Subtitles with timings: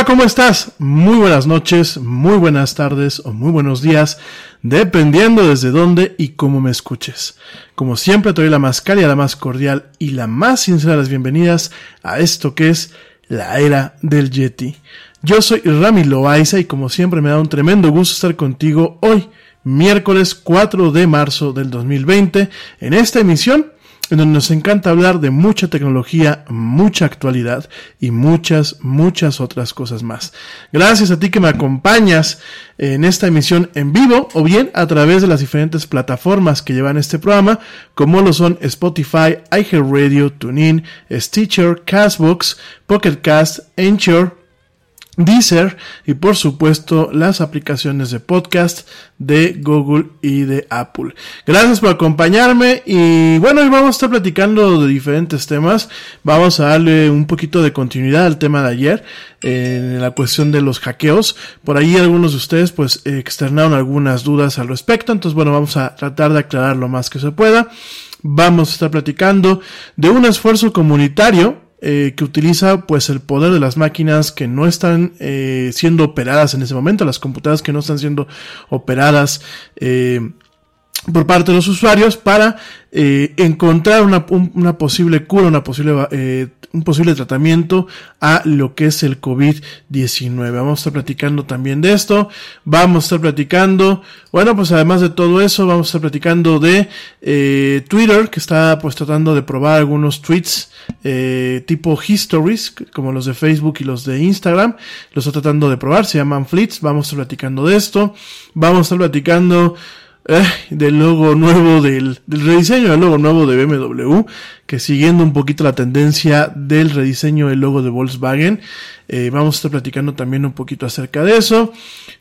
[0.00, 0.72] Hola, ¿cómo estás?
[0.78, 4.16] Muy buenas noches, muy buenas tardes o muy buenos días,
[4.62, 7.36] dependiendo desde dónde y cómo me escuches.
[7.74, 11.00] Como siempre, te doy la más cálida, la más cordial y la más sincera de
[11.00, 11.70] las bienvenidas
[12.02, 12.94] a esto que es
[13.28, 14.74] la era del Yeti.
[15.20, 19.28] Yo soy Rami Loaiza y como siempre me da un tremendo gusto estar contigo hoy,
[19.64, 22.48] miércoles 4 de marzo del 2020,
[22.80, 23.66] en esta emisión
[24.10, 27.68] en donde nos encanta hablar de mucha tecnología, mucha actualidad
[28.00, 30.32] y muchas, muchas otras cosas más.
[30.72, 32.40] Gracias a ti que me acompañas
[32.78, 36.96] en esta emisión en vivo o bien a través de las diferentes plataformas que llevan
[36.96, 37.60] este programa,
[37.94, 42.56] como lo son Spotify, iHeartRadio, TuneIn, Stitcher, Castbox,
[42.86, 44.39] Pocket Cast, Anchor,
[45.24, 45.76] Deezer
[46.06, 48.88] y por supuesto las aplicaciones de podcast
[49.18, 51.14] de Google y de Apple.
[51.46, 55.88] Gracias por acompañarme y bueno, hoy vamos a estar platicando de diferentes temas.
[56.24, 59.04] Vamos a darle un poquito de continuidad al tema de ayer
[59.42, 61.36] en la cuestión de los hackeos.
[61.64, 65.94] Por ahí algunos de ustedes pues externaron algunas dudas al respecto, entonces bueno, vamos a
[65.96, 67.68] tratar de aclarar lo más que se pueda.
[68.22, 69.60] Vamos a estar platicando
[69.96, 74.66] de un esfuerzo comunitario eh, que utiliza pues el poder de las máquinas que no
[74.66, 78.28] están eh, siendo operadas en ese momento, las computadoras que no están siendo
[78.68, 79.40] operadas
[79.76, 80.20] eh,
[81.12, 82.56] por parte de los usuarios para
[82.92, 87.86] eh, encontrar una, un, una, posible cura, una posible, eh, un posible tratamiento
[88.20, 90.52] a lo que es el COVID-19.
[90.52, 92.28] Vamos a estar platicando también de esto.
[92.64, 96.88] Vamos a estar platicando, bueno, pues además de todo eso, vamos a estar platicando de
[97.22, 100.70] eh, Twitter, que está pues tratando de probar algunos tweets
[101.02, 104.76] eh, tipo histories, como los de Facebook y los de Instagram.
[105.14, 106.82] Los está tratando de probar, se llaman Fleets.
[106.82, 108.14] Vamos a estar platicando de esto.
[108.52, 109.76] Vamos a estar platicando
[110.70, 114.26] del logo nuevo del, del rediseño del logo nuevo de BMW,
[114.66, 118.60] que siguiendo un poquito la tendencia del rediseño del logo de Volkswagen,
[119.12, 121.72] eh, vamos a estar platicando también un poquito acerca de eso.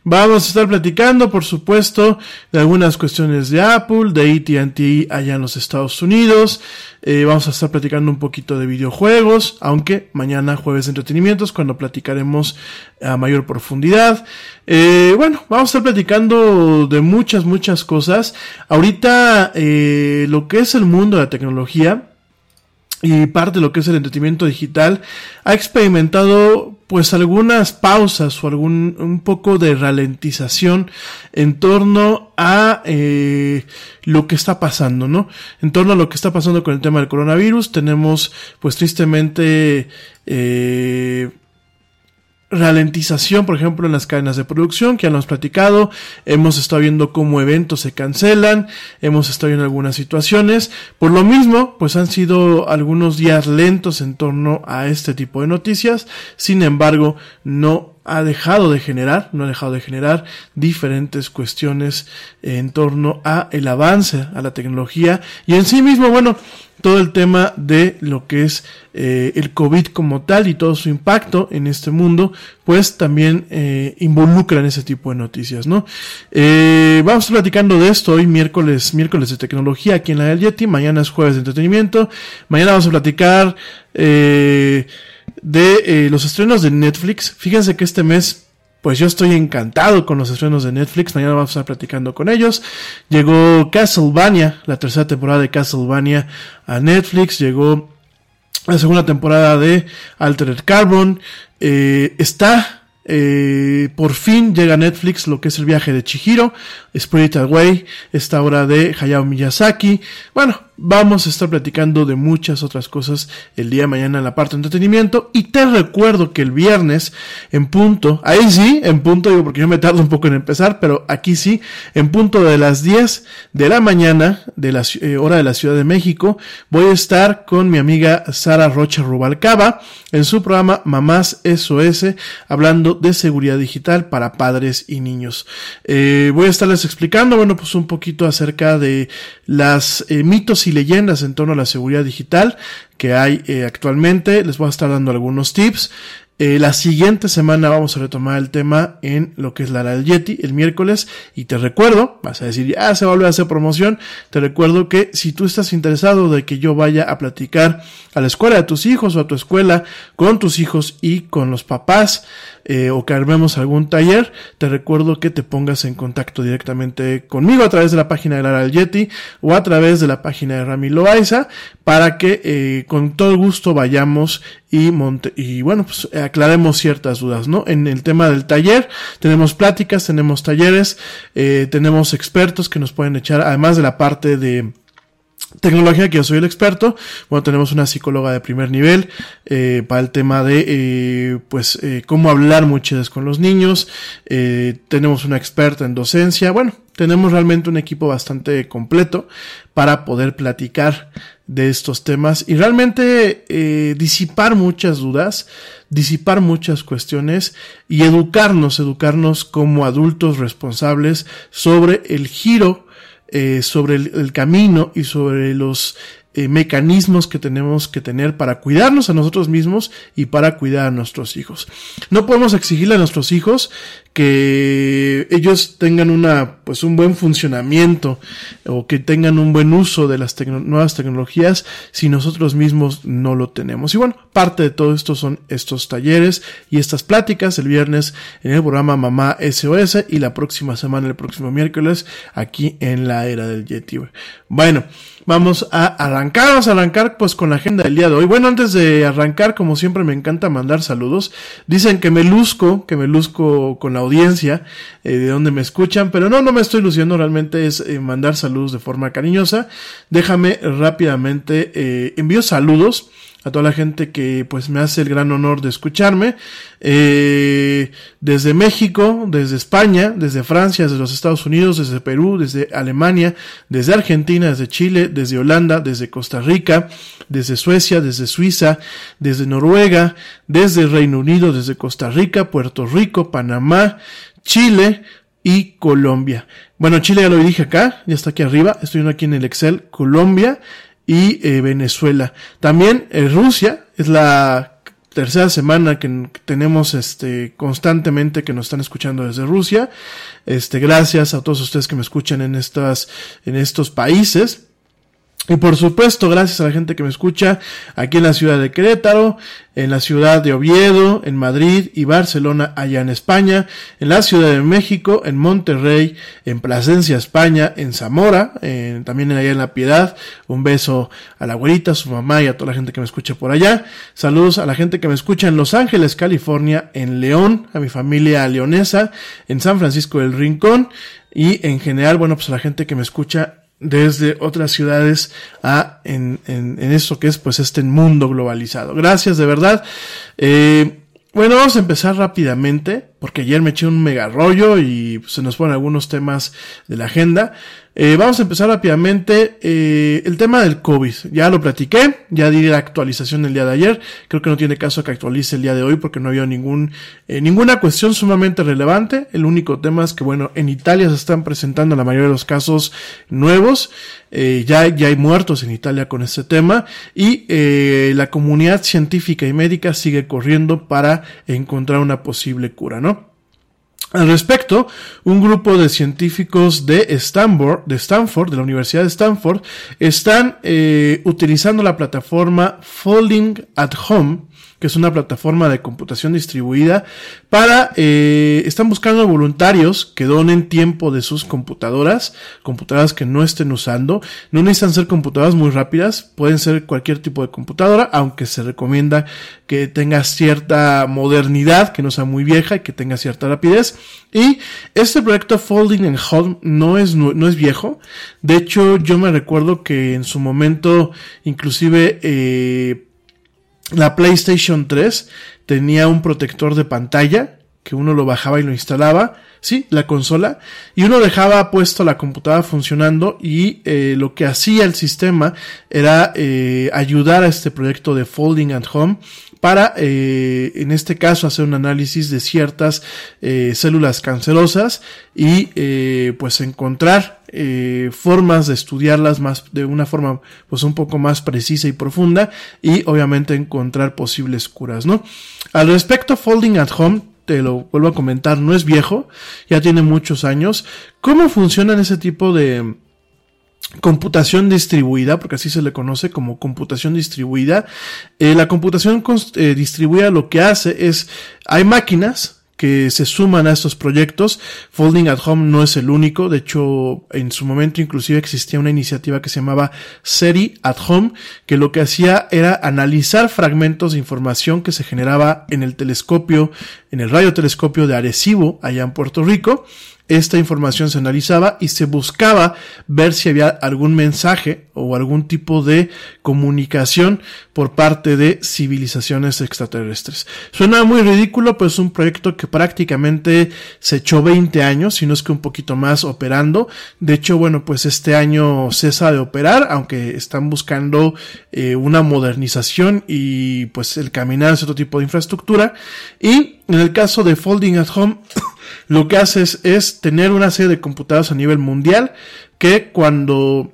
[0.03, 2.17] Vamos a estar platicando, por supuesto,
[2.51, 6.61] de algunas cuestiones de Apple, de AT&T allá en los Estados Unidos.
[7.03, 11.77] Eh, vamos a estar platicando un poquito de videojuegos, aunque mañana jueves de entretenimientos, cuando
[11.77, 12.55] platicaremos
[13.03, 14.25] a mayor profundidad.
[14.65, 18.33] Eh, bueno, vamos a estar platicando de muchas, muchas cosas.
[18.67, 22.09] Ahorita, lo que es el mundo de la tecnología,
[23.01, 25.01] y parte de lo que es el entretenimiento digital
[25.45, 30.89] ha experimentado pues algunas pausas o algún un poco de ralentización
[31.33, 33.67] en torno a eh,
[34.05, 35.29] lo que está pasando, ¿no?
[35.61, 39.87] En torno a lo que está pasando con el tema del coronavirus, tenemos pues tristemente
[40.25, 41.29] eh,
[42.51, 45.91] ralentización, por ejemplo, en las cadenas de producción, que ya lo hemos platicado,
[46.25, 48.67] hemos estado viendo cómo eventos se cancelan,
[49.01, 54.15] hemos estado viendo algunas situaciones, por lo mismo, pues han sido algunos días lentos en
[54.15, 59.47] torno a este tipo de noticias, sin embargo, no ha dejado de generar, no ha
[59.47, 60.25] dejado de generar
[60.55, 62.07] diferentes cuestiones
[62.41, 66.37] en torno a el avance, a la tecnología y en sí mismo, bueno,
[66.81, 68.63] todo el tema de lo que es
[68.93, 72.31] eh, el COVID como tal y todo su impacto en este mundo,
[72.63, 75.85] pues también eh, involucran ese tipo de noticias, ¿no?
[76.31, 80.67] Eh, vamos platicando de esto hoy miércoles, miércoles de tecnología aquí en la del Yeti,
[80.67, 82.09] mañana es jueves de entretenimiento,
[82.47, 83.55] mañana vamos a platicar
[83.93, 84.87] eh,
[85.41, 87.31] de eh, los estrenos de Netflix.
[87.31, 88.45] Fíjense que este mes
[88.81, 91.13] pues yo estoy encantado con los estrenos de Netflix.
[91.13, 92.61] Mañana vamos a estar platicando con ellos.
[93.09, 96.27] Llegó Castlevania, la tercera temporada de Castlevania
[96.65, 97.39] a Netflix.
[97.39, 97.89] Llegó
[98.67, 99.85] la segunda temporada de
[100.17, 101.19] Altered Carbon.
[101.59, 106.53] Eh, está, eh, por fin llega a Netflix lo que es el viaje de Chihiro,
[106.97, 109.99] Spirited Away, esta obra de Hayao Miyazaki.
[110.33, 114.35] Bueno, vamos a estar platicando de muchas otras cosas el día de mañana en la
[114.35, 115.29] parte de entretenimiento.
[115.33, 117.13] Y te recuerdo que el viernes,
[117.51, 120.79] en punto, ahí sí, en punto, digo porque yo me tardo un poco en empezar,
[120.79, 121.61] pero aquí sí,
[121.93, 125.75] en punto de las 10 de la mañana, de la eh, hora de la Ciudad
[125.75, 126.37] de México,
[126.69, 129.81] voy a estar con mi amiga Sara Rocha Rubalcaba
[130.11, 132.05] en su programa Mamás SOS,
[132.47, 135.45] hablando de seguridad digital para padres y niños.
[135.83, 139.09] Eh, voy a estarles explicando, bueno, pues un poquito acerca de
[139.45, 142.57] las eh, mitos y leyendas en torno a la seguridad digital
[142.97, 144.43] que hay eh, actualmente.
[144.43, 145.91] Les voy a estar dando algunos tips.
[146.41, 150.05] Eh, la siguiente semana vamos a retomar el tema en lo que es la del
[150.05, 153.99] Yeti el miércoles y te recuerdo, vas a decir ya se vuelve a hacer promoción,
[154.29, 157.83] te recuerdo que si tú estás interesado de que yo vaya a platicar
[158.13, 159.83] a la escuela de tus hijos o a tu escuela
[160.15, 162.23] con tus hijos y con los papás
[162.65, 167.69] eh, o que algún taller, te recuerdo que te pongas en contacto directamente conmigo a
[167.69, 169.09] través de la página de Lara Yeti
[169.41, 171.47] o a través de la página de Rami Loaiza
[171.83, 177.47] para que eh, con todo gusto vayamos y, monte y bueno, pues aclaremos ciertas dudas,
[177.47, 177.63] ¿no?
[177.65, 178.89] En el tema del taller
[179.19, 180.97] tenemos pláticas, tenemos talleres,
[181.35, 184.71] eh, tenemos expertos que nos pueden echar, además de la parte de
[185.61, 186.95] Tecnología, que yo soy el experto.
[187.29, 189.09] Bueno, tenemos una psicóloga de primer nivel
[189.45, 193.87] eh, para el tema de, eh, pues, eh, cómo hablar muchas con los niños.
[194.27, 196.51] Eh, tenemos una experta en docencia.
[196.51, 199.27] Bueno, tenemos realmente un equipo bastante completo
[199.73, 201.09] para poder platicar
[201.47, 205.47] de estos temas y realmente eh, disipar muchas dudas,
[205.89, 207.55] disipar muchas cuestiones
[207.87, 212.85] y educarnos, educarnos como adultos responsables sobre el giro
[213.31, 215.95] eh, sobre el, camino y sobre los
[216.33, 220.91] eh, mecanismos que tenemos que tener para cuidarnos a nosotros mismos y para cuidar a
[220.91, 221.67] nuestros hijos.
[222.09, 223.71] No podemos exigirle a nuestros hijos
[224.13, 228.19] que ellos tengan una, pues un buen funcionamiento
[228.65, 233.49] o que tengan un buen uso de las nuevas tecnologías si nosotros mismos no lo
[233.49, 233.93] tenemos.
[233.93, 238.13] Y bueno, parte de todo esto son estos talleres y estas pláticas el viernes
[238.43, 243.27] en el programa Mamá SOS y la próxima semana, el próximo miércoles, aquí en la
[243.27, 243.99] era del Yeti.
[244.47, 244.83] Bueno,
[245.25, 248.25] vamos a arrancar, vamos a arrancar pues con la agenda del día de hoy.
[248.25, 251.31] Bueno, antes de arrancar, como siempre me encanta mandar saludos.
[251.67, 254.63] Dicen que me luzco, que me luzco con la audiencia,
[255.03, 258.35] eh, de donde me escuchan, pero no, no me estoy luciendo, realmente es eh, mandar
[258.35, 259.69] saludos de forma cariñosa.
[260.09, 263.09] Déjame rápidamente, eh, envío saludos
[263.43, 266.35] a toda la gente que pues me hace el gran honor de escucharme
[266.81, 273.35] eh, desde México, desde España, desde Francia, desde los Estados Unidos, desde Perú, desde Alemania,
[273.69, 276.89] desde Argentina, desde Chile, desde Holanda, desde Costa Rica,
[277.29, 278.79] desde Suecia, desde Suiza,
[279.19, 280.15] desde Noruega,
[280.47, 283.99] desde Reino Unido, desde Costa Rica, Puerto Rico, Panamá,
[284.43, 285.03] Chile
[285.43, 286.45] y Colombia.
[286.77, 289.83] Bueno, Chile ya lo dije acá, ya está aquí arriba, estoy aquí en el Excel,
[289.91, 290.59] Colombia,
[291.09, 292.33] y eh, Venezuela.
[292.59, 294.75] También eh, Rusia es la
[295.11, 299.89] tercera semana que tenemos este constantemente que nos están escuchando desde Rusia.
[300.45, 303.09] Este gracias a todos ustedes que me escuchan en estas
[303.43, 304.68] en estos países.
[305.49, 307.59] Y por supuesto, gracias a la gente que me escucha
[307.95, 309.37] aquí en la ciudad de Querétaro,
[309.75, 313.65] en la ciudad de Oviedo, en Madrid y Barcelona, allá en España,
[313.99, 316.15] en la Ciudad de México, en Monterrey,
[316.45, 320.15] en Plasencia, España, en Zamora, en, también allá en La Piedad.
[320.45, 323.05] Un beso a la abuelita, a su mamá y a toda la gente que me
[323.05, 323.85] escucha por allá.
[324.13, 327.89] Saludos a la gente que me escucha en Los Ángeles, California, en León, a mi
[327.89, 329.11] familia leonesa,
[329.47, 330.89] en San Francisco del Rincón
[331.33, 335.31] y en general, bueno, pues a la gente que me escucha desde otras ciudades
[335.63, 338.93] a en, en, en esto que es pues este mundo globalizado.
[338.93, 339.83] Gracias de verdad.
[340.37, 340.99] Eh,
[341.31, 345.57] bueno, vamos a empezar rápidamente, porque ayer me eché un mega rollo y se nos
[345.57, 346.53] ponen algunos temas
[346.87, 347.53] de la agenda.
[348.01, 349.57] Eh, vamos a empezar rápidamente.
[349.61, 351.13] Eh, el tema del COVID.
[351.33, 353.99] Ya lo platiqué, ya di la actualización el día de ayer.
[354.29, 356.93] Creo que no tiene caso que actualice el día de hoy porque no había ningún,
[357.27, 359.27] eh, ninguna cuestión sumamente relevante.
[359.33, 362.45] El único tema es que, bueno, en Italia se están presentando la mayoría de los
[362.45, 362.93] casos
[363.27, 363.91] nuevos.
[364.31, 366.85] ya, ya hay muertos en Italia con este tema.
[367.13, 373.28] Y la comunidad científica y médica sigue corriendo para encontrar una posible cura, ¿no?
[374.11, 374.87] Al respecto,
[375.23, 379.61] un grupo de científicos de Stanford, de Stanford, de la Universidad de Stanford,
[379.99, 384.39] están eh, utilizando la plataforma Folding at Home,
[384.79, 387.03] que es una plataforma de computación distribuida,
[387.49, 392.33] para, eh, están buscando voluntarios que donen tiempo de sus computadoras,
[392.63, 394.21] computadoras que no estén usando.
[394.51, 399.25] No necesitan ser computadoras muy rápidas, pueden ser cualquier tipo de computadora, aunque se recomienda
[399.67, 403.97] que tenga cierta modernidad, que no sea muy vieja y que tenga cierta rapidez.
[404.31, 404.59] Y
[404.95, 407.99] este proyecto Folding and Home no es, no es viejo.
[408.41, 411.11] De hecho, yo me recuerdo que en su momento,
[411.43, 413.08] inclusive, eh,
[413.91, 415.29] la PlayStation 3
[415.65, 420.59] tenía un protector de pantalla que uno lo bajaba y lo instalaba, sí, la consola,
[420.95, 425.53] y uno dejaba puesto la computadora funcionando y eh, lo que hacía el sistema
[425.89, 429.17] era eh, ayudar a este proyecto de Folding at Home
[429.59, 433.03] para, eh, en este caso, hacer un análisis de ciertas
[433.41, 435.01] eh, células cancerosas
[435.35, 440.39] y eh, pues encontrar eh, formas de estudiarlas más de una forma
[440.69, 442.51] pues un poco más precisa y profunda
[442.81, 445.23] y obviamente encontrar posibles curas, ¿no?
[445.73, 449.27] Al respecto, Folding at Home te lo vuelvo a comentar, no es viejo,
[449.67, 450.85] ya tiene muchos años.
[451.19, 452.95] ¿Cómo funcionan ese tipo de,
[454.01, 457.85] computación distribuida, porque así se le conoce como computación distribuida.
[458.37, 459.23] Eh, la computación
[459.55, 461.29] eh, distribuida lo que hace es,
[461.65, 464.61] hay máquinas que se suman a estos proyectos.
[464.89, 468.89] Folding at Home no es el único, de hecho en su momento inclusive existía una
[468.89, 469.91] iniciativa que se llamaba
[470.23, 471.33] SERI at Home,
[471.65, 476.71] que lo que hacía era analizar fragmentos de información que se generaba en el telescopio,
[477.11, 479.85] en el radiotelescopio de Arecibo, allá en Puerto Rico,
[480.29, 482.75] esta información se analizaba y se buscaba
[483.07, 486.09] ver si había algún mensaje o algún tipo de
[486.43, 487.41] comunicación
[487.73, 490.45] por parte de civilizaciones extraterrestres.
[490.71, 495.33] Suena muy ridículo, pues es un proyecto que prácticamente se echó 20 años, si no
[495.33, 496.87] es que un poquito más operando.
[497.19, 501.33] De hecho, bueno, pues este año cesa de operar, aunque están buscando
[501.71, 505.93] eh, una modernización y pues el caminar hacia otro tipo de infraestructura.
[506.39, 508.37] Y en el caso de Folding at Home,
[509.09, 512.33] lo que hace es, tener una serie de computadoras a nivel mundial
[512.77, 513.91] que cuando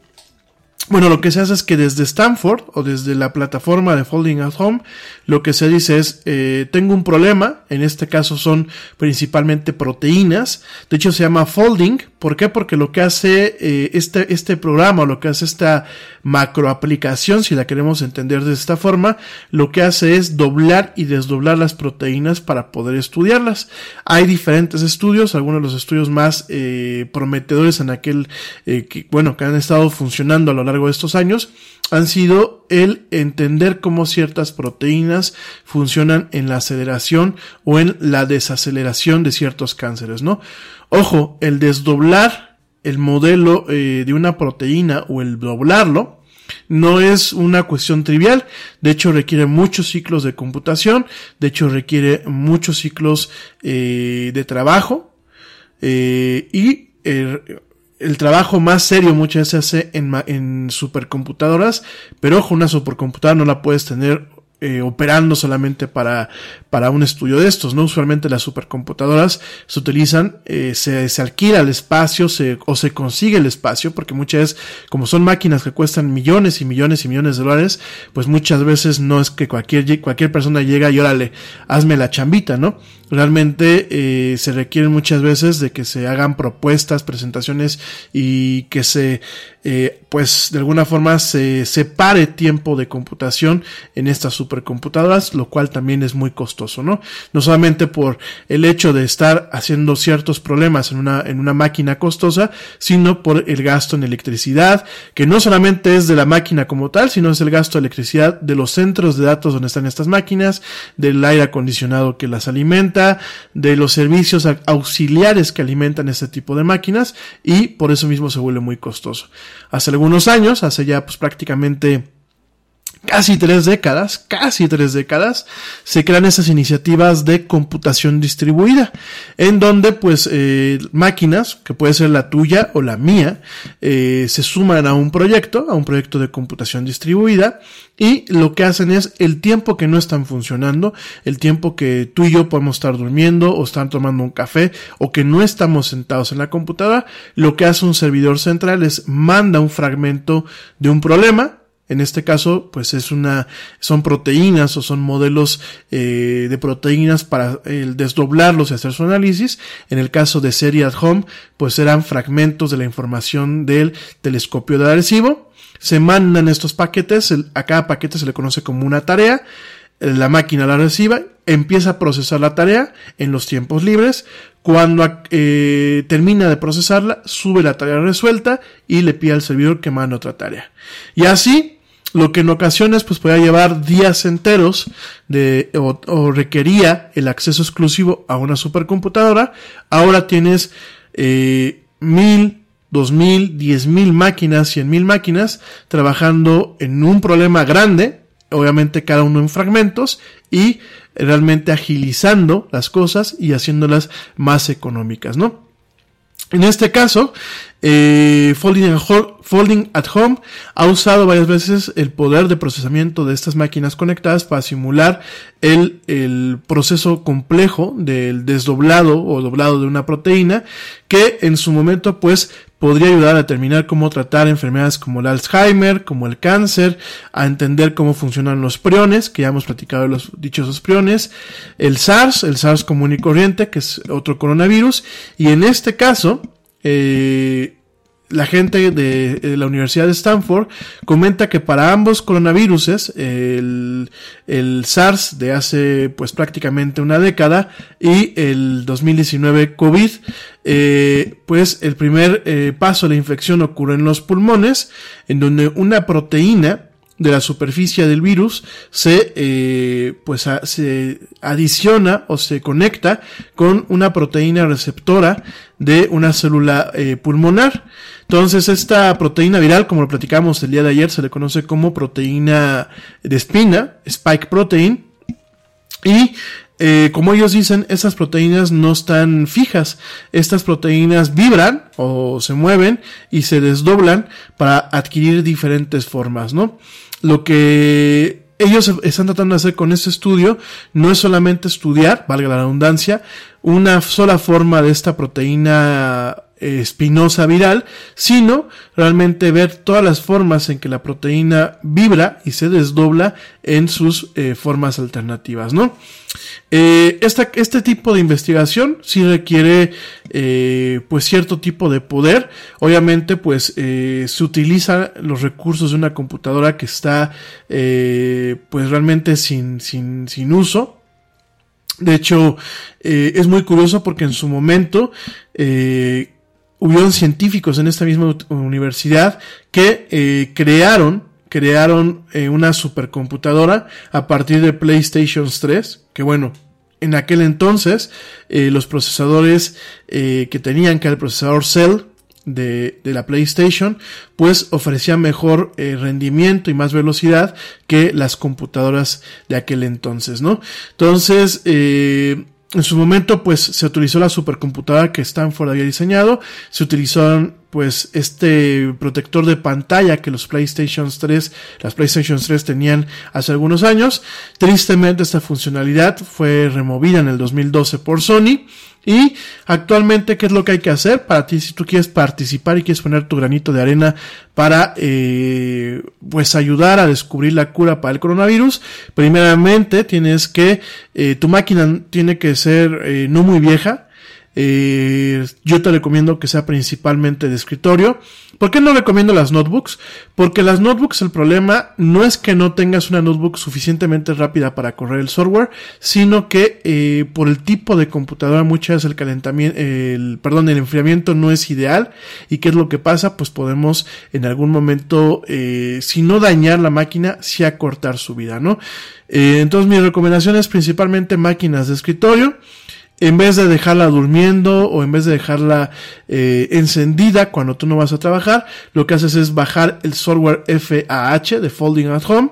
[0.88, 4.42] bueno, lo que se hace es que desde Stanford o desde la plataforma de Folding
[4.42, 4.82] at Home,
[5.26, 10.62] lo que se dice es, eh, tengo un problema, en este caso son principalmente proteínas,
[10.92, 12.50] de hecho se llama Folding, ¿por qué?
[12.50, 15.86] Porque lo que hace eh, este, este programa, lo que hace esta
[16.24, 19.18] macroaplicación, si la queremos entender de esta forma,
[19.52, 23.70] lo que hace es doblar y desdoblar las proteínas para poder estudiarlas.
[24.06, 28.28] Hay diferentes estudios, algunos de los estudios más eh, prometedores en aquel,
[28.66, 31.50] que, bueno, que han estado funcionando a lo largo de estos años
[31.92, 39.24] han sido el entender cómo ciertas proteínas funcionan en la aceleración o en la desaceleración
[39.24, 40.42] de ciertos cánceres, ¿no?
[40.90, 46.22] Ojo, el desdoblar el modelo eh, de una proteína o el doblarlo,
[46.70, 48.46] no es una cuestión trivial,
[48.82, 51.08] de hecho requiere muchos ciclos de computación,
[51.40, 53.32] de hecho requiere muchos ciclos
[53.64, 55.16] eh, de trabajo
[55.82, 56.90] eh, y
[58.06, 61.84] el trabajo más serio muchas veces se hace en, en supercomputadoras,
[62.20, 64.28] pero ojo, una supercomputadora no la puedes tener
[64.62, 66.30] eh, operando solamente para,
[66.70, 67.84] para un estudio de estos, ¿no?
[67.84, 73.38] Usualmente las supercomputadoras se utilizan, eh, se, se, alquila el espacio se, o se consigue
[73.38, 74.58] el espacio, porque muchas veces,
[74.90, 77.82] como son máquinas que cuestan millones y millones y millones de dólares,
[78.14, 81.34] pues muchas veces no es que cualquier, cualquier persona llega y órale,
[81.68, 82.80] hazme la chambita, ¿no?
[83.12, 87.80] Realmente eh, se requieren muchas veces de que se hagan propuestas, presentaciones
[88.14, 89.22] y que se,
[89.64, 93.64] eh, pues de alguna forma se separe tiempo de computación
[93.94, 97.00] en estas supercomputadoras, lo cual también es muy costoso, ¿no?
[97.32, 98.18] No solamente por
[98.50, 103.44] el hecho de estar haciendo ciertos problemas en una, en una máquina costosa, sino por
[103.48, 107.40] el gasto en electricidad, que no solamente es de la máquina como tal, sino es
[107.40, 110.64] el gasto de electricidad de los centros de datos donde están estas máquinas,
[110.98, 112.95] del aire acondicionado que las alimenta,
[113.54, 118.40] de los servicios auxiliares que alimentan este tipo de máquinas y por eso mismo se
[118.40, 119.30] vuelve muy costoso.
[119.72, 122.15] Hace algunos años, hace ya pues prácticamente
[123.06, 125.46] casi tres décadas, casi tres décadas,
[125.84, 128.92] se crean esas iniciativas de computación distribuida,
[129.38, 133.42] en donde pues eh, máquinas, que puede ser la tuya o la mía,
[133.82, 137.60] eh, se suman a un proyecto, a un proyecto de computación distribuida,
[137.98, 142.26] y lo que hacen es el tiempo que no están funcionando, el tiempo que tú
[142.26, 146.32] y yo podemos estar durmiendo o estar tomando un café o que no estamos sentados
[146.32, 150.46] en la computadora, lo que hace un servidor central es manda un fragmento
[150.80, 151.55] de un problema,
[151.88, 153.48] en este caso, pues es una,
[153.80, 159.60] son proteínas o son modelos eh, de proteínas para el desdoblarlos y hacer su análisis.
[159.92, 161.26] En el caso de Serie at Home,
[161.58, 165.52] pues eran fragmentos de la información del telescopio de adhesivo.
[165.78, 169.44] Se mandan estos paquetes, a cada paquete se le conoce como una tarea.
[170.00, 174.26] La máquina la reciba, empieza a procesar la tarea en los tiempos libres.
[174.64, 179.92] Cuando eh, termina de procesarla, sube la tarea resuelta y le pide al servidor que
[179.92, 180.72] mande otra tarea.
[181.14, 181.75] Y así
[182.16, 184.90] lo que en ocasiones pues podía llevar días enteros
[185.28, 189.52] de, o, requería el acceso exclusivo a una supercomputadora,
[189.90, 190.72] ahora tienes
[191.14, 198.22] eh, mil, dos mil, diez mil máquinas, cien mil máquinas trabajando en un problema grande,
[198.50, 200.80] obviamente cada uno en fragmentos y
[201.16, 205.65] realmente agilizando las cosas y haciéndolas más económicas, ¿no?
[206.52, 207.34] En este caso,
[207.82, 210.38] eh, Folding, at Home
[210.76, 215.22] ha usado varias veces el poder de procesamiento de estas máquinas conectadas para simular
[215.62, 220.64] el, el proceso complejo del desdoblado o doblado de una proteína
[221.08, 222.52] que en su momento pues
[222.86, 227.00] podría ayudar a determinar cómo tratar enfermedades como el Alzheimer, como el cáncer,
[227.34, 231.32] a entender cómo funcionan los priones, que ya hemos platicado de los dichosos priones,
[231.80, 235.04] el SARS, el SARS común y corriente, que es otro coronavirus,
[235.36, 236.44] y en este caso,
[236.84, 237.80] eh,
[238.30, 240.68] la gente de, la Universidad de Stanford
[241.06, 244.10] comenta que para ambos coronaviruses, el,
[244.48, 250.10] el, SARS de hace pues prácticamente una década y el 2019 COVID,
[250.64, 254.92] eh, pues el primer eh, paso de la infección ocurre en los pulmones,
[255.28, 262.38] en donde una proteína de la superficie del virus se eh, pues se adiciona o
[262.38, 263.22] se conecta
[263.56, 265.44] con una proteína receptora
[265.80, 267.86] de una célula eh, pulmonar.
[268.22, 271.94] Entonces esta proteína viral, como lo platicamos el día de ayer, se le conoce como
[271.94, 272.90] proteína
[273.24, 275.06] de espina, spike protein,
[276.04, 276.36] y
[276.78, 279.98] eh, como ellos dicen, estas proteínas no están fijas.
[280.32, 283.00] Estas proteínas vibran o se mueven
[283.32, 286.78] y se desdoblan para adquirir diferentes formas, ¿no?
[287.26, 290.60] Lo que ellos están tratando de hacer con este estudio
[290.94, 293.24] no es solamente estudiar, valga la redundancia,
[293.64, 300.80] una sola forma de esta proteína espinosa viral, sino realmente ver todas las formas en
[300.80, 305.98] que la proteína vibra y se desdobla en sus eh, formas alternativas, ¿no?
[306.72, 309.92] Eh, esta, este tipo de investigación sí requiere
[310.30, 312.50] eh, pues cierto tipo de poder.
[312.80, 317.32] Obviamente pues eh, se utilizan los recursos de una computadora que está
[317.70, 321.02] eh, pues realmente sin, sin, sin uso.
[322.00, 322.58] De hecho,
[323.00, 325.12] eh, es muy curioso porque en su momento
[325.54, 326.35] eh,
[326.86, 329.40] hubieron científicos en esta misma universidad
[329.72, 336.52] que eh, crearon crearon eh, una supercomputadora a partir de PlayStation 3, que bueno,
[337.00, 338.12] en aquel entonces
[338.50, 342.02] eh, los procesadores eh, que tenían, que el procesador Cell
[342.46, 343.98] de, de la PlayStation,
[344.36, 347.56] pues ofrecían mejor eh, rendimiento y más velocidad
[347.88, 350.62] que las computadoras de aquel entonces, ¿no?
[350.92, 352.46] Entonces, eh,
[352.76, 358.10] en su momento, pues, se utilizó la supercomputadora que Stanford había diseñado, se utilizaron, pues,
[358.14, 364.22] este protector de pantalla que los PlayStation 3, las PlayStation 3 tenían hace algunos años.
[364.58, 368.66] Tristemente, esta funcionalidad fue removida en el 2012 por Sony.
[369.06, 369.36] Y
[369.68, 372.84] actualmente, ¿qué es lo que hay que hacer para ti si tú quieres participar y
[372.84, 374.16] quieres poner tu granito de arena
[374.54, 378.82] para, eh, pues, ayudar a descubrir la cura para el coronavirus?
[379.14, 380.82] Primeramente, tienes que,
[381.14, 384.05] eh, tu máquina tiene que ser eh, no muy vieja.
[384.56, 388.20] Eh, yo te recomiendo que sea principalmente de escritorio.
[388.58, 390.00] ¿Por qué no recomiendo las notebooks?
[390.34, 394.96] Porque las notebooks el problema no es que no tengas una notebook suficientemente rápida para
[394.96, 399.78] correr el software, sino que eh, por el tipo de computadora muchas veces el calentamiento,
[399.78, 402.12] el, perdón, el enfriamiento no es ideal.
[402.50, 403.36] ¿Y qué es lo que pasa?
[403.36, 408.62] Pues podemos en algún momento, eh, si no dañar la máquina, sí acortar su vida,
[408.62, 408.80] ¿no?
[409.28, 412.58] Entonces mi recomendación es principalmente máquinas de escritorio
[413.20, 415.92] en vez de dejarla durmiendo o en vez de dejarla
[416.28, 420.64] eh, encendida cuando tú no vas a trabajar, lo que haces es bajar el software
[420.68, 422.52] FAH de Folding at Home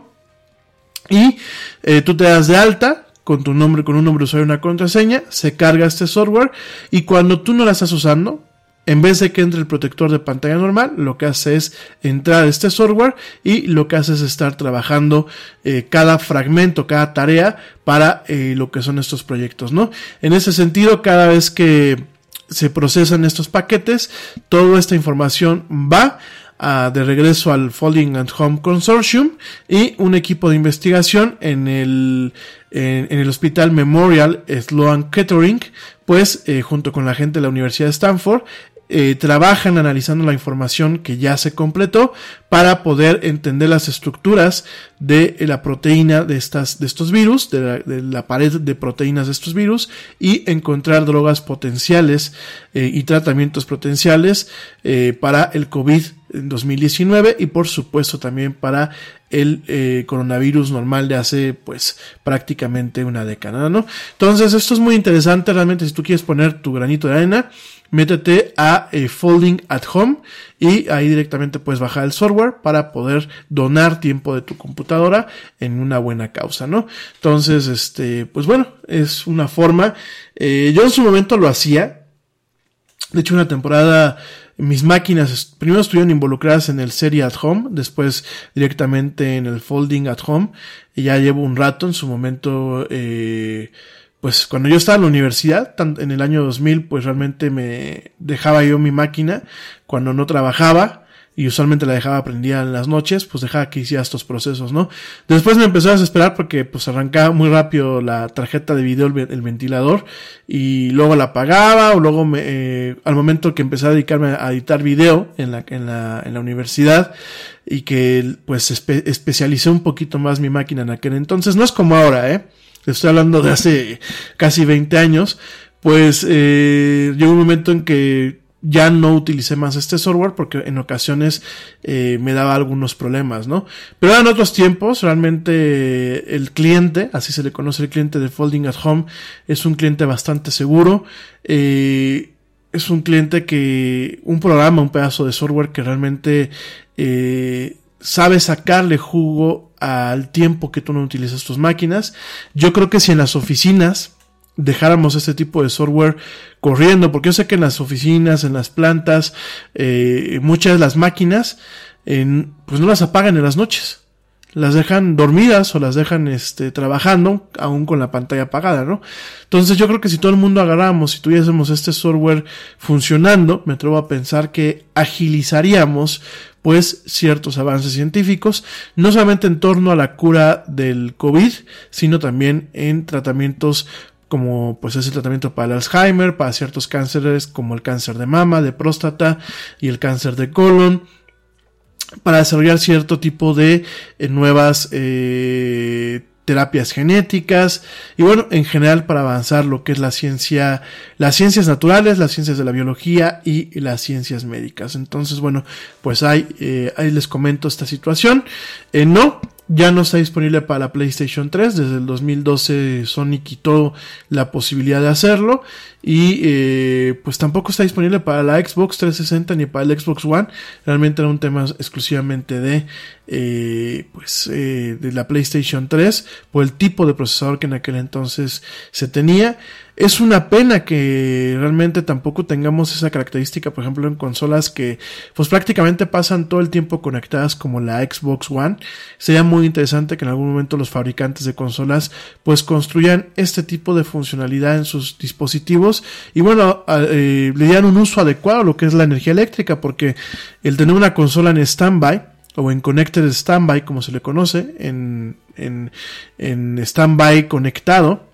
[1.09, 1.37] y
[1.83, 4.61] eh, tú te das de alta con tu nombre, con un nombre usuario y una
[4.61, 6.51] contraseña, se carga este software
[6.91, 8.43] y cuando tú no la estás usando,
[8.85, 12.45] en vez de que entre el protector de pantalla normal, lo que hace es entrar
[12.45, 15.27] este software y lo que hace es estar trabajando
[15.63, 19.89] eh, cada fragmento, cada tarea para eh, lo que son estos proyectos, ¿no?
[20.21, 22.03] En ese sentido, cada vez que
[22.49, 24.11] se procesan estos paquetes,
[24.49, 26.19] toda esta información va
[26.59, 29.31] a, de regreso al Folding at Home Consortium
[29.67, 32.33] y un equipo de investigación en el,
[32.71, 35.59] en el Hospital Memorial Sloan Kettering,
[36.05, 38.43] pues eh, junto con la gente de la Universidad de Stanford,
[38.89, 42.13] eh, trabajan analizando la información que ya se completó
[42.49, 44.65] para poder entender las estructuras
[44.99, 49.25] de la proteína de estas de estos virus, de la, de la pared de proteínas
[49.27, 52.33] de estos virus y encontrar drogas potenciales
[52.73, 54.49] eh, y tratamientos potenciales
[54.83, 58.91] eh, para el COVID en 2019 y por supuesto también para
[59.29, 63.85] el eh, coronavirus normal de hace pues prácticamente una década, ¿no?
[64.13, 67.49] Entonces esto es muy interesante realmente si tú quieres poner tu granito de arena,
[67.93, 70.17] métete a eh, Folding at Home
[70.59, 75.27] y ahí directamente puedes bajar el software para poder donar tiempo de tu computadora
[75.59, 76.87] en una buena causa, ¿no?
[77.15, 79.93] Entonces, este, pues bueno, es una forma.
[80.35, 82.07] Eh, yo en su momento lo hacía.
[83.11, 84.17] De hecho, una temporada
[84.57, 88.25] mis máquinas primero estuvieron involucradas en el Serie at Home, después
[88.55, 90.49] directamente en el Folding at Home,
[90.95, 93.71] y ya llevo un rato en su momento, eh,
[94.23, 98.63] pues cuando yo estaba en la universidad, en el año 2000, pues realmente me dejaba
[98.63, 99.43] yo mi máquina
[99.85, 101.03] cuando no trabajaba,
[101.35, 104.87] y usualmente la dejaba prendida en las noches, pues dejaba que hiciera estos procesos, ¿no?
[105.27, 109.41] Después me empezó a desesperar porque pues arrancaba muy rápido la tarjeta de video, el,
[109.41, 110.05] ventilador,
[110.47, 114.53] y luego la apagaba, o luego me, eh, al momento que empecé a dedicarme a
[114.53, 117.13] editar video en la, en la, en la universidad,
[117.65, 121.97] y que pues especialicé un poquito más mi máquina en aquel entonces, no es como
[121.97, 122.45] ahora, ¿eh?
[122.85, 123.99] Estoy hablando de hace
[124.37, 125.39] casi 20 años,
[125.79, 130.77] pues eh, llegó un momento en que ya no utilicé más este software porque en
[130.77, 131.43] ocasiones
[131.83, 133.65] eh, me daba algunos problemas, ¿no?
[133.99, 138.67] Pero en otros tiempos, realmente el cliente, así se le conoce el cliente de Folding
[138.67, 139.05] at Home,
[139.47, 141.03] es un cliente bastante seguro.
[141.43, 142.29] Eh,
[142.71, 146.49] es un cliente que, un programa, un pedazo de software que realmente
[146.97, 152.13] eh, sabe sacarle jugo al tiempo que tú no utilizas tus máquinas.
[152.53, 154.11] Yo creo que si en las oficinas
[154.55, 156.17] dejáramos este tipo de software
[156.59, 159.33] corriendo, porque yo sé que en las oficinas, en las plantas,
[159.73, 161.57] eh, muchas de las máquinas,
[162.05, 164.01] pues no las apagan en las noches.
[164.51, 169.01] Las dejan dormidas o las dejan este, trabajando, aún con la pantalla apagada, ¿no?
[169.45, 172.45] Entonces yo creo que si todo el mundo agarramos y tuviésemos este software
[172.77, 176.21] funcionando, me atrevo a pensar que agilizaríamos
[176.63, 178.63] pues ciertos avances científicos,
[178.95, 181.51] no solamente en torno a la cura del COVID,
[181.91, 183.85] sino también en tratamientos
[184.29, 188.25] como pues es el tratamiento para el Alzheimer, para ciertos cánceres como el cáncer de
[188.25, 189.37] mama, de próstata
[189.79, 191.03] y el cáncer de colon,
[192.23, 193.83] para desarrollar cierto tipo de
[194.17, 197.83] eh, nuevas eh, terapias genéticas
[198.17, 200.81] y bueno, en general para avanzar lo que es la ciencia,
[201.17, 204.95] las ciencias naturales, las ciencias de la biología y las ciencias médicas.
[204.95, 205.63] Entonces, bueno,
[206.01, 208.43] pues ahí, eh, ahí les comento esta situación.
[208.93, 211.75] no, ya no está disponible para la PlayStation 3.
[211.75, 213.93] Desde el 2012 Sony quitó
[214.29, 215.63] la posibilidad de hacerlo.
[216.05, 220.49] Y eh, pues tampoco está disponible para la Xbox 360 ni para el Xbox One.
[220.85, 222.85] Realmente era un tema exclusivamente de,
[223.25, 227.95] eh, pues, eh, de la PlayStation 3 por el tipo de procesador que en aquel
[227.95, 229.57] entonces se tenía.
[229.95, 234.97] Es una pena que realmente tampoco tengamos esa característica, por ejemplo, en consolas que
[235.35, 238.77] pues prácticamente pasan todo el tiempo conectadas como la Xbox One.
[239.19, 242.11] Sería muy interesante que en algún momento los fabricantes de consolas
[242.41, 245.92] pues construyan este tipo de funcionalidad en sus dispositivos
[246.33, 249.81] y bueno, eh, le dieran un uso adecuado a lo que es la energía eléctrica
[249.81, 250.15] porque
[250.63, 252.21] el tener una consola en standby
[252.55, 255.91] o en connected standby como se le conoce, en, en,
[256.37, 258.32] en standby conectado,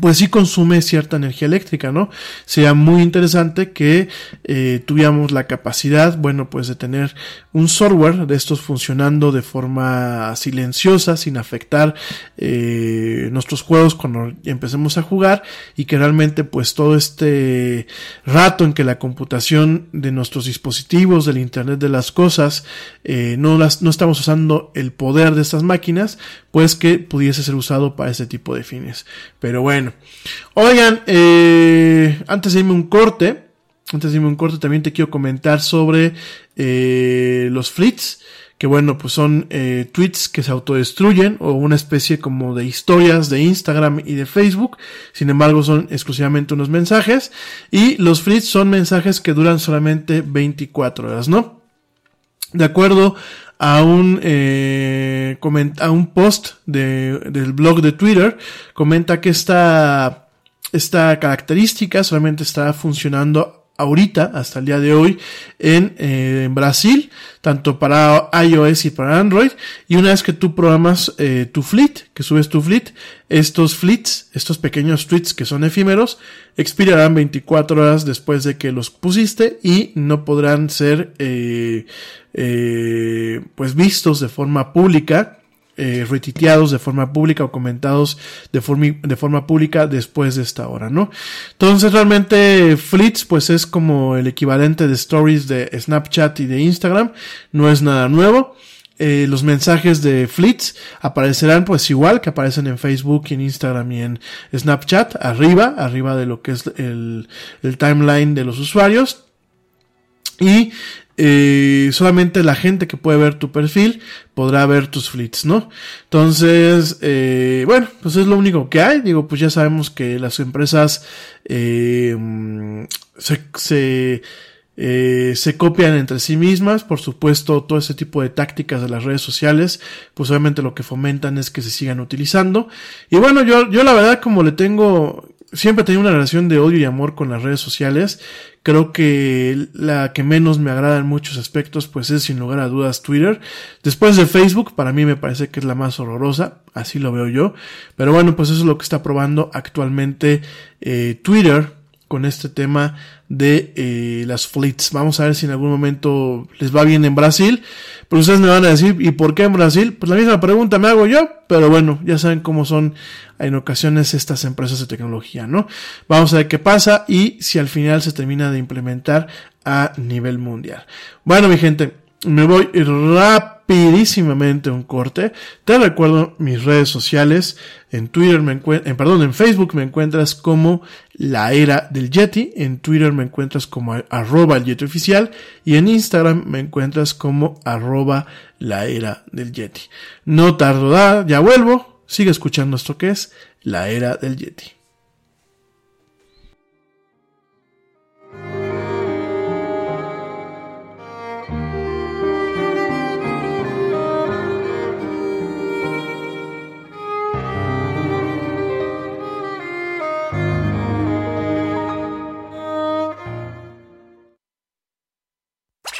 [0.00, 2.10] pues sí consume cierta energía eléctrica, ¿no?
[2.44, 4.08] Sería muy interesante que
[4.44, 7.14] eh, tuviéramos la capacidad, bueno, pues de tener
[7.52, 11.94] un software de estos funcionando de forma silenciosa, sin afectar
[12.36, 15.42] eh, nuestros juegos cuando empecemos a jugar
[15.76, 17.86] y que realmente pues todo este
[18.26, 22.64] rato en que la computación de nuestros dispositivos, del Internet de las cosas,
[23.04, 26.18] eh, no, las, no estamos usando el poder de estas máquinas,
[26.50, 29.06] pues que pudiese ser usado para ese tipo de fines.
[29.38, 29.83] Pero bueno,
[30.54, 33.44] Oigan, eh, antes de irme un corte,
[33.92, 36.14] antes de irme un corte también te quiero comentar sobre
[36.56, 38.20] eh, los flits,
[38.58, 43.28] que bueno, pues son eh, tweets que se autodestruyen o una especie como de historias
[43.28, 44.78] de Instagram y de Facebook,
[45.12, 47.32] sin embargo son exclusivamente unos mensajes
[47.70, 51.62] y los flits son mensajes que duran solamente 24 horas, ¿no?
[52.52, 53.16] De acuerdo
[53.64, 55.38] a un, eh,
[55.80, 58.36] a un post de, del blog de Twitter,
[58.74, 60.28] comenta que esta,
[60.70, 65.18] esta característica solamente está funcionando ahorita, hasta el día de hoy,
[65.58, 67.10] en, eh, en, Brasil,
[67.40, 69.50] tanto para iOS y para Android.
[69.88, 72.92] Y una vez que tú programas eh, tu fleet, que subes tu fleet,
[73.28, 76.18] estos fleets, estos pequeños tweets que son efímeros,
[76.56, 81.86] expirarán 24 horas después de que los pusiste y no podrán ser eh,
[82.32, 85.38] eh, pues vistos de forma pública
[85.76, 88.16] eh, retiteados de forma pública o comentados
[88.52, 91.10] de forma, de forma pública después de esta hora, ¿no?
[91.52, 97.12] Entonces realmente Flits pues es como el equivalente de stories de Snapchat y de Instagram,
[97.52, 98.54] no es nada nuevo.
[99.00, 104.02] Eh, los mensajes de Flits aparecerán pues igual que aparecen en Facebook, en Instagram y
[104.02, 104.20] en
[104.56, 107.28] Snapchat, arriba, arriba de lo que es el,
[107.64, 109.24] el timeline de los usuarios.
[110.38, 110.72] Y
[111.16, 114.00] eh, solamente la gente que puede ver tu perfil
[114.34, 115.68] podrá ver tus fleets, ¿no?
[116.04, 119.00] Entonces, eh, bueno, pues es lo único que hay.
[119.00, 121.06] Digo, pues ya sabemos que las empresas
[121.44, 122.16] eh,
[123.16, 124.22] se, se,
[124.76, 126.82] eh, se copian entre sí mismas.
[126.82, 129.80] Por supuesto, todo ese tipo de tácticas de las redes sociales,
[130.14, 132.68] pues obviamente lo que fomentan es que se sigan utilizando.
[133.10, 136.58] Y bueno, yo, yo la verdad como le tengo siempre he tenido una relación de
[136.58, 138.20] odio y amor con las redes sociales.
[138.62, 142.68] Creo que la que menos me agrada en muchos aspectos, pues es sin lugar a
[142.68, 143.40] dudas Twitter.
[143.82, 147.28] Después de Facebook, para mí me parece que es la más horrorosa, así lo veo
[147.28, 147.54] yo.
[147.96, 150.42] Pero bueno, pues eso es lo que está probando actualmente
[150.80, 151.83] eh, Twitter
[152.14, 152.94] con este tema
[153.28, 154.92] de eh, las fleets.
[154.92, 157.64] Vamos a ver si en algún momento les va bien en Brasil.
[158.08, 159.94] Pero ustedes me van a decir, ¿y por qué en Brasil?
[159.94, 162.94] Pues la misma pregunta me hago yo, pero bueno, ya saben cómo son
[163.40, 165.66] en ocasiones estas empresas de tecnología, ¿no?
[166.06, 169.26] Vamos a ver qué pasa y si al final se termina de implementar
[169.64, 170.86] a nivel mundial.
[171.24, 172.70] Bueno, mi gente, me voy
[173.66, 175.32] rapidísimamente un corte.
[175.64, 177.56] Te recuerdo mis redes sociales.
[177.90, 180.82] En Twitter me en, perdón, en Facebook me encuentras como
[181.14, 182.52] la era del Yeti.
[182.56, 185.30] En Twitter me encuentras como arroba el Yeti oficial.
[185.64, 188.26] Y en Instagram me encuentras como arroba
[188.58, 189.82] la era del Yeti.
[190.24, 192.02] No tardo, ya vuelvo.
[192.06, 194.72] Sigue escuchando esto que es la era del Yeti.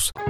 [0.00, 0.29] вопрос.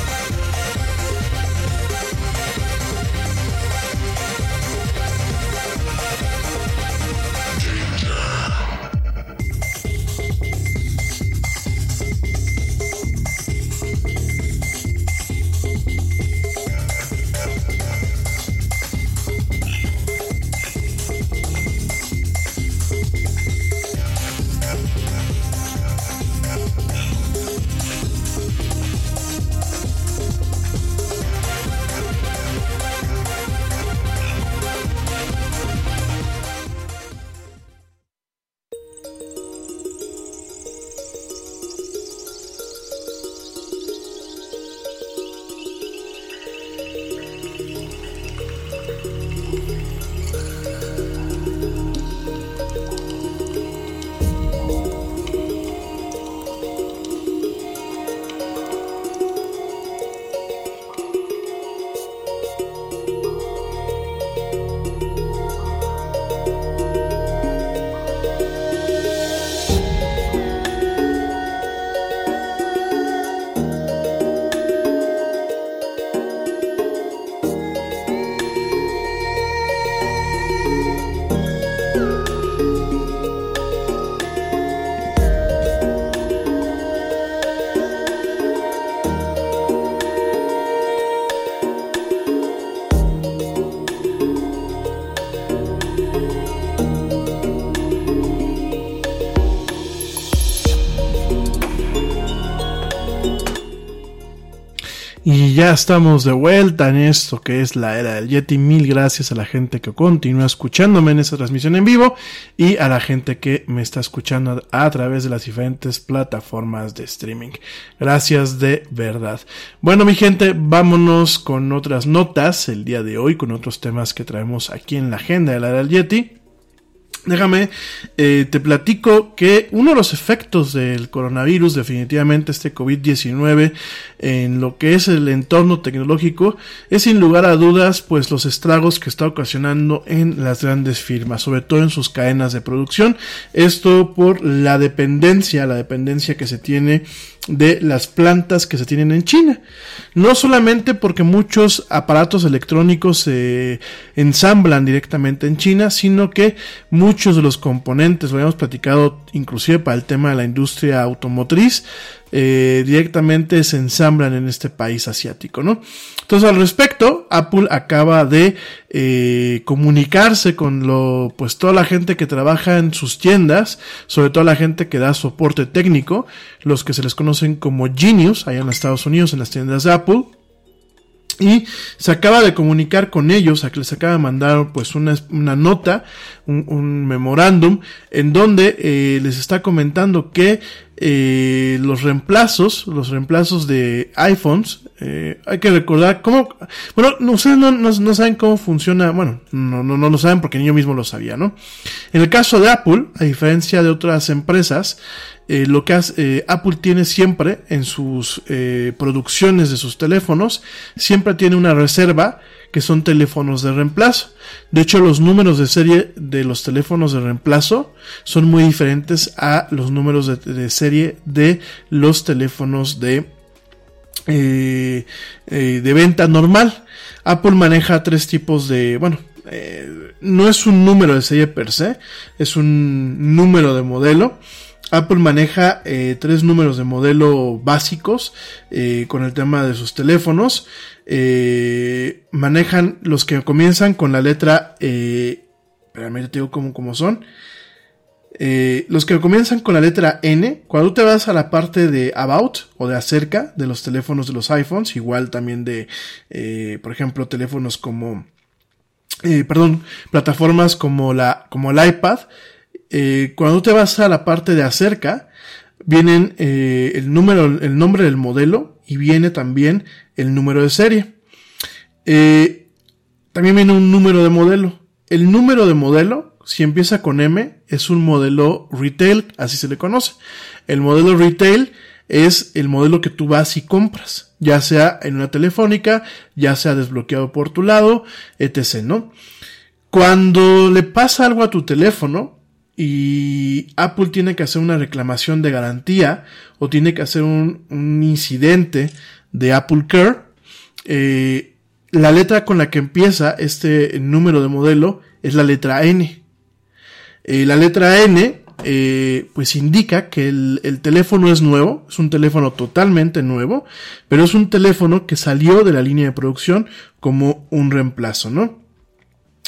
[105.73, 108.57] Estamos de vuelta en esto que es la era del Yeti.
[108.57, 112.15] Mil gracias a la gente que continúa escuchándome en esta transmisión en vivo
[112.57, 117.05] y a la gente que me está escuchando a través de las diferentes plataformas de
[117.05, 117.51] streaming.
[117.99, 119.39] Gracias de verdad.
[119.79, 124.25] Bueno, mi gente, vámonos con otras notas el día de hoy, con otros temas que
[124.25, 126.40] traemos aquí en la agenda de la era del Yeti.
[127.23, 127.69] Déjame,
[128.17, 133.73] eh, te platico que uno de los efectos del coronavirus, definitivamente este COVID-19,
[134.17, 136.57] en lo que es el entorno tecnológico,
[136.89, 141.43] es sin lugar a dudas, pues los estragos que está ocasionando en las grandes firmas,
[141.43, 143.17] sobre todo en sus cadenas de producción.
[143.53, 147.03] Esto por la dependencia, la dependencia que se tiene
[147.47, 149.59] de las plantas que se tienen en China.
[150.13, 153.79] No solamente porque muchos aparatos electrónicos se
[154.15, 156.55] ensamblan directamente en China, sino que
[156.91, 161.01] muy muchos de los componentes, lo habíamos platicado inclusive para el tema de la industria
[161.01, 161.83] automotriz,
[162.31, 165.81] eh, directamente se ensamblan en este país asiático, ¿no?
[166.21, 168.55] Entonces al respecto, Apple acaba de
[168.89, 174.45] eh, comunicarse con lo, pues toda la gente que trabaja en sus tiendas, sobre todo
[174.45, 176.27] la gente que da soporte técnico,
[176.61, 179.91] los que se les conocen como Genius, allá en Estados Unidos, en las tiendas de
[179.91, 180.23] Apple,
[181.41, 181.65] y
[181.97, 185.55] se acaba de comunicar con ellos, a que les acaba de mandar pues una, una
[185.55, 186.05] nota,
[186.45, 187.79] un, memorándum,
[188.11, 190.59] en donde eh, les está comentando que
[190.97, 196.47] eh, los reemplazos, los reemplazos de iPhones, eh, hay que recordar cómo,
[196.95, 200.41] bueno, no, ustedes no, no, no, saben cómo funciona, bueno, no, no, no lo saben
[200.41, 201.55] porque yo mismo lo sabía, ¿no?
[202.13, 204.99] En el caso de Apple, a diferencia de otras empresas,
[205.53, 210.63] eh, lo que hace, eh, Apple tiene siempre en sus eh, producciones de sus teléfonos,
[210.95, 212.39] siempre tiene una reserva
[212.71, 214.33] que son teléfonos de reemplazo.
[214.71, 217.93] De hecho, los números de serie de los teléfonos de reemplazo
[218.23, 223.25] son muy diferentes a los números de, serie de los teléfonos de,
[224.27, 226.85] de venta normal.
[227.25, 229.19] Apple maneja tres tipos de, bueno,
[230.21, 231.99] no es un número de serie per se,
[232.39, 234.39] es un número de modelo.
[234.91, 238.33] Apple maneja eh, tres números de modelo básicos
[238.69, 240.67] eh, con el tema de sus teléfonos.
[241.05, 245.45] Eh, manejan los que comienzan con la letra, eh,
[245.87, 247.25] espérame, te digo cómo, cómo son.
[248.43, 252.11] Eh, los que comienzan con la letra N, cuando te vas a la parte de
[252.15, 255.87] About o de acerca de los teléfonos de los iPhones, igual también de,
[256.29, 258.25] eh, por ejemplo, teléfonos como,
[259.23, 262.19] eh, perdón, plataformas como la, como el iPad,
[262.91, 265.29] eh, cuando te vas a la parte de acerca,
[265.85, 269.85] vienen eh, el número, el nombre del modelo y viene también
[270.15, 271.15] el número de serie.
[272.05, 272.69] Eh,
[273.31, 274.79] también viene un número de modelo.
[275.09, 279.77] El número de modelo, si empieza con M, es un modelo retail, así se le
[279.77, 280.13] conoce.
[280.67, 281.71] El modelo retail
[282.09, 286.03] es el modelo que tú vas y compras, ya sea en una telefónica,
[286.35, 288.03] ya sea desbloqueado por tu lado,
[288.37, 289.13] etc., ¿no?
[289.89, 292.40] Cuando le pasa algo a tu teléfono,
[292.83, 296.23] y Apple tiene que hacer una reclamación de garantía
[296.57, 298.89] o tiene que hacer un, incidente
[299.31, 300.17] de Apple Care,
[300.85, 301.53] eh,
[301.91, 306.23] la letra con la que empieza este número de modelo es la letra N.
[307.23, 312.09] Eh, la letra N eh, pues indica que el, el, teléfono es nuevo, es un
[312.09, 313.63] teléfono totalmente nuevo,
[314.07, 316.65] pero es un teléfono que salió de la línea de producción
[316.99, 318.59] como un reemplazo, ¿no?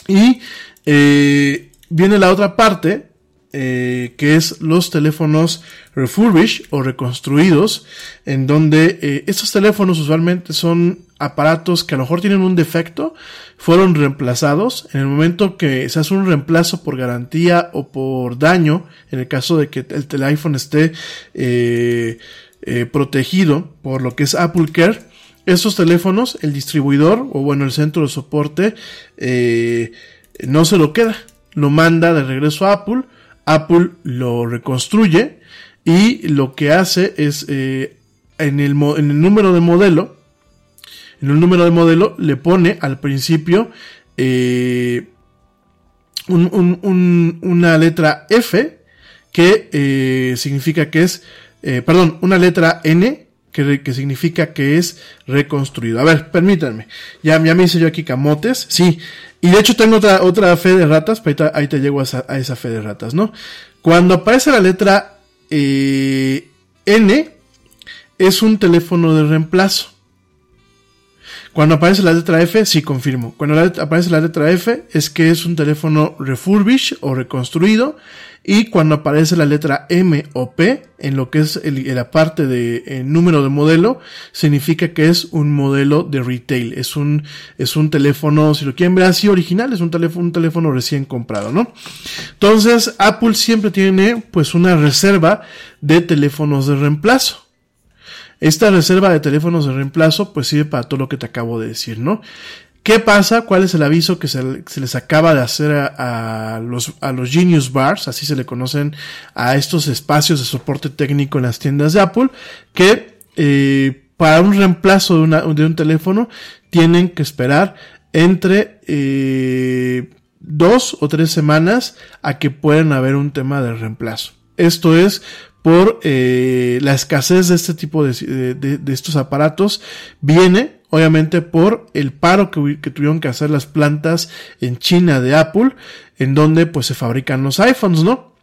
[0.08, 0.40] Y
[1.90, 3.13] viene la otra parte,
[3.54, 5.64] eh, que es los teléfonos
[5.96, 7.86] refurbished o reconstruidos,
[8.26, 13.14] en donde eh, estos teléfonos usualmente son aparatos que a lo mejor tienen un defecto,
[13.58, 14.90] fueron reemplazados.
[14.94, 19.28] En el momento que se hace un reemplazo por garantía o por daño, en el
[19.28, 20.92] caso de que el, el iPhone esté
[21.34, 22.18] eh,
[22.66, 25.00] eh, protegido por lo que es Apple Care,
[25.46, 28.76] estos teléfonos, el distribuidor o bueno, el centro de soporte,
[29.18, 29.92] eh,
[30.48, 31.18] no se lo queda,
[31.54, 33.04] lo manda de regreso a Apple,
[33.46, 35.40] Apple lo reconstruye
[35.86, 37.98] y lo que hace es eh,
[38.38, 40.16] en, el, número de modelo,
[41.22, 43.70] en el número de modelo le pone al principio
[44.18, 45.08] eh,
[46.28, 48.80] un, un, un, una letra F
[49.32, 51.24] que eh, significa que es,
[51.62, 56.00] perdón, una letra N que, significa que es reconstruido.
[56.00, 56.88] A ver, permítanme.
[57.22, 58.66] Ya, ya me hice yo aquí camotes.
[58.68, 59.00] Sí.
[59.40, 62.04] Y de hecho tengo otra, otra fe de ratas, pero ahí te, ahí llego a
[62.04, 63.32] esa, a esa, fe de ratas, ¿no?
[63.82, 66.50] Cuando aparece la letra eh,
[66.86, 67.32] N,
[68.18, 69.93] es un teléfono de reemplazo.
[71.54, 73.36] Cuando aparece la letra F, sí confirmo.
[73.38, 77.96] Cuando aparece la letra F, es que es un teléfono refurbished o reconstruido.
[78.46, 83.04] Y cuando aparece la letra M o P, en lo que es la parte de
[83.06, 84.00] número de modelo,
[84.34, 86.74] significa que es un modelo de retail.
[86.74, 87.24] Es un,
[87.58, 91.06] es un teléfono, si lo quieren ver así original, es un teléfono, un teléfono recién
[91.06, 91.72] comprado, ¿no?
[92.34, 95.44] Entonces, Apple siempre tiene, pues, una reserva
[95.80, 97.43] de teléfonos de reemplazo.
[98.40, 101.68] Esta reserva de teléfonos de reemplazo pues sirve para todo lo que te acabo de
[101.68, 102.22] decir, ¿no?
[102.84, 103.44] ¿Qué pasa?
[103.44, 107.72] ¿Cuál es el aviso que se, les acaba de hacer a, los, a los Genius
[107.72, 108.10] Bars?
[108.10, 108.94] Así se le conocen
[109.36, 112.28] a estos espacios de soporte técnico en las tiendas de Apple,
[112.74, 116.28] que eh, para un reemplazo de, de un teléfono
[116.70, 117.76] tienen que esperar
[118.12, 120.10] entre eh,
[120.42, 124.34] dos o tres semanas a que puedan haber un tema de reemplazo.
[124.58, 125.24] Esto es
[125.64, 128.14] por eh, la escasez de este tipo de,
[128.54, 129.82] de, de, estos aparatos
[130.22, 134.30] viene obviamente por el paro que, tuvieron que hacer las plantas
[134.62, 135.72] en China de Apple,
[136.20, 138.36] en donde pues se fabrican los iPhones, ¿no?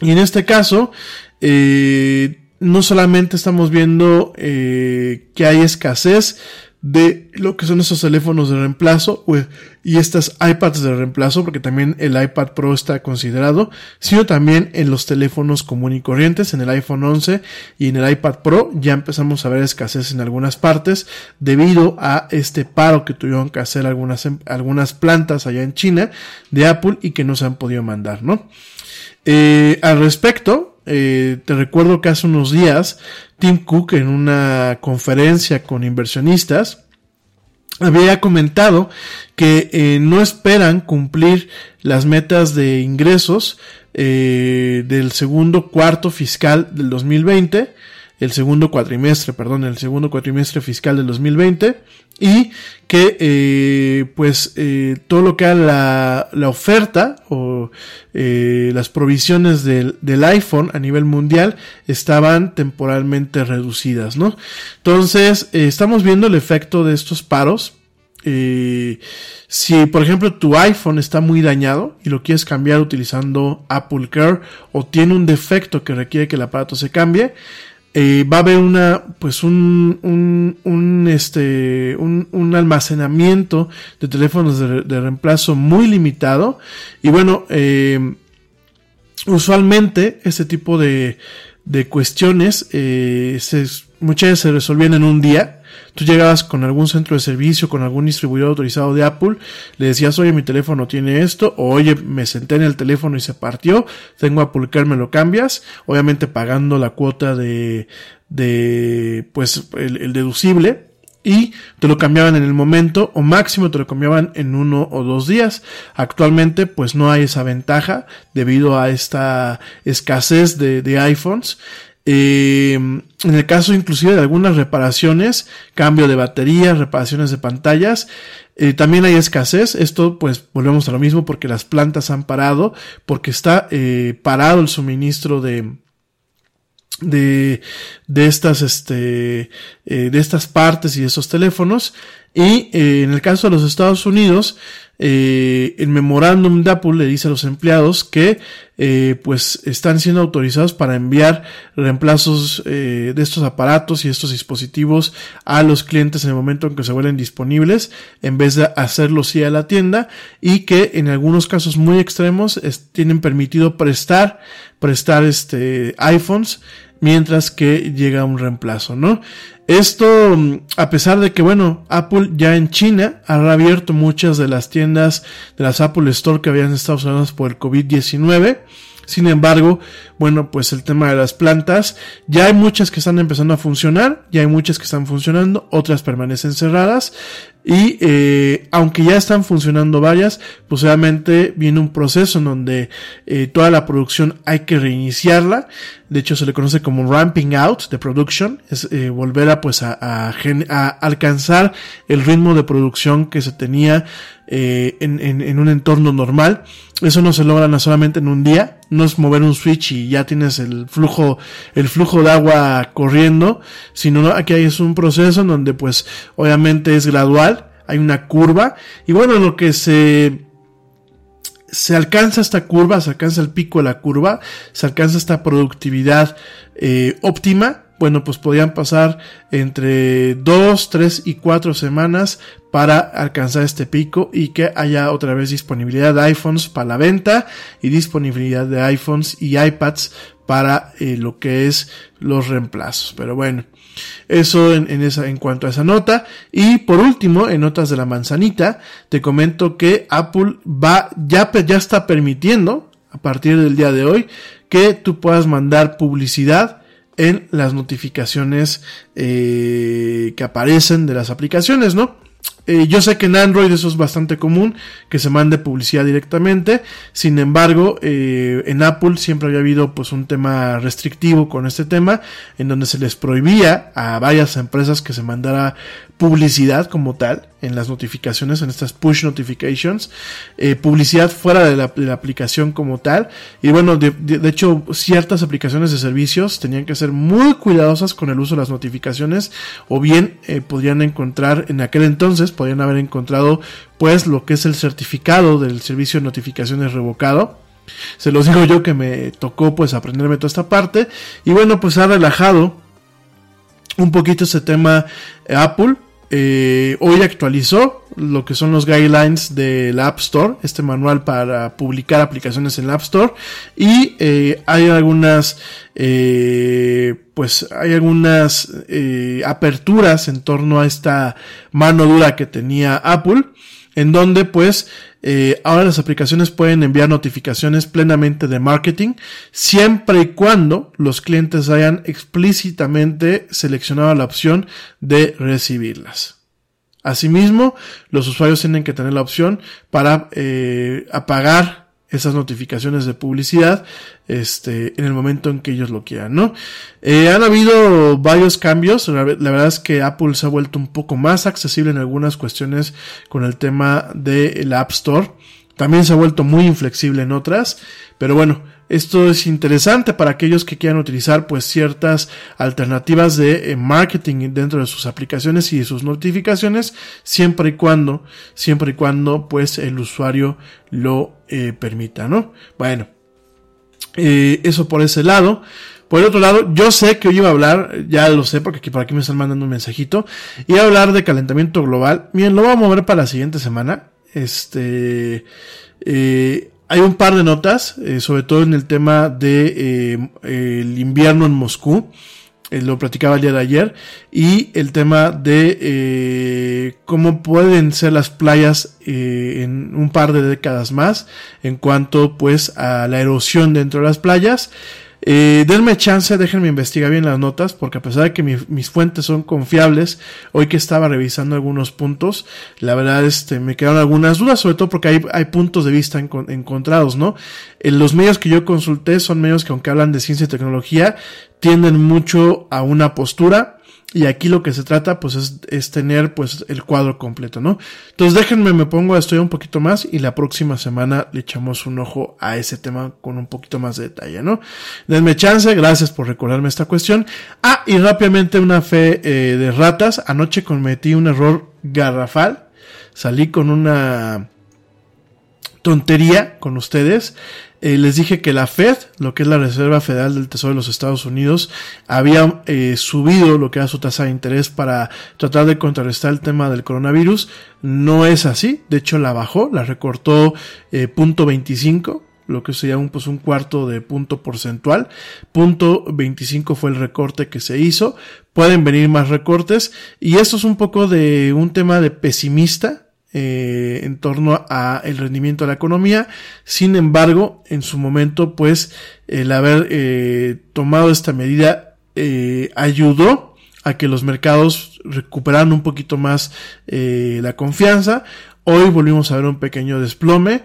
[0.00, 0.90] Y en este caso,
[1.42, 6.40] eh, no solamente estamos viendo eh, que hay escasez
[6.86, 9.24] de lo que son esos teléfonos de reemplazo
[9.82, 14.88] y estas iPads de reemplazo, porque también el iPad Pro está considerado, sino también en
[14.88, 17.42] los teléfonos común y corrientes, en el iPhone 11
[17.76, 21.08] y en el iPad Pro ya empezamos a ver escasez en algunas partes
[21.40, 26.12] debido a este paro que tuvieron que hacer algunas, algunas plantas allá en China
[26.52, 28.48] de Apple y que no se han podido mandar, ¿no?
[29.24, 32.98] Eh, al respecto, eh, te recuerdo que hace unos días
[33.38, 36.84] Tim Cook en una conferencia con inversionistas
[37.80, 38.88] había comentado
[39.34, 41.50] que eh, no esperan cumplir
[41.82, 43.58] las metas de ingresos
[43.92, 47.74] eh, del segundo cuarto fiscal del 2020
[48.18, 51.76] el segundo cuatrimestre, perdón, el segundo cuatrimestre fiscal del 2020
[52.18, 52.50] y
[52.86, 57.70] que eh, pues eh, todo lo que era la, la oferta o
[58.14, 61.56] eh, las provisiones del, del, iPhone a nivel mundial
[61.86, 64.34] estaban temporalmente reducidas, ¿no?
[64.78, 67.74] Entonces estamos viendo el efecto de estos paros.
[69.48, 74.40] si por ejemplo tu iPhone está muy dañado y lo quieres cambiar utilizando Apple Care
[74.72, 77.34] o tiene un defecto que requiere que el aparato se cambie,
[77.98, 84.58] eh, va a haber una, pues un, un, un este, un, un, almacenamiento de teléfonos
[84.58, 86.58] de, reemplazo muy limitado.
[87.02, 88.16] Y bueno, eh,
[89.24, 91.16] usualmente este tipo de,
[91.64, 93.64] de cuestiones eh, se,
[94.00, 95.55] muchas veces se resolvían en un día.
[95.96, 99.38] Tú llegabas con algún centro de servicio, con algún distribuidor autorizado de Apple,
[99.78, 103.20] le decías, oye, mi teléfono tiene esto, o oye, me senté en el teléfono y
[103.20, 103.86] se partió,
[104.18, 107.88] tengo Apple Care, me lo cambias, obviamente pagando la cuota de,
[108.28, 110.86] de, pues, el, el deducible,
[111.26, 115.02] y te lo cambiaban en el momento o máximo te lo cambiaban en uno o
[115.02, 115.64] dos días.
[115.96, 121.58] Actualmente pues no hay esa ventaja debido a esta escasez de, de iPhones.
[122.08, 128.06] Eh, en el caso inclusive de algunas reparaciones, cambio de baterías, reparaciones de pantallas,
[128.54, 129.74] eh, también hay escasez.
[129.74, 134.60] Esto pues volvemos a lo mismo porque las plantas han parado, porque está eh, parado
[134.60, 135.78] el suministro de,
[137.00, 137.60] de,
[138.06, 139.50] de estas, este,
[139.84, 141.92] de estas partes y de esos teléfonos.
[142.34, 144.58] Y en el caso de los Estados Unidos,
[144.98, 148.38] el memorándum de Apple le dice a los empleados que
[148.78, 151.44] eh, pues están siendo autorizados para enviar
[151.76, 155.14] reemplazos eh, de estos aparatos y estos dispositivos
[155.44, 159.24] a los clientes en el momento en que se vuelven disponibles en vez de hacerlo
[159.24, 160.08] sí a la tienda
[160.40, 162.60] y que en algunos casos muy extremos
[162.92, 164.40] tienen permitido prestar
[164.78, 166.60] prestar este iPhones
[167.00, 169.20] mientras que llega un reemplazo, ¿no?
[169.66, 170.36] Esto,
[170.76, 175.24] a pesar de que, bueno, Apple ya en China ha reabierto muchas de las tiendas
[175.56, 178.60] de las Apple Store que habían estado cerradas por el COVID-19,
[179.06, 179.80] sin embargo,
[180.18, 181.96] bueno, pues el tema de las plantas,
[182.26, 186.02] ya hay muchas que están empezando a funcionar, ya hay muchas que están funcionando, otras
[186.02, 187.12] permanecen cerradas
[187.68, 190.38] y eh, aunque ya están funcionando varias,
[190.68, 192.90] pues obviamente viene un proceso en donde
[193.26, 195.66] eh, toda la producción hay que reiniciarla.
[196.08, 199.82] De hecho, se le conoce como ramping out de production, es eh, volver a pues
[199.82, 200.32] a, a,
[200.68, 201.72] a, alcanzar
[202.06, 204.04] el ritmo de producción que se tenía
[204.46, 206.62] eh, en, en, en, un entorno normal.
[207.02, 210.24] Eso no se logra solamente en un día, no es mover un switch y ya
[210.24, 211.36] tienes el flujo,
[211.74, 213.60] el flujo de agua corriendo,
[213.92, 216.06] sino aquí es un proceso en donde pues
[216.36, 217.55] obviamente es gradual,
[217.86, 218.74] hay una curva
[219.06, 220.46] y bueno, lo que se
[221.68, 224.40] se alcanza esta curva, se alcanza el pico de la curva,
[224.72, 226.36] se alcanza esta productividad
[226.76, 229.18] eh, óptima, bueno, pues podían pasar
[229.50, 235.50] entre dos, tres y cuatro semanas para alcanzar este pico y que haya otra vez
[235.50, 237.46] disponibilidad de iPhones para la venta
[237.80, 240.12] y disponibilidad de iPhones y iPads
[240.46, 243.14] para eh, lo que es los reemplazos.
[243.16, 243.64] Pero bueno,
[244.28, 246.26] eso en, en, esa, en cuanto a esa nota.
[246.52, 251.76] Y por último, en notas de la manzanita, te comento que Apple va, ya, ya
[251.76, 254.26] está permitiendo, a partir del día de hoy,
[254.68, 256.82] que tú puedas mandar publicidad
[257.16, 258.82] en las notificaciones
[259.14, 262.25] eh, que aparecen de las aplicaciones, ¿no?
[262.66, 264.74] Eh, yo sé que en Android eso es bastante común,
[265.08, 266.82] que se mande publicidad directamente.
[267.12, 272.20] Sin embargo, eh, en Apple siempre había habido pues un tema restrictivo con este tema,
[272.58, 275.74] en donde se les prohibía a varias empresas que se mandara
[276.16, 277.48] publicidad como tal.
[277.62, 280.10] en las notificaciones, en estas push notifications,
[280.56, 283.28] eh, publicidad fuera de la, aplicación como tal.
[283.60, 288.38] Y bueno, de, hecho, ciertas aplicaciones de servicios tenían que ser muy cuidadosas con el
[288.38, 289.50] uso de las notificaciones,
[289.88, 293.60] o bien eh, podrían encontrar, en aquel entonces, podrían haber encontrado,
[293.98, 297.58] pues, lo que es el certificado del servicio de notificaciones revocado.
[298.16, 301.08] Se los digo yo que me tocó, pues, aprenderme toda esta parte.
[301.44, 302.76] Y bueno, pues ha relajado
[303.96, 305.06] un poquito ese tema
[305.48, 305.96] Apple
[306.30, 312.20] eh, hoy actualizó lo que son los guidelines del App Store, este manual para publicar
[312.20, 313.34] aplicaciones en el App Store.
[313.76, 315.58] Y eh, hay algunas
[315.94, 321.36] eh, pues hay algunas eh, aperturas en torno a esta
[321.70, 323.44] mano dura que tenía Apple
[323.94, 324.88] en donde pues
[325.28, 329.14] eh, ahora las aplicaciones pueden enviar notificaciones plenamente de marketing
[329.50, 334.68] siempre y cuando los clientes hayan explícitamente seleccionado la opción
[335.00, 336.36] de recibirlas.
[337.02, 337.74] Asimismo,
[338.10, 339.58] los usuarios tienen que tener la opción
[339.90, 343.84] para eh, apagar esas notificaciones de publicidad
[344.28, 346.54] este en el momento en que ellos lo quieran no
[347.02, 349.06] eh, han habido varios cambios.
[349.08, 352.94] La, verdad es que Apple se ha vuelto un poco más accesible en algunas cuestiones
[353.28, 355.30] con el tema del App Store.
[355.76, 357.78] También se ha vuelto muy inflexible en otras.
[358.18, 363.76] Pero bueno esto es interesante para aquellos que quieran utilizar pues ciertas alternativas de eh,
[363.76, 366.94] marketing dentro de sus aplicaciones y sus notificaciones
[367.24, 368.22] siempre y cuando
[368.54, 370.56] siempre y cuando pues el usuario
[370.90, 372.52] lo eh, permita, ¿no?
[372.78, 373.08] Bueno,
[374.16, 375.62] eh, eso por ese lado.
[376.08, 378.78] Por el otro lado, yo sé que hoy iba a hablar, ya lo sé porque
[378.78, 380.24] aquí por aquí me están mandando un mensajito,
[380.68, 382.30] iba a hablar de calentamiento global.
[382.32, 384.10] Miren, lo voy a mover para la siguiente semana.
[384.32, 385.44] Este,
[386.00, 391.52] eh, hay un par de notas, sobre todo en el tema de el invierno en
[391.52, 392.08] Moscú.
[392.70, 393.94] Eh, lo platicaba el día de ayer.
[394.32, 400.42] Y el tema de eh, cómo pueden ser las playas eh, en un par de
[400.42, 401.26] décadas más.
[401.62, 404.70] En cuanto pues a la erosión dentro de las playas.
[405.28, 408.90] Eh, denme chance, déjenme investigar bien las notas, porque a pesar de que mi, mis
[408.90, 410.20] fuentes son confiables,
[410.52, 412.46] hoy que estaba revisando algunos puntos,
[412.78, 416.20] la verdad este, me quedaron algunas dudas, sobre todo porque hay, hay puntos de vista
[416.20, 417.34] en, encontrados, ¿no?
[417.80, 421.16] En los medios que yo consulté son medios que aunque hablan de ciencia y tecnología,
[421.60, 423.76] tienden mucho a una postura,
[424.16, 427.78] y aquí lo que se trata, pues, es, es, tener, pues, el cuadro completo, ¿no?
[428.12, 431.84] Entonces déjenme, me pongo a estudiar un poquito más y la próxima semana le echamos
[431.84, 434.60] un ojo a ese tema con un poquito más de detalle, ¿no?
[435.06, 437.26] Denme chance, gracias por recordarme esta cuestión.
[437.62, 440.22] Ah, y rápidamente una fe eh, de ratas.
[440.26, 442.68] Anoche cometí un error garrafal.
[443.12, 444.48] Salí con una
[445.82, 447.36] tontería con ustedes.
[447.86, 450.74] Eh, les dije que la Fed, lo que es la Reserva Federal del Tesoro de
[450.74, 451.70] los Estados Unidos,
[452.08, 456.40] había eh, subido lo que era su tasa de interés para tratar de contrarrestar el
[456.40, 457.48] tema del coronavirus.
[457.82, 460.52] No es así, de hecho la bajó, la recortó
[460.90, 465.08] eh, punto 25 lo que sería un, pues un cuarto de punto porcentual.
[465.52, 468.16] Punto 25 fue el recorte que se hizo.
[468.52, 469.92] Pueden venir más recortes.
[470.18, 473.05] Y esto es un poco de un tema de pesimista
[473.38, 476.26] eh, en torno a el rendimiento de la economía.
[476.64, 478.94] Sin embargo, en su momento, pues,
[479.28, 486.16] el haber eh, tomado esta medida eh, ayudó a que los mercados recuperaran un poquito
[486.16, 486.50] más
[486.86, 488.24] la confianza.
[488.64, 490.62] Hoy volvimos a ver un pequeño desplome.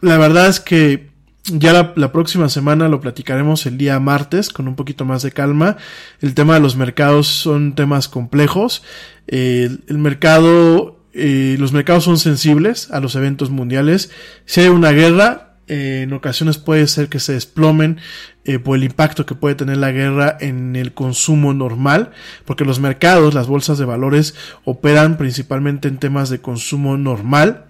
[0.00, 1.09] La verdad es que
[1.44, 5.76] ya la, próxima semana lo platicaremos el día martes con un poquito más de calma.
[6.20, 8.82] El tema de los mercados son temas complejos.
[9.26, 14.10] El mercado, eh, los mercados son sensibles a los eventos mundiales.
[14.44, 17.98] Si hay una guerra, eh, en ocasiones puede ser que se desplomen
[18.44, 22.10] eh, por el impacto que puede tener la guerra en el consumo normal,
[22.44, 24.34] porque los mercados, las bolsas de valores
[24.64, 27.69] operan principalmente en temas de consumo normal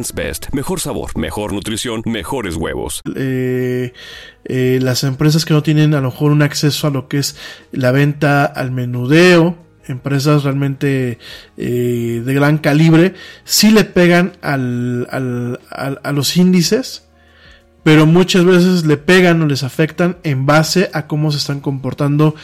[0.13, 0.47] Best.
[0.53, 3.01] Mejor sabor, mejor nutrición, mejores huevos.
[3.15, 3.93] Eh,
[4.45, 7.35] eh, las empresas que no tienen a lo mejor un acceso a lo que es
[7.71, 11.19] la venta al menudeo, empresas realmente
[11.57, 15.07] eh, de gran calibre, sí le pegan al,
[15.69, 17.07] a los índices,
[17.83, 22.35] pero muchas veces le pegan o les afectan en base a cómo se están comportando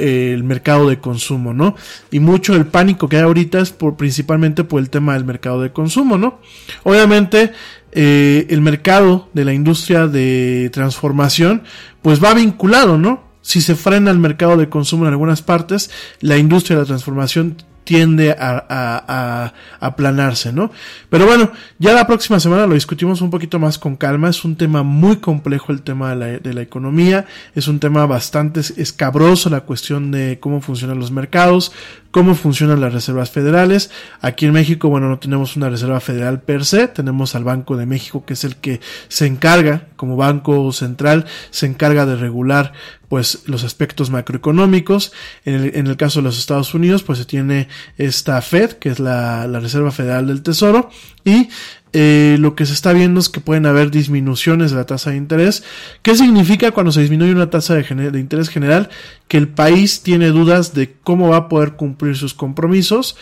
[0.00, 1.76] eh, el mercado de consumo, ¿no?
[2.10, 5.60] Y mucho el pánico que hay ahorita es por, principalmente por el tema del mercado
[5.60, 6.40] de consumo, ¿no?
[6.84, 7.52] Obviamente,
[7.92, 11.62] eh, el mercado de la industria de transformación,
[12.02, 13.24] pues va vinculado, ¿no?
[13.42, 15.90] Si se frena el mercado de consumo en algunas partes,
[16.20, 17.56] la industria de la transformación
[17.90, 20.70] tiende a, aplanarse, ¿no?
[21.08, 24.28] Pero bueno, ya la próxima semana lo discutimos un poquito más con calma.
[24.28, 27.26] Es un tema muy complejo el tema de la, de la economía.
[27.56, 31.72] Es un tema bastante escabroso la cuestión de cómo funcionan los mercados,
[32.10, 33.90] cómo funcionan las reservas federales.
[34.20, 37.86] Aquí en México, bueno, no tenemos una reserva federal per se, tenemos al Banco de
[37.86, 42.72] México que es el que se encarga, como banco central, se encarga de regular
[43.08, 45.12] pues los aspectos macroeconómicos.
[45.44, 48.88] En el, en el caso de los Estados Unidos, pues se tiene esta Fed, que
[48.88, 50.90] es la, la Reserva Federal del Tesoro,
[51.24, 51.48] y
[51.92, 55.16] eh, lo que se está viendo es que pueden haber disminuciones de la tasa de
[55.16, 55.64] interés.
[56.02, 58.90] ¿Qué significa cuando se disminuye una tasa de, interés general?
[59.26, 63.16] Que el país tiene dudas de cómo va a poder cumplir sus compromisos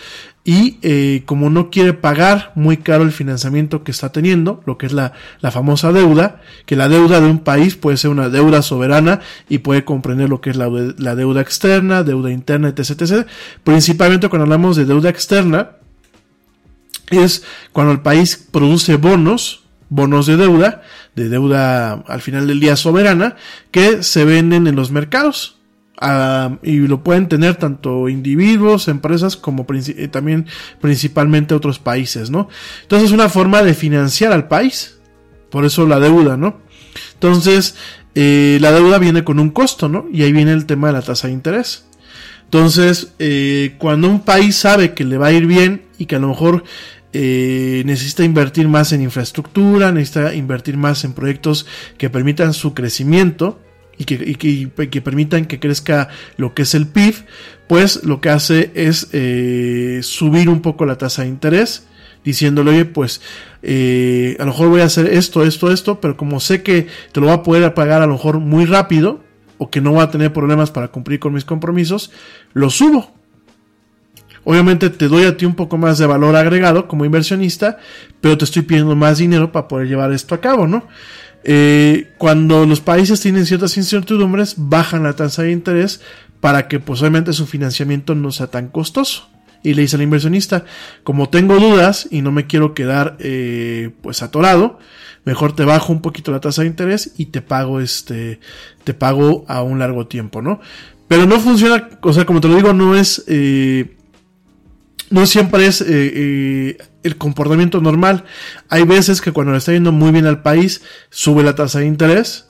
[0.45, 4.87] y eh, como no quiere pagar muy caro el financiamiento que está teniendo, lo que
[4.87, 5.13] es la,
[5.51, 9.85] famosa deuda, que la deuda de un país puede ser una deuda soberana y puede
[9.85, 13.27] comprender lo que es la, la deuda externa, deuda interna, etc, etc.
[13.65, 15.78] Principalmente cuando hablamos de deuda externa,
[17.11, 20.83] es cuando el país produce bonos, bonos de deuda,
[21.15, 23.37] de deuda al final del día soberana,
[23.71, 25.57] que se venden en los mercados.
[26.01, 30.47] Uh, y lo pueden tener tanto individuos, empresas, como princi también
[30.81, 32.49] principalmente otros países, ¿no?
[32.83, 34.99] Entonces es una forma de financiar al país.
[35.51, 36.61] Por eso la deuda, ¿no?
[37.15, 37.75] Entonces,
[38.15, 40.07] eh, la deuda viene con un costo, ¿no?
[40.13, 41.87] Y ahí viene el tema de la tasa de interés.
[42.45, 46.19] Entonces, eh, cuando un país sabe que le va a ir bien y que a
[46.19, 46.65] lo mejor
[47.13, 53.59] eh, necesita invertir más en infraestructura, necesita invertir más en proyectos que permitan su crecimiento
[53.97, 57.15] y que, que permitan que crezca lo que es el PIB,
[57.67, 61.87] pues lo que hace es eh, subir un poco la tasa de interés,
[62.25, 63.21] diciéndole, oye, pues
[63.63, 67.21] eh, a lo mejor voy a hacer esto, esto, esto, pero como sé que te
[67.21, 69.25] lo va a poder pagar a lo mejor muy rápido,
[69.59, 72.13] o que no va a tener problemas para cumplir con mis compromisos,
[72.53, 73.18] lo subo.
[74.51, 77.77] Obviamente te doy a ti un poco más de valor agregado como inversionista,
[78.23, 80.89] pero te estoy pidiendo más dinero para poder llevar esto a cabo, ¿no?
[81.45, 86.01] Eh, cuando los países tienen ciertas incertidumbres, bajan la tasa de interés
[86.41, 89.29] para que pues obviamente su financiamiento no sea tan costoso.
[89.63, 90.65] Y le dice al inversionista,
[91.05, 94.79] como tengo dudas y no me quiero quedar eh, pues atorado,
[95.27, 98.41] mejor te bajo un poquito la tasa de interés y te pago este,
[98.85, 100.59] te pago a un largo tiempo, ¿no?
[101.07, 103.98] Pero no funciona, o sea, como te lo digo, no es, eh,
[105.11, 108.25] no siempre es eh, eh, el comportamiento normal.
[108.69, 111.87] Hay veces que cuando le está yendo muy bien al país, sube la tasa de
[111.87, 112.49] interés.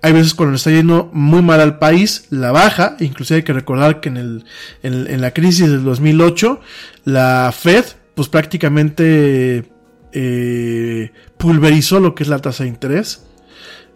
[0.00, 2.96] Hay veces cuando le está yendo muy mal al país, la baja.
[3.00, 4.44] Inclusive hay que recordar que en, el,
[4.82, 6.60] en, la crisis del 2008,
[7.04, 9.70] la Fed, pues prácticamente
[10.12, 13.24] eh, pulverizó lo que es la tasa de interés.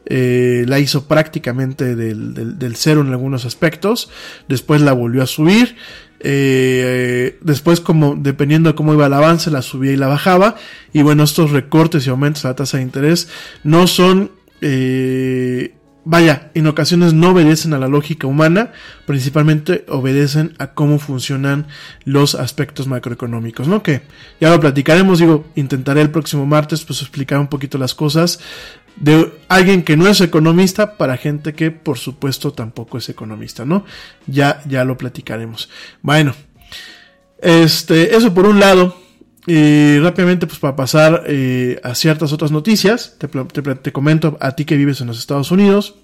[0.05, 4.11] La hizo prácticamente del, del, cero en algunos aspectos.
[4.49, 5.77] Después la volvió a subir.
[6.25, 10.55] Eh, después, como dependiendo de cómo iba el avance, la subía y la bajaba.
[10.93, 13.29] Y bueno, estos recortes y aumentos a la tasa de interés
[13.65, 18.71] no son, eh, vaya, en ocasiones no obedecen a la lógica humana,
[19.05, 21.67] principalmente obedecen a cómo funcionan
[22.05, 23.83] los aspectos macroeconómicos, ¿no?
[23.83, 24.03] Que
[24.41, 28.39] ya lo platicaremos, digo, intentaré el próximo martes pues explicar un poquito las cosas
[28.97, 33.85] de alguien que no es economista para gente que por supuesto tampoco es economista, ¿no?
[34.27, 35.69] Ya, ya lo platicaremos.
[36.03, 36.35] Bueno,
[37.41, 38.97] este, eso por un lado.
[39.45, 44.53] Y rápidamente, pues para pasar eh, a ciertas otras noticias, te, te, te, comento a
[44.53, 45.97] ti que vives en los Estados Unidos,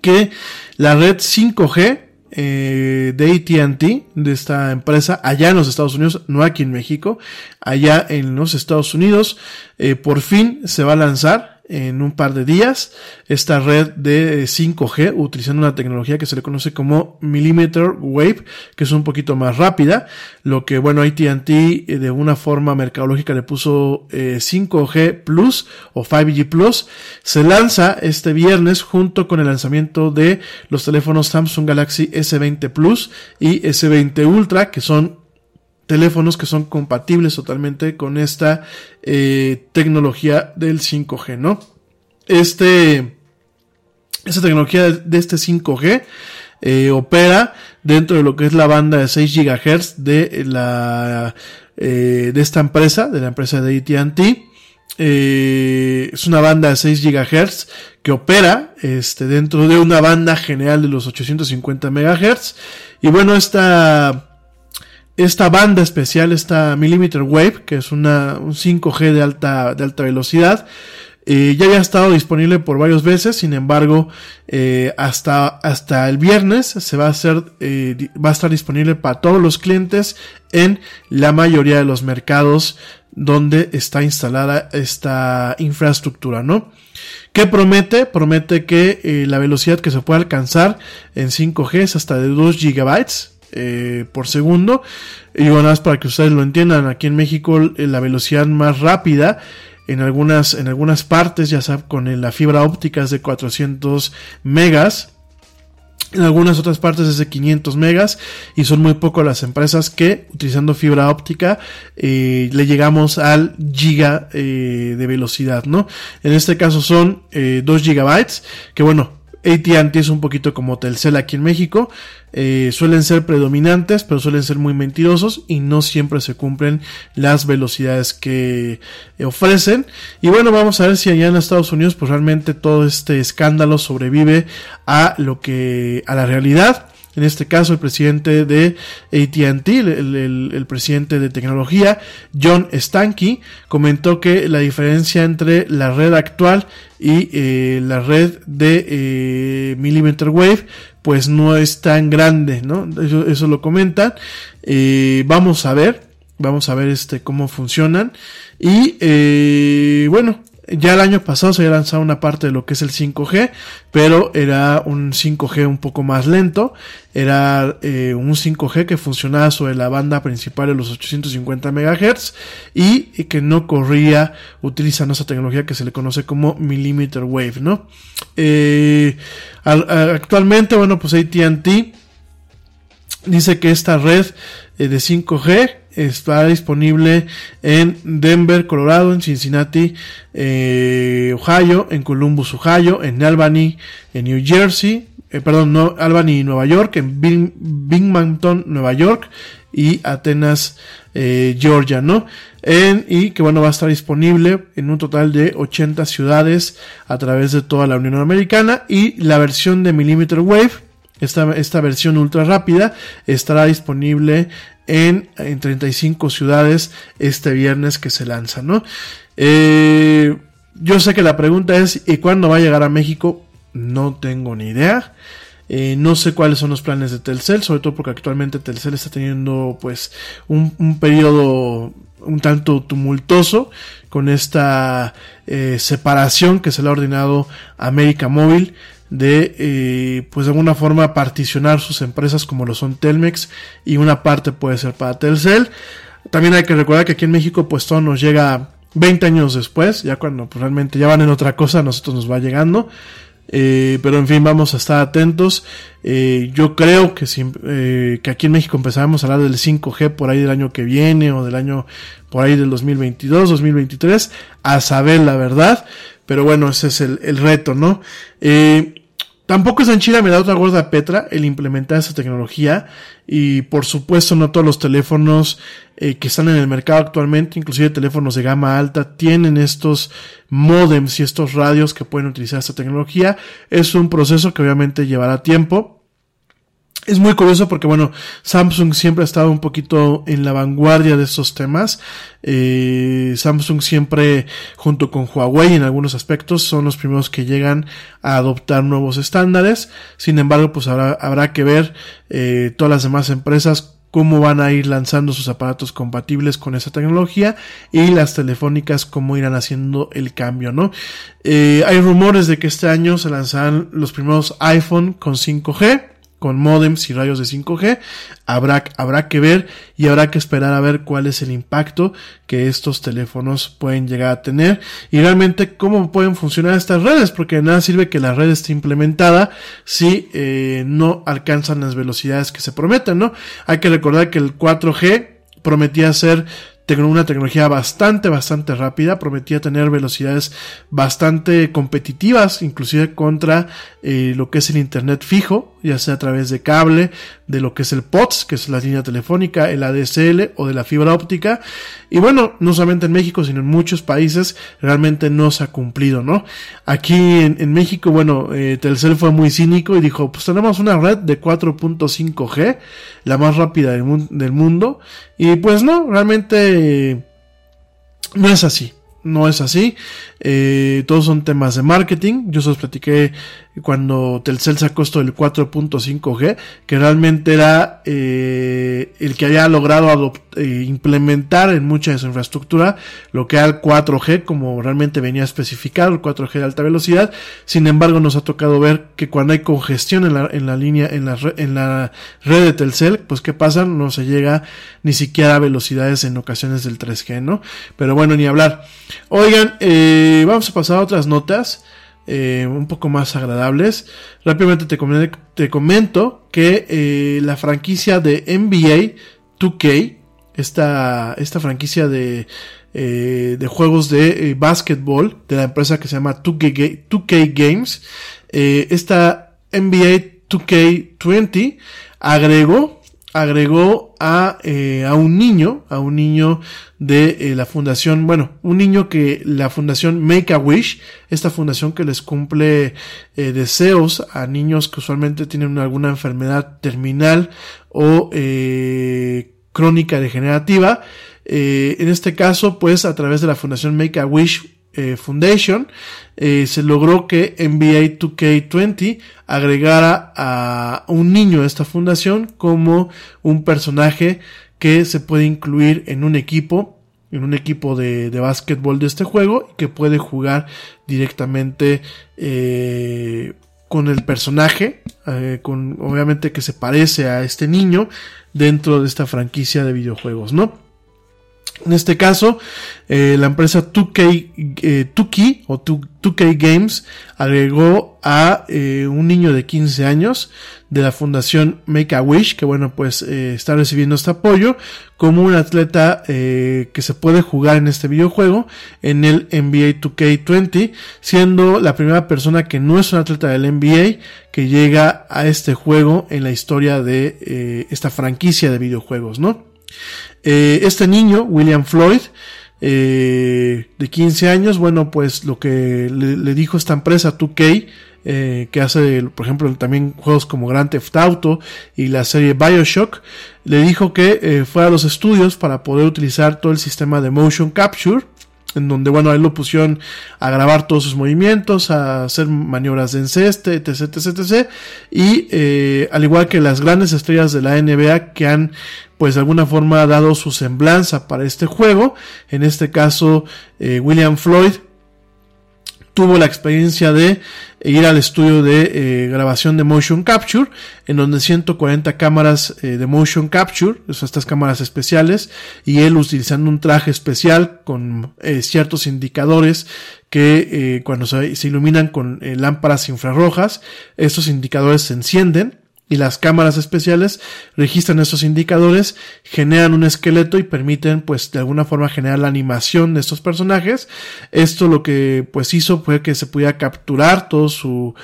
[0.00, 0.30] que
[0.76, 6.42] la red 5G eh, de ATT, de esta empresa, allá en los Estados Unidos, no
[6.42, 7.18] aquí en México,
[7.60, 9.38] allá en los Estados Unidos,
[9.78, 12.92] eh, por fin se va a lanzar en un par de días.
[13.26, 18.44] Esta red de 5G utilizando una tecnología que se le conoce como millimeter wave
[18.74, 20.06] que es un poquito más rápida.
[20.42, 26.04] Lo que bueno AT&T eh, de una forma mercadológica le puso 5G eh, Plus o
[26.04, 26.88] 5G Plus.
[27.22, 33.10] Se lanza este viernes junto con el lanzamiento de los teléfonos Samsung Galaxy S20 Plus
[33.38, 35.25] y S20 Ultra que son
[35.86, 38.64] teléfonos que son compatibles totalmente con esta
[39.02, 41.60] eh, tecnología del 5G, ¿no?
[42.26, 43.16] Este,
[44.24, 46.02] esta tecnología de este 5G
[46.62, 51.34] eh, opera dentro de lo que es la banda de 6 GHz de la
[51.76, 54.44] eh, de esta empresa, de la empresa de AT&T.
[54.98, 57.68] es una banda de 6 GHz
[58.02, 62.56] que opera este, dentro de una banda general de los 850 MHz.
[63.02, 64.35] Y bueno, esta
[65.16, 70.02] esta banda especial, esta Millimeter Wave, que es una, un 5G de alta, de alta
[70.02, 70.66] velocidad,
[71.28, 74.08] eh, ya había estado disponible por varias veces, sin embargo,
[74.46, 79.20] eh, hasta, hasta el viernes se va a hacer, eh, va a estar disponible para
[79.20, 80.14] todos los clientes
[80.52, 80.78] en
[81.10, 82.78] la mayoría de los mercados
[83.10, 86.70] donde está instalada esta infraestructura, ¿no?
[87.32, 88.06] ¿Qué promete?
[88.06, 90.78] Promete que la velocidad que se puede alcanzar
[91.14, 94.82] en 5G es hasta de 2 gigabytes eh, por segundo.
[95.34, 98.80] Y bueno, más para que ustedes lo entiendan, aquí en México eh, la velocidad más
[98.80, 99.38] rápida
[99.86, 105.12] en algunas, en algunas partes, ya saben, con la fibra óptica es de 400 megas.
[106.12, 108.18] En algunas otras partes es de 500 megas
[108.54, 111.58] y son muy pocas las empresas que utilizando fibra óptica
[111.96, 115.88] eh, le llegamos al giga de velocidad, ¿no?
[116.22, 118.44] En este caso son 2 gigabytes
[118.74, 119.15] que bueno,
[119.46, 121.88] AT&T es un poquito como Telcel aquí en México.
[122.32, 126.80] Eh, suelen ser predominantes, pero suelen ser muy mentirosos y no siempre se cumplen
[127.14, 128.80] las velocidades que
[129.24, 129.86] ofrecen.
[130.20, 133.78] Y bueno, vamos a ver si allá en Estados Unidos, pues realmente todo este escándalo
[133.78, 134.46] sobrevive
[134.86, 138.76] a lo que, a la realidad en este caso el presidente de
[139.12, 141.98] ATT, el, presidente de tecnología,
[142.40, 146.66] John Stankey, comentó que la diferencia entre la red actual
[146.98, 150.66] y eh, la red de eh, millimeter wave
[151.02, 152.88] pues no es tan grande, ¿no?
[153.28, 154.14] Eso, lo comentan.
[154.62, 156.02] Eh, vamos a ver,
[156.36, 158.12] vamos a ver este cómo funcionan
[158.58, 162.82] y bueno ya el año pasado se había lanzado una parte de lo que es
[162.82, 163.50] el 5G,
[163.92, 166.74] pero era un 5G un poco más lento.
[167.14, 172.34] Era eh, un 5G que funcionaba sobre la banda principal de los 850 MHz
[172.74, 177.86] y, que no corría utilizando esa tecnología que se le conoce como millimeter wave, ¿no?
[178.36, 179.16] Eh,
[179.64, 181.92] actualmente, bueno, pues AT&T
[183.26, 184.26] dice que esta red
[184.78, 187.26] eh, de 5G está disponible
[187.62, 189.94] en Denver, Colorado, en Cincinnati,
[190.34, 193.78] eh, Ohio, en Columbus, Ohio, en Albany,
[194.14, 199.28] en New Jersey, eh, perdón, no, Albany, Nueva York, en Binghamton, Nueva York
[199.72, 200.78] y Atenas,
[201.14, 202.26] eh, Georgia, ¿no?
[202.62, 207.18] En, y que bueno, va a estar disponible en un total de 80 ciudades a
[207.18, 210.85] través de toda la Unión Americana y la versión de Millimeter Wave
[211.20, 212.94] esta, esta, versión ultra rápida
[213.26, 214.48] estará disponible
[214.86, 218.84] en, en 35 ciudades este viernes que se lanza, ¿no?
[219.36, 220.36] Eh,
[220.74, 223.44] yo sé que la pregunta es, ¿y cuándo va a llegar a México?
[223.72, 225.14] No tengo ni idea.
[225.68, 229.10] Eh, no sé cuáles son los planes de Telcel, sobre todo porque actualmente Telcel está
[229.10, 230.12] teniendo pues
[230.46, 233.70] un, un periodo un tanto tumultuoso
[234.08, 235.14] con esta
[235.46, 237.48] eh, separación que se le ha ordenado
[237.78, 238.74] a América Móvil
[239.10, 243.50] de eh, pues de alguna forma particionar sus empresas como lo son Telmex
[243.84, 245.68] y una parte puede ser para Telcel.
[246.30, 250.02] También hay que recordar que aquí en México pues todo nos llega 20 años después,
[250.02, 252.88] ya cuando pues, realmente ya van en otra cosa, a nosotros nos va llegando.
[253.48, 255.64] Eh, pero en fin, vamos a estar atentos.
[256.02, 260.10] Eh, yo creo que, si, eh, que aquí en México empezaremos a hablar del 5G
[260.10, 261.86] por ahí del año que viene o del año
[262.30, 264.32] por ahí del 2022, 2023,
[264.62, 265.84] a saber la verdad.
[266.26, 268.00] Pero bueno, ese es el, el reto, ¿no?
[268.40, 268.95] Eh,
[269.46, 272.86] tampoco es en Chile me da otra gorda Petra el implementar esa tecnología
[273.26, 275.58] y por supuesto no todos los teléfonos
[275.96, 280.10] eh, que están en el mercado actualmente, inclusive teléfonos de gama alta, tienen estos
[280.50, 283.38] modems y estos radios que pueden utilizar esta tecnología.
[283.70, 285.95] Es un proceso que obviamente llevará tiempo.
[287.06, 288.10] Es muy curioso porque, bueno,
[288.42, 292.00] Samsung siempre ha estado un poquito en la vanguardia de estos temas.
[292.42, 297.86] Eh, Samsung siempre, junto con Huawei en algunos aspectos, son los primeros que llegan
[298.22, 299.88] a adoptar nuevos estándares.
[300.16, 301.94] Sin embargo, pues habrá, habrá que ver
[302.28, 306.90] eh, todas las demás empresas cómo van a ir lanzando sus aparatos compatibles con esa
[306.90, 307.54] tecnología
[307.92, 310.90] y las telefónicas cómo irán haciendo el cambio, ¿no?
[311.44, 316.15] Eh, hay rumores de que este año se lanzarán los primeros iPhone con 5G
[316.46, 317.98] con modems y rayos de 5G.
[318.46, 319.66] Habrá, habrá que ver
[319.96, 322.12] y habrá que esperar a ver cuál es el impacto
[322.46, 324.78] que estos teléfonos pueden llegar a tener
[325.10, 328.70] y realmente cómo pueden funcionar estas redes, porque de nada sirve que la red esté
[328.70, 329.50] implementada
[329.84, 333.32] si eh, no alcanzan las velocidades que se prometen, ¿no?
[333.66, 335.30] Hay que recordar que el 4G
[335.62, 336.46] prometía ser
[336.94, 340.52] una tecnología bastante, bastante rápida, prometía tener velocidades
[340.90, 343.66] bastante competitivas, inclusive contra
[344.02, 347.10] eh, lo que es el Internet fijo, ya sea a través de cable,
[347.46, 350.74] de lo que es el POTS, que es la línea telefónica, el ADSL o de
[350.74, 351.60] la fibra óptica.
[352.10, 356.22] Y bueno, no solamente en México, sino en muchos países realmente no se ha cumplido,
[356.22, 356.44] ¿no?
[356.84, 361.18] Aquí en, México, bueno, eh, Telcel fue muy cínico y dijo, pues tenemos una red
[361.18, 362.78] de 4.5G,
[363.24, 365.00] la más rápida del, del mundo.
[365.38, 367.24] Y pues no, realmente
[368.34, 368.92] no es así
[369.26, 369.96] no es así.
[370.40, 372.44] Eh, todos son temas de marketing.
[372.46, 373.32] Yo se los platiqué
[373.82, 376.56] cuando Telcel sacó esto del 4.5G,
[376.86, 382.96] que realmente era eh, el que había logrado eh, implementar en mucha de su infraestructura
[383.32, 387.30] lo que era el 4G, como realmente venía especificado, el 4G de alta velocidad.
[387.66, 391.06] Sin embargo, nos ha tocado ver que cuando hay congestión en la, en la línea,
[391.06, 392.12] en la, en la
[392.44, 393.84] red de Telcel, pues ¿qué pasa?
[393.84, 394.62] No se llega
[395.02, 397.60] ni siquiera a velocidades en ocasiones del 3G, ¿no?
[397.96, 398.84] Pero bueno, ni hablar.
[399.28, 401.84] Oigan, eh, vamos a pasar a otras notas.
[402.28, 404.06] Eh, un poco más agradables.
[404.44, 409.14] Rápidamente te, comento que eh, la franquicia de NBA
[409.60, 410.16] 2K,
[410.54, 412.48] esta, esta franquicia de,
[412.94, 418.02] eh, de juegos de básquetbol de la empresa que se llama 2K, 2K Games,
[418.50, 421.78] esta NBA 2K20
[422.18, 422.95] agregó
[423.36, 426.60] agregó a, eh, a un niño, a un niño
[426.98, 431.92] de eh, la fundación, bueno, un niño que la fundación Make a Wish, esta fundación
[431.92, 432.94] que les cumple
[433.36, 437.50] eh, deseos a niños que usualmente tienen alguna enfermedad terminal
[437.90, 438.30] o
[439.72, 441.02] crónica degenerativa.
[441.44, 445.88] en este caso, pues a través de la fundación Make a Wish eh, Foundation,
[446.36, 453.10] eh, se logró que NBA 2K20 agregara a un niño de esta fundación como
[453.42, 454.40] un personaje
[454.78, 456.98] que se puede incluir en un equipo,
[457.30, 460.66] en un equipo de, de básquetbol de este juego y que puede jugar
[461.06, 462.02] directamente
[462.36, 463.54] eh,
[463.88, 465.02] con el personaje,
[465.62, 468.08] con obviamente que se parece a este niño
[468.52, 470.85] dentro de esta franquicia de videojuegos, ¿no?
[471.84, 472.58] En este caso,
[473.08, 474.50] eh, la empresa 2K,
[474.82, 477.04] eh, 2K o 2K Games
[477.36, 480.50] agregó a eh, un niño de 15 años
[480.88, 484.76] de la fundación Make a Wish, que bueno, pues eh, está recibiendo este apoyo
[485.16, 488.66] como un atleta que se puede jugar en este videojuego
[489.00, 494.18] en el NBA 2K20, siendo la primera persona que no es un atleta del NBA
[494.52, 499.75] que llega a este juego en la historia de esta franquicia de videojuegos, ¿no?
[500.42, 502.20] Eh, este niño, William Floyd,
[502.80, 507.86] eh, de 15 años, bueno, pues lo que le, dijo esta empresa 2K,
[508.28, 511.60] eh, que hace, por ejemplo, también juegos como Grand Theft Auto
[511.96, 513.22] y la serie Bioshock,
[513.64, 517.70] le dijo que fuera a los estudios para poder utilizar todo el sistema de motion
[517.70, 518.24] capture
[518.76, 519.98] en donde, bueno, ahí lo pusieron
[520.38, 524.68] a grabar todos sus movimientos, a hacer maniobras de enceste, etc, etc, etc.
[525.10, 528.72] Y eh, al igual que las grandes estrellas de la NBA que han,
[529.18, 532.14] pues de alguna forma dado su semblanza para este juego,
[532.48, 533.44] en este caso
[533.78, 534.72] eh, William Floyd,
[536.16, 537.42] tuvo la experiencia de
[537.84, 540.70] ir al estudio de eh, grabación de motion capture,
[541.06, 545.50] en donde 140 cámaras eh, de motion capture, estas cámaras especiales,
[545.84, 549.86] y él utilizando un traje especial con eh, ciertos indicadores
[550.30, 553.82] que cuando se, iluminan con lámparas infrarrojas,
[554.16, 555.78] estos indicadores se encienden
[556.08, 557.40] y las cámaras especiales
[557.76, 563.14] registran estos indicadores, generan un esqueleto y permiten pues de alguna forma generar la animación
[563.14, 564.08] de estos personajes.
[564.52, 568.14] Esto lo que pues hizo fue que se pudiera capturar todo su,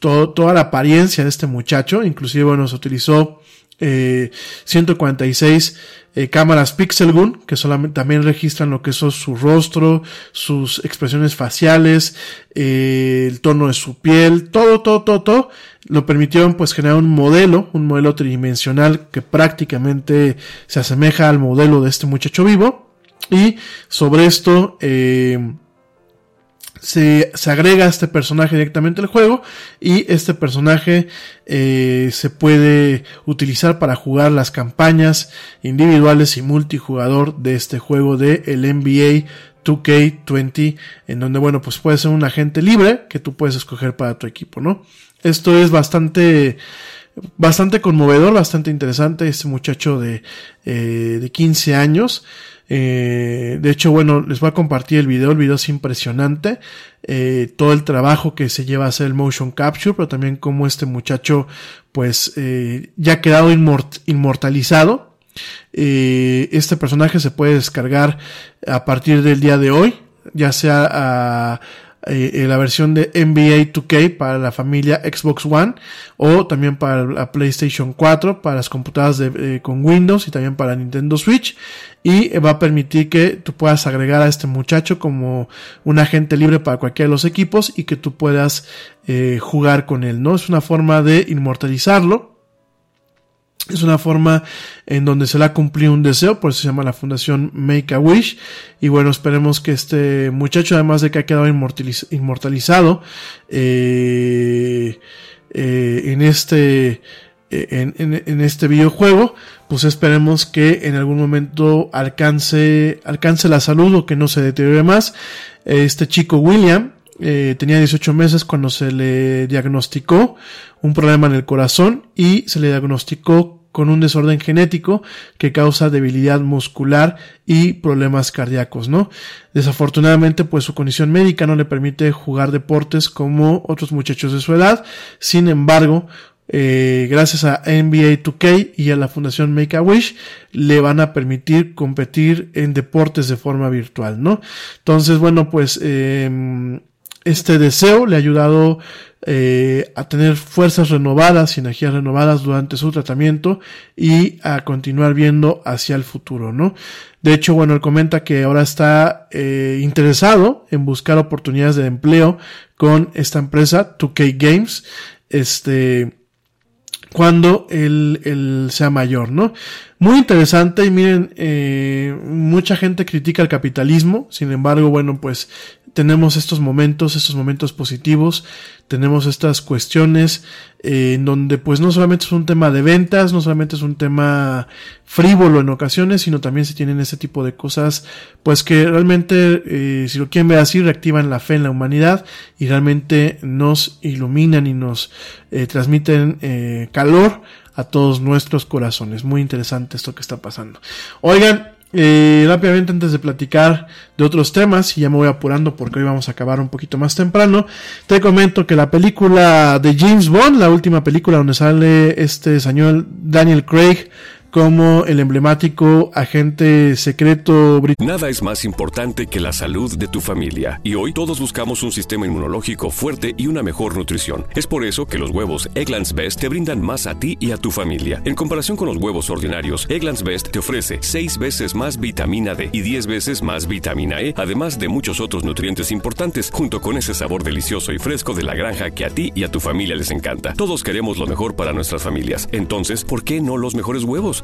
[0.00, 3.40] toda la apariencia de este muchacho, inclusive bueno se utilizó
[3.84, 4.30] eh,
[4.64, 5.76] 146
[6.16, 11.34] eh, cámaras Pixel Gun, que solamente también registran lo que es su rostro, sus expresiones
[11.34, 12.14] faciales,
[12.54, 15.50] eh, el tono de su piel, todo, todo, todo, todo,
[15.86, 20.36] lo permitieron pues generar un modelo, un modelo tridimensional que prácticamente
[20.68, 22.94] se asemeja al modelo de este muchacho vivo.
[23.30, 23.56] Y
[23.88, 25.54] sobre esto, eh,
[26.84, 29.42] se, se, agrega este personaje directamente al juego
[29.80, 31.08] y este personaje
[31.46, 35.32] eh, se puede utilizar para jugar las campañas
[35.62, 39.26] individuales y multijugador de este juego de el NBA
[39.64, 44.18] 2K20 en donde bueno pues puede ser un agente libre que tú puedes escoger para
[44.18, 44.82] tu equipo no
[45.22, 46.58] esto es bastante
[47.36, 49.28] bastante conmovedor bastante interesante.
[49.28, 50.22] Este muchacho de,
[50.64, 52.24] eh, de 15 años
[52.68, 55.32] eh, de hecho, bueno, les voy a compartir el video.
[55.32, 56.58] El video es impresionante.
[57.02, 60.66] Eh, todo el trabajo que se lleva a hacer el motion capture, pero también como
[60.66, 61.46] este muchacho,
[61.92, 63.50] pues, eh, ya ha quedado
[64.06, 65.14] inmortalizado.
[65.72, 68.18] Eh, este personaje se puede descargar
[68.66, 69.94] a partir del día de hoy,
[70.32, 71.60] ya sea a,
[72.06, 75.74] eh, la versión de NBA 2K para la familia Xbox One
[76.16, 80.56] o también para la PlayStation 4, para las computadoras de, eh, con Windows y también
[80.56, 81.56] para Nintendo Switch
[82.02, 85.48] y va a permitir que tú puedas agregar a este muchacho como
[85.84, 88.68] un agente libre para cualquiera de los equipos y que tú puedas
[89.06, 90.34] eh, jugar con él, ¿no?
[90.34, 92.33] Es una forma de inmortalizarlo
[93.70, 94.44] es una forma
[94.84, 97.94] en donde se le ha cumplido un deseo, por eso se llama la fundación Make
[97.94, 98.38] a Wish.
[98.80, 103.02] Y bueno, esperemos que este muchacho, además de que ha quedado inmortalizado
[103.48, 105.00] eh,
[105.50, 107.00] eh, en este
[107.50, 109.34] eh, en, en, en, este videojuego,
[109.68, 114.82] pues esperemos que en algún momento alcance, alcance la salud o que no se deteriore
[114.82, 115.14] más.
[115.64, 120.36] Este chico William, eh, tenía 18 meses cuando se le diagnosticó
[120.82, 125.02] un problema en el corazón y se le diagnosticó con un desorden genético
[125.36, 129.10] que causa debilidad muscular y problemas cardíacos, ¿no?
[129.52, 134.54] Desafortunadamente, pues su condición médica no le permite jugar deportes como otros muchachos de su
[134.54, 134.84] edad.
[135.18, 136.06] Sin embargo,
[136.46, 140.14] eh, gracias a NBA 2K y a la Fundación Make a Wish,
[140.52, 144.40] le van a permitir competir en deportes de forma virtual, ¿no?
[144.78, 146.80] Entonces, bueno, pues eh,
[147.24, 148.78] este deseo le ha ayudado
[149.26, 153.60] eh, a tener fuerzas renovadas y energías renovadas durante su tratamiento
[153.96, 156.74] y a continuar viendo hacia el futuro, ¿no?
[157.22, 162.36] De hecho, bueno, él comenta que ahora está eh, interesado en buscar oportunidades de empleo
[162.76, 164.84] con esta empresa, 2K Games,
[165.30, 166.18] este,
[167.14, 169.54] cuando él, él, sea mayor, ¿no?
[169.98, 175.48] Muy interesante y miren, eh, mucha gente critica el capitalismo, sin embargo, bueno, pues
[175.94, 178.44] tenemos estos momentos, estos momentos positivos,
[178.88, 180.44] tenemos estas cuestiones
[180.82, 183.94] eh, en donde pues no solamente es un tema de ventas, no solamente es un
[183.94, 184.68] tema
[185.04, 188.04] frívolo en ocasiones, sino también se tienen ese tipo de cosas
[188.42, 192.26] pues que realmente, eh, si lo quieren ver así, reactivan la fe en la humanidad
[192.58, 195.12] y realmente nos iluminan y nos
[195.50, 197.42] eh, transmiten eh, calor
[197.76, 199.24] a todos nuestros corazones.
[199.24, 200.80] Muy interesante esto que está pasando.
[201.20, 203.86] Oigan, eh, rápidamente antes de platicar
[204.18, 206.98] de otros temas, y ya me voy apurando porque hoy vamos a acabar un poquito
[206.98, 207.66] más temprano,
[208.06, 213.06] te comento que la película de James Bond, la última película donde sale este señor
[213.08, 214.10] Daniel Craig,
[214.54, 218.12] como el emblemático agente secreto británico.
[218.12, 221.90] Nada es más importante que la salud de tu familia, y hoy todos buscamos un
[221.90, 224.46] sistema inmunológico fuerte y una mejor nutrición.
[224.54, 227.56] Es por eso que los huevos Egglands Best te brindan más a ti y a
[227.56, 228.22] tu familia.
[228.24, 232.70] En comparación con los huevos ordinarios, Egglands Best te ofrece 6 veces más vitamina D
[232.70, 237.12] y 10 veces más vitamina E, además de muchos otros nutrientes importantes, junto con ese
[237.12, 240.12] sabor delicioso y fresco de la granja que a ti y a tu familia les
[240.12, 240.54] encanta.
[240.54, 242.48] Todos queremos lo mejor para nuestras familias.
[242.52, 244.43] Entonces, ¿por qué no los mejores huevos?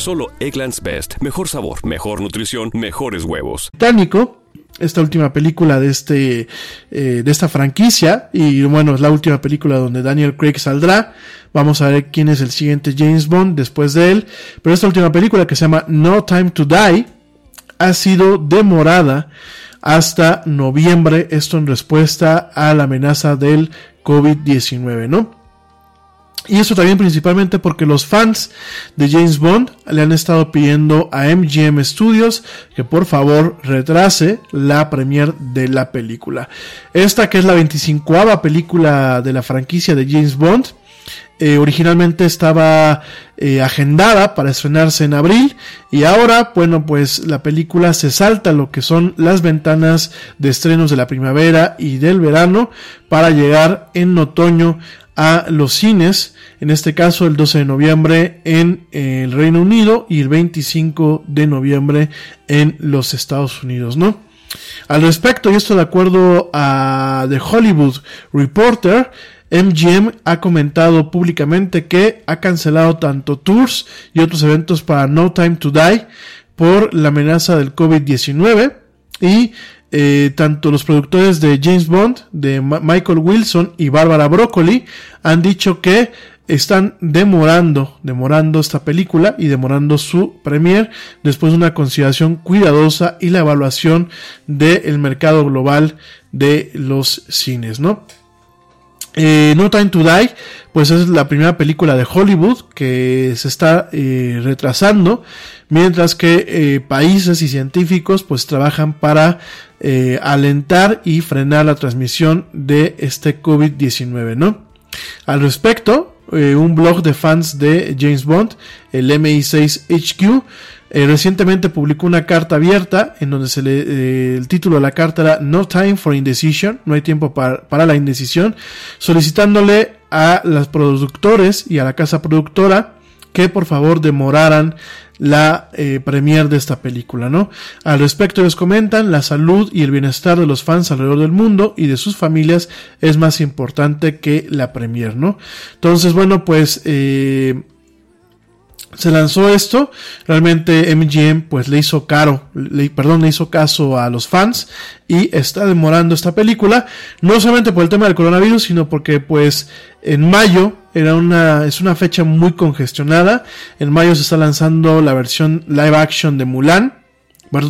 [0.00, 1.16] Solo Egglands Best.
[1.20, 3.68] Mejor sabor, mejor nutrición, mejores huevos.
[3.70, 4.42] Británico,
[4.78, 6.48] esta última película de este
[6.90, 8.30] eh, de esta franquicia.
[8.32, 11.12] Y bueno es la última película donde Daniel Craig saldrá.
[11.52, 14.26] Vamos a ver quién es el siguiente James Bond después de él.
[14.62, 17.04] Pero esta última película que se llama No Time to Die
[17.76, 19.28] ha sido demorada
[19.82, 21.28] hasta noviembre.
[21.30, 23.70] Esto en respuesta a la amenaza del
[24.02, 25.39] COVID-19 no
[26.48, 28.50] Y eso también principalmente porque los fans
[28.96, 32.42] de James Bond le han estado pidiendo a MGM Studios
[32.74, 36.48] que por favor retrase la premiere de la película.
[36.94, 40.66] Esta que es la 25 película de la franquicia de James Bond.
[41.42, 43.00] Eh, originalmente estaba
[43.38, 45.56] eh, agendada para estrenarse en abril
[45.90, 50.90] y ahora, bueno, pues la película se salta lo que son las ventanas de estrenos
[50.90, 52.70] de la primavera y del verano
[53.08, 54.78] para llegar en otoño
[55.16, 60.06] a los cines, en este caso el 12 de noviembre en eh, el Reino Unido
[60.08, 62.10] y el 25 de noviembre
[62.48, 64.18] en los Estados Unidos, ¿no?
[64.88, 67.96] Al respecto, y esto de acuerdo a The Hollywood
[68.32, 69.10] Reporter,
[69.50, 75.56] MGM ha comentado públicamente que ha cancelado tanto tours y otros eventos para No Time
[75.56, 76.06] to Die
[76.54, 78.74] por la amenaza del COVID-19
[79.20, 79.52] y
[79.92, 84.84] eh, tanto los productores de James Bond, de Michael Wilson y Barbara Broccoli
[85.22, 86.12] han dicho que
[86.46, 90.90] están demorando, demorando esta película y demorando su premier
[91.22, 94.10] después de una consideración cuidadosa y la evaluación
[94.46, 95.96] del mercado global
[96.32, 98.04] de los cines, ¿no?
[99.14, 100.30] Eh, no Time to Die,
[100.72, 105.24] pues es la primera película de Hollywood que se está eh, retrasando,
[105.68, 109.40] mientras que eh, países y científicos pues trabajan para
[110.22, 114.58] alentar y frenar la transmisión de este COVID-19, ¿no?
[115.26, 118.56] Al respecto, un blog de fans de James Bond,
[118.92, 120.42] el MI6HQ,
[120.92, 124.90] eh, recientemente publicó una carta abierta en donde se le, eh, el título de la
[124.90, 128.56] carta era No Time for Indecision, no hay tiempo para, para la indecisión,
[128.98, 132.94] solicitándole a los productores y a la casa productora
[133.32, 134.74] que por favor demoraran
[135.20, 137.50] la eh, premier de esta película, ¿no?
[137.84, 141.74] Al respecto les comentan, la salud y el bienestar de los fans alrededor del mundo
[141.76, 142.70] y de sus familias
[143.02, 145.38] es más importante que la premier, ¿no?
[145.74, 147.62] Entonces, bueno, pues eh,
[148.94, 149.90] se lanzó esto,
[150.26, 154.68] realmente MGM pues le hizo caro, le, perdón, le hizo caso a los fans
[155.06, 156.86] y está demorando esta película,
[157.20, 159.68] no solamente por el tema del coronavirus, sino porque pues
[160.02, 163.44] en mayo era una, es una fecha muy congestionada,
[163.78, 166.94] en mayo se está lanzando la versión live action de Mulan,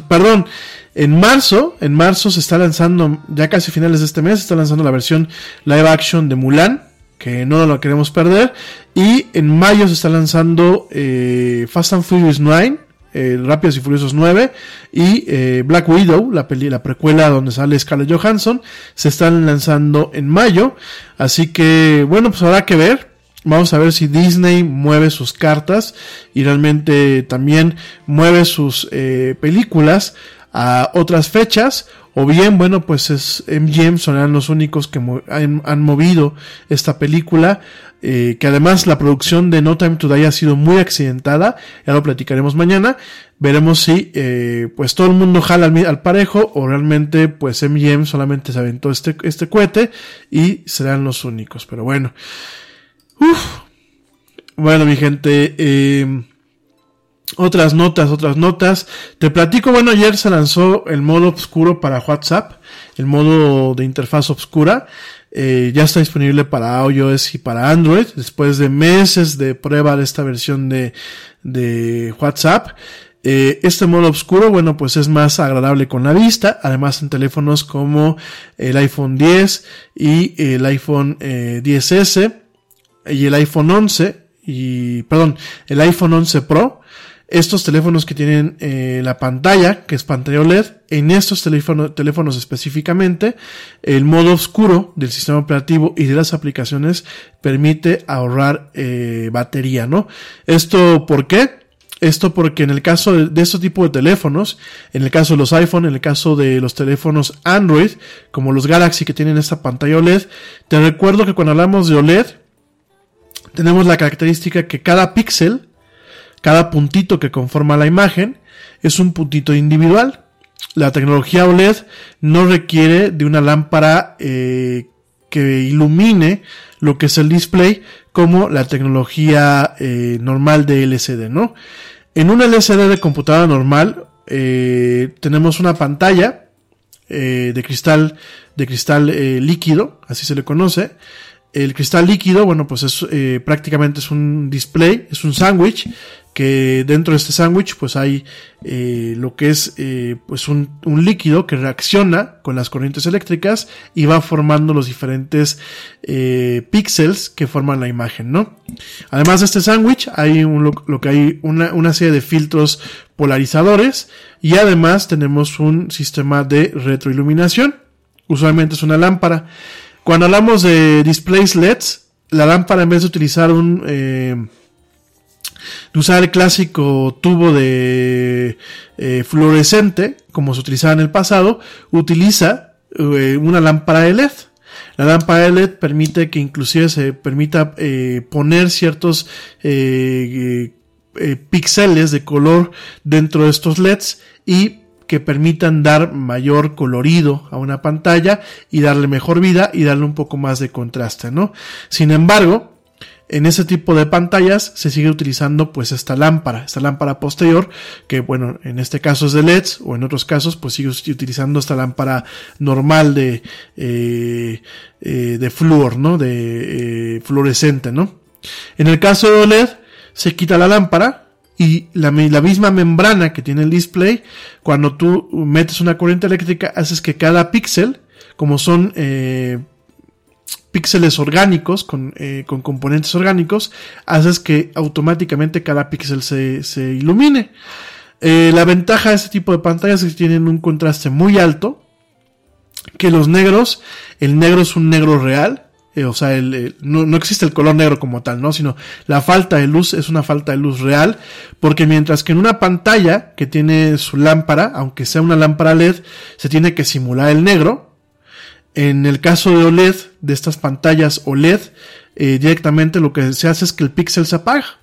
[0.08, 0.46] perdón,
[0.94, 4.56] en marzo, en marzo se está lanzando, ya casi finales de este mes, se está
[4.56, 5.28] lanzando la versión
[5.64, 6.82] live action de Mulan,
[7.20, 8.52] que no lo queremos perder.
[8.94, 12.78] Y en mayo se está lanzando eh, Fast and Furious 9,
[13.12, 14.52] eh, Rápidos y Furiosos 9
[14.92, 18.62] y eh, Black Widow, la, peli, la precuela donde sale Scarlett Johansson,
[18.94, 20.76] se están lanzando en mayo.
[21.18, 23.09] Así que, bueno, pues habrá que ver.
[23.44, 25.94] Vamos a ver si Disney mueve sus cartas
[26.34, 27.76] y realmente también
[28.06, 28.86] mueve sus
[29.40, 30.14] películas
[30.52, 36.34] a otras fechas o bien, bueno, pues es MGM son los únicos que han, movido
[36.68, 37.60] esta película,
[38.02, 41.56] eh, que además la producción de No Time to Die ha sido muy accidentada,
[41.86, 42.96] ya lo platicaremos mañana,
[43.38, 48.52] veremos si eh, pues todo el mundo jala al, parejo o realmente pues MGM solamente
[48.52, 49.92] se aventó este, este cohete
[50.30, 52.12] y serán los únicos, pero bueno.
[53.20, 53.60] Uf.
[54.56, 56.22] Bueno, mi gente, eh,
[57.36, 58.86] otras notas, otras notas.
[59.18, 62.60] Te platico, bueno, ayer se lanzó el modo oscuro para WhatsApp,
[62.96, 64.86] el modo de interfaz oscura.
[65.32, 70.02] Eh, ya está disponible para iOS y para Android, después de meses de prueba de
[70.02, 70.92] esta versión de,
[71.42, 72.70] de WhatsApp.
[73.22, 77.64] Eh, este modo oscuro, bueno, pues es más agradable con la vista, además en teléfonos
[77.64, 78.16] como
[78.56, 79.64] el iPhone 10
[79.94, 82.40] y el iPhone 10S eh,
[83.06, 85.36] y el iPhone 11 y, perdón,
[85.68, 86.80] el iPhone 11 Pro
[87.30, 93.36] estos teléfonos que tienen eh, la pantalla, que es pantalla OLED, en estos teléfonos específicamente,
[93.82, 97.04] el modo oscuro del sistema operativo y de las aplicaciones
[97.40, 100.08] permite ahorrar eh, batería, ¿no?
[100.46, 101.60] Esto, ¿por qué?
[102.00, 104.58] Esto porque en el caso de, de este tipo de teléfonos,
[104.92, 107.92] en el caso de los iPhone, en el caso de los teléfonos Android,
[108.32, 110.22] como los Galaxy que tienen esta pantalla OLED,
[110.66, 112.26] te recuerdo que cuando hablamos de OLED,
[113.54, 115.70] tenemos la característica que cada píxel
[116.40, 118.38] cada puntito que conforma la imagen
[118.82, 120.24] es un puntito individual.
[120.74, 121.76] La tecnología OLED
[122.20, 124.86] no requiere de una lámpara eh,
[125.28, 126.42] que ilumine
[126.80, 127.82] lo que es el display
[128.12, 131.54] como la tecnología eh, normal de LCD, ¿no?
[132.14, 136.46] En un LCD de computadora normal eh, tenemos una pantalla
[137.08, 138.14] de cristal
[138.54, 139.06] de cristal
[139.44, 140.92] líquido, así se le conoce,
[141.52, 145.88] El cristal líquido, bueno, pues es eh, prácticamente es un display, es un sándwich
[146.32, 148.24] que dentro de este sándwich pues hay
[148.62, 153.66] eh, lo que es eh, pues un, líquido que reacciona con las corrientes eléctricas
[153.96, 155.58] y va formando los diferentes
[156.70, 158.56] píxeles que forman la imagen, ¿no?
[159.10, 162.80] Además de este sándwich hay lo, que hay una, una serie de filtros
[163.16, 164.08] polarizadores
[164.40, 167.74] y además tenemos un sistema de retroiluminación.
[168.28, 169.48] Usualmente es una lámpara.
[170.04, 174.46] Cuando hablamos de displays LEDs, la lámpara en vez de utilizar un eh,
[175.92, 178.56] de usar el clásico tubo de
[178.96, 181.60] eh, fluorescente, como se utilizaba en el pasado,
[181.90, 184.30] utiliza eh, una lámpara de LED.
[184.96, 187.74] La lámpara de LED permite que inclusive se permita
[188.30, 189.26] poner ciertos
[191.50, 192.70] píxeles de color
[193.04, 194.79] dentro de estos LEDs y
[195.10, 200.14] que permitan dar mayor colorido a una pantalla y darle mejor vida y darle un
[200.14, 201.52] poco más de contraste, ¿no?
[201.88, 202.78] Sin embargo,
[203.28, 207.70] en ese tipo de pantallas se sigue utilizando pues esta lámpara, esta lámpara posterior,
[208.06, 211.58] que bueno, en este caso es de LEDs o en otros casos pues sigue utilizando
[211.58, 212.22] esta lámpara
[212.60, 213.42] normal de,
[213.76, 214.62] eh,
[215.00, 216.18] eh, de flúor, ¿no?
[216.18, 218.20] De eh, fluorescente, ¿no?
[218.78, 219.70] En el caso de OLED
[220.12, 221.29] se quita la lámpara
[221.60, 224.22] y la, misma membrana que tiene el display,
[224.62, 228.00] cuando tú metes una corriente eléctrica, haces que cada píxel,
[228.36, 229.58] como son eh,
[230.70, 233.72] píxeles orgánicos, con, eh, con, componentes orgánicos,
[234.06, 237.50] haces que automáticamente cada píxel se, se, ilumine.
[238.22, 241.84] Eh, la ventaja de este tipo de pantallas es que tienen un contraste muy alto,
[242.96, 243.82] que los negros,
[244.18, 247.52] el negro es un negro real, eh, o sea, el, el, no, no, existe el
[247.52, 248.52] color negro como tal, ¿no?
[248.52, 248.76] Sino
[249.06, 251.18] la falta de luz es una falta de luz real,
[251.58, 255.96] porque mientras que en una pantalla que tiene su lámpara, aunque sea una lámpara LED,
[256.36, 257.96] se tiene que simular el negro,
[258.74, 261.60] en el caso de OLED, de estas pantallas OLED,
[262.14, 264.78] eh, directamente lo que se hace es que el píxel se apaga.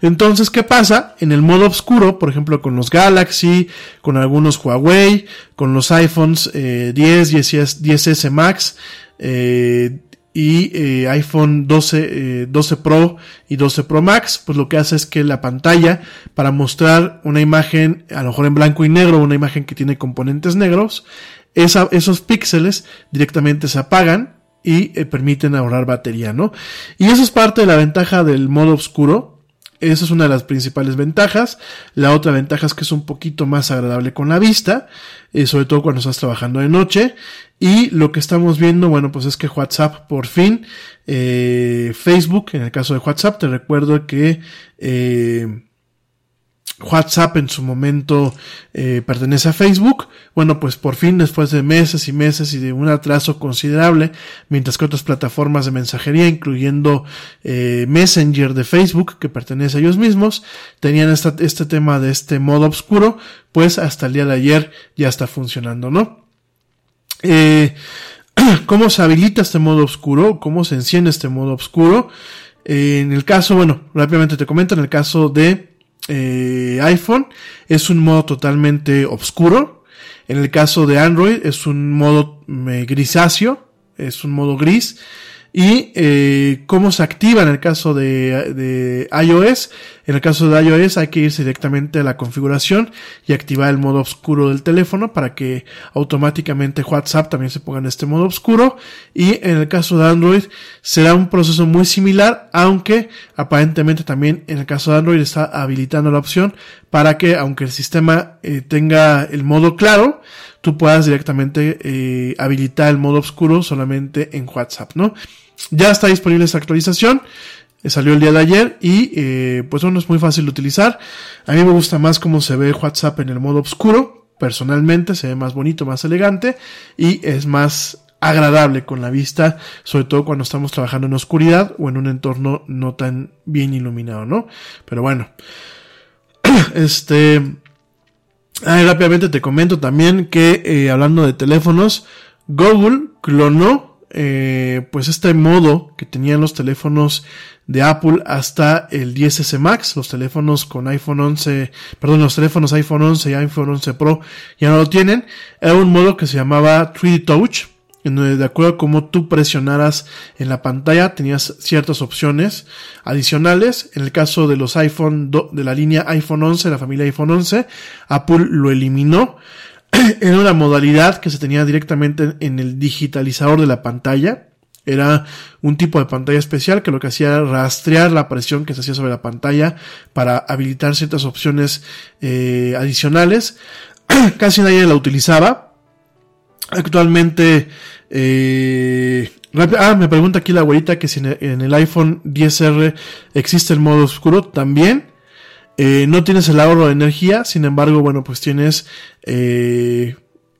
[0.00, 1.14] Entonces, ¿qué pasa?
[1.18, 3.68] En el modo oscuro, por ejemplo, con los Galaxy,
[4.00, 5.26] con algunos Huawei,
[5.56, 8.76] con los iPhones eh, 10, 10, 10S Max
[9.18, 9.98] eh,
[10.36, 13.16] y eh, iPhone 12, 12 eh, Pro
[13.48, 16.02] y 12 Pro Max, pues lo que hace es que la pantalla,
[16.34, 19.96] para mostrar una imagen, a lo mejor en blanco y negro, una imagen que tiene
[19.96, 21.06] componentes negros,
[21.54, 26.52] esa, esos píxeles directamente se apagan y eh, permiten ahorrar batería, ¿no?
[26.98, 29.35] Y eso es parte de la ventaja del modo oscuro.
[29.80, 31.58] Esa es una de las principales ventajas.
[31.94, 34.86] La otra ventaja es que es un poquito más agradable con la vista,
[35.32, 37.14] eh, sobre todo cuando estás trabajando de noche.
[37.58, 40.66] Y lo que estamos viendo, bueno, pues es que WhatsApp por fin,
[41.06, 44.40] eh, Facebook, en el caso de WhatsApp, te recuerdo que
[44.78, 45.65] eh,
[46.80, 48.34] WhatsApp en su momento
[48.74, 50.08] eh, pertenece a Facebook.
[50.34, 54.12] Bueno, pues por fin, después de meses y meses y de un atraso considerable,
[54.50, 57.04] mientras que otras plataformas de mensajería, incluyendo
[57.44, 60.42] eh, Messenger de Facebook, que pertenece a ellos mismos,
[60.80, 63.16] tenían esta, este tema de este modo oscuro,
[63.52, 66.26] pues hasta el día de ayer ya está funcionando, ¿no?
[67.22, 67.74] Eh,
[68.66, 70.40] ¿Cómo se habilita este modo oscuro?
[70.40, 72.10] ¿Cómo se enciende este modo oscuro?
[72.66, 75.75] Eh, en el caso, bueno, rápidamente te comento, en el caso de
[76.08, 77.28] eh, iPhone
[77.68, 79.84] es un modo totalmente oscuro.
[80.28, 84.98] En el caso de Android es un modo eh, grisáceo, es un modo gris.
[85.58, 89.70] Y eh, cómo se activa en el caso de, de, iOS.
[90.06, 92.90] En el caso de iOS hay que irse directamente a la configuración
[93.26, 95.64] y activar el modo oscuro del teléfono para que
[95.94, 98.76] automáticamente WhatsApp también se ponga en este modo oscuro.
[99.14, 100.44] Y en el caso de Android
[100.82, 106.10] será un proceso muy similar, aunque aparentemente también en el caso de Android está habilitando
[106.10, 106.54] la opción
[106.90, 110.20] para que aunque el sistema eh, tenga el modo claro,
[110.66, 115.14] tú puedas directamente eh, habilitar el modo oscuro solamente en WhatsApp, ¿no?
[115.70, 117.22] Ya está disponible esta actualización.
[117.84, 120.98] Eh, salió el día de ayer y eh, pues bueno, es muy fácil de utilizar.
[121.46, 124.26] A mí me gusta más cómo se ve WhatsApp en el modo oscuro.
[124.40, 126.56] Personalmente se ve más bonito, más elegante
[126.96, 131.88] y es más agradable con la vista, sobre todo cuando estamos trabajando en oscuridad o
[131.88, 134.48] en un entorno no tan bien iluminado, ¿no?
[134.84, 135.28] Pero bueno,
[136.74, 137.40] este,
[138.64, 142.06] ah, rápidamente te comento también que eh, hablando de teléfonos,
[142.46, 147.24] Google clonó eh, pues este modo que tenían los teléfonos
[147.66, 153.02] de Apple hasta el 10S Max, los teléfonos con iPhone 11, perdón, los teléfonos iPhone
[153.02, 154.20] 11 y iPhone 11 Pro
[154.58, 155.26] ya no lo tienen,
[155.60, 157.66] era un modo que se llamaba 3D Touch,
[158.06, 160.06] en donde de acuerdo a cómo tú presionaras
[160.38, 162.66] en la pantalla tenías ciertas opciones
[163.04, 163.90] adicionales.
[163.94, 167.66] En el caso de los iPhone de la línea iPhone 11, la familia iPhone 11,
[168.08, 169.36] Apple lo eliminó
[170.20, 174.48] era una modalidad que se tenía directamente en el digitalizador de la pantalla.
[174.84, 175.24] Era
[175.62, 178.80] un tipo de pantalla especial que lo que hacía era rastrear la presión que se
[178.80, 179.76] hacía sobre la pantalla
[180.12, 181.82] para habilitar ciertas opciones
[182.20, 183.58] eh, adicionales.
[184.38, 185.65] Casi nadie la utilizaba.
[186.70, 187.68] Actualmente,
[188.10, 189.30] eh,
[189.78, 192.94] ah, me pregunta aquí la abuelita que si en el iPhone 10R
[193.34, 194.42] existe el modo oscuro.
[194.42, 195.14] También.
[195.78, 198.86] Eh, no tienes el ahorro de energía, sin embargo, bueno, pues tienes
[199.24, 200.16] eh,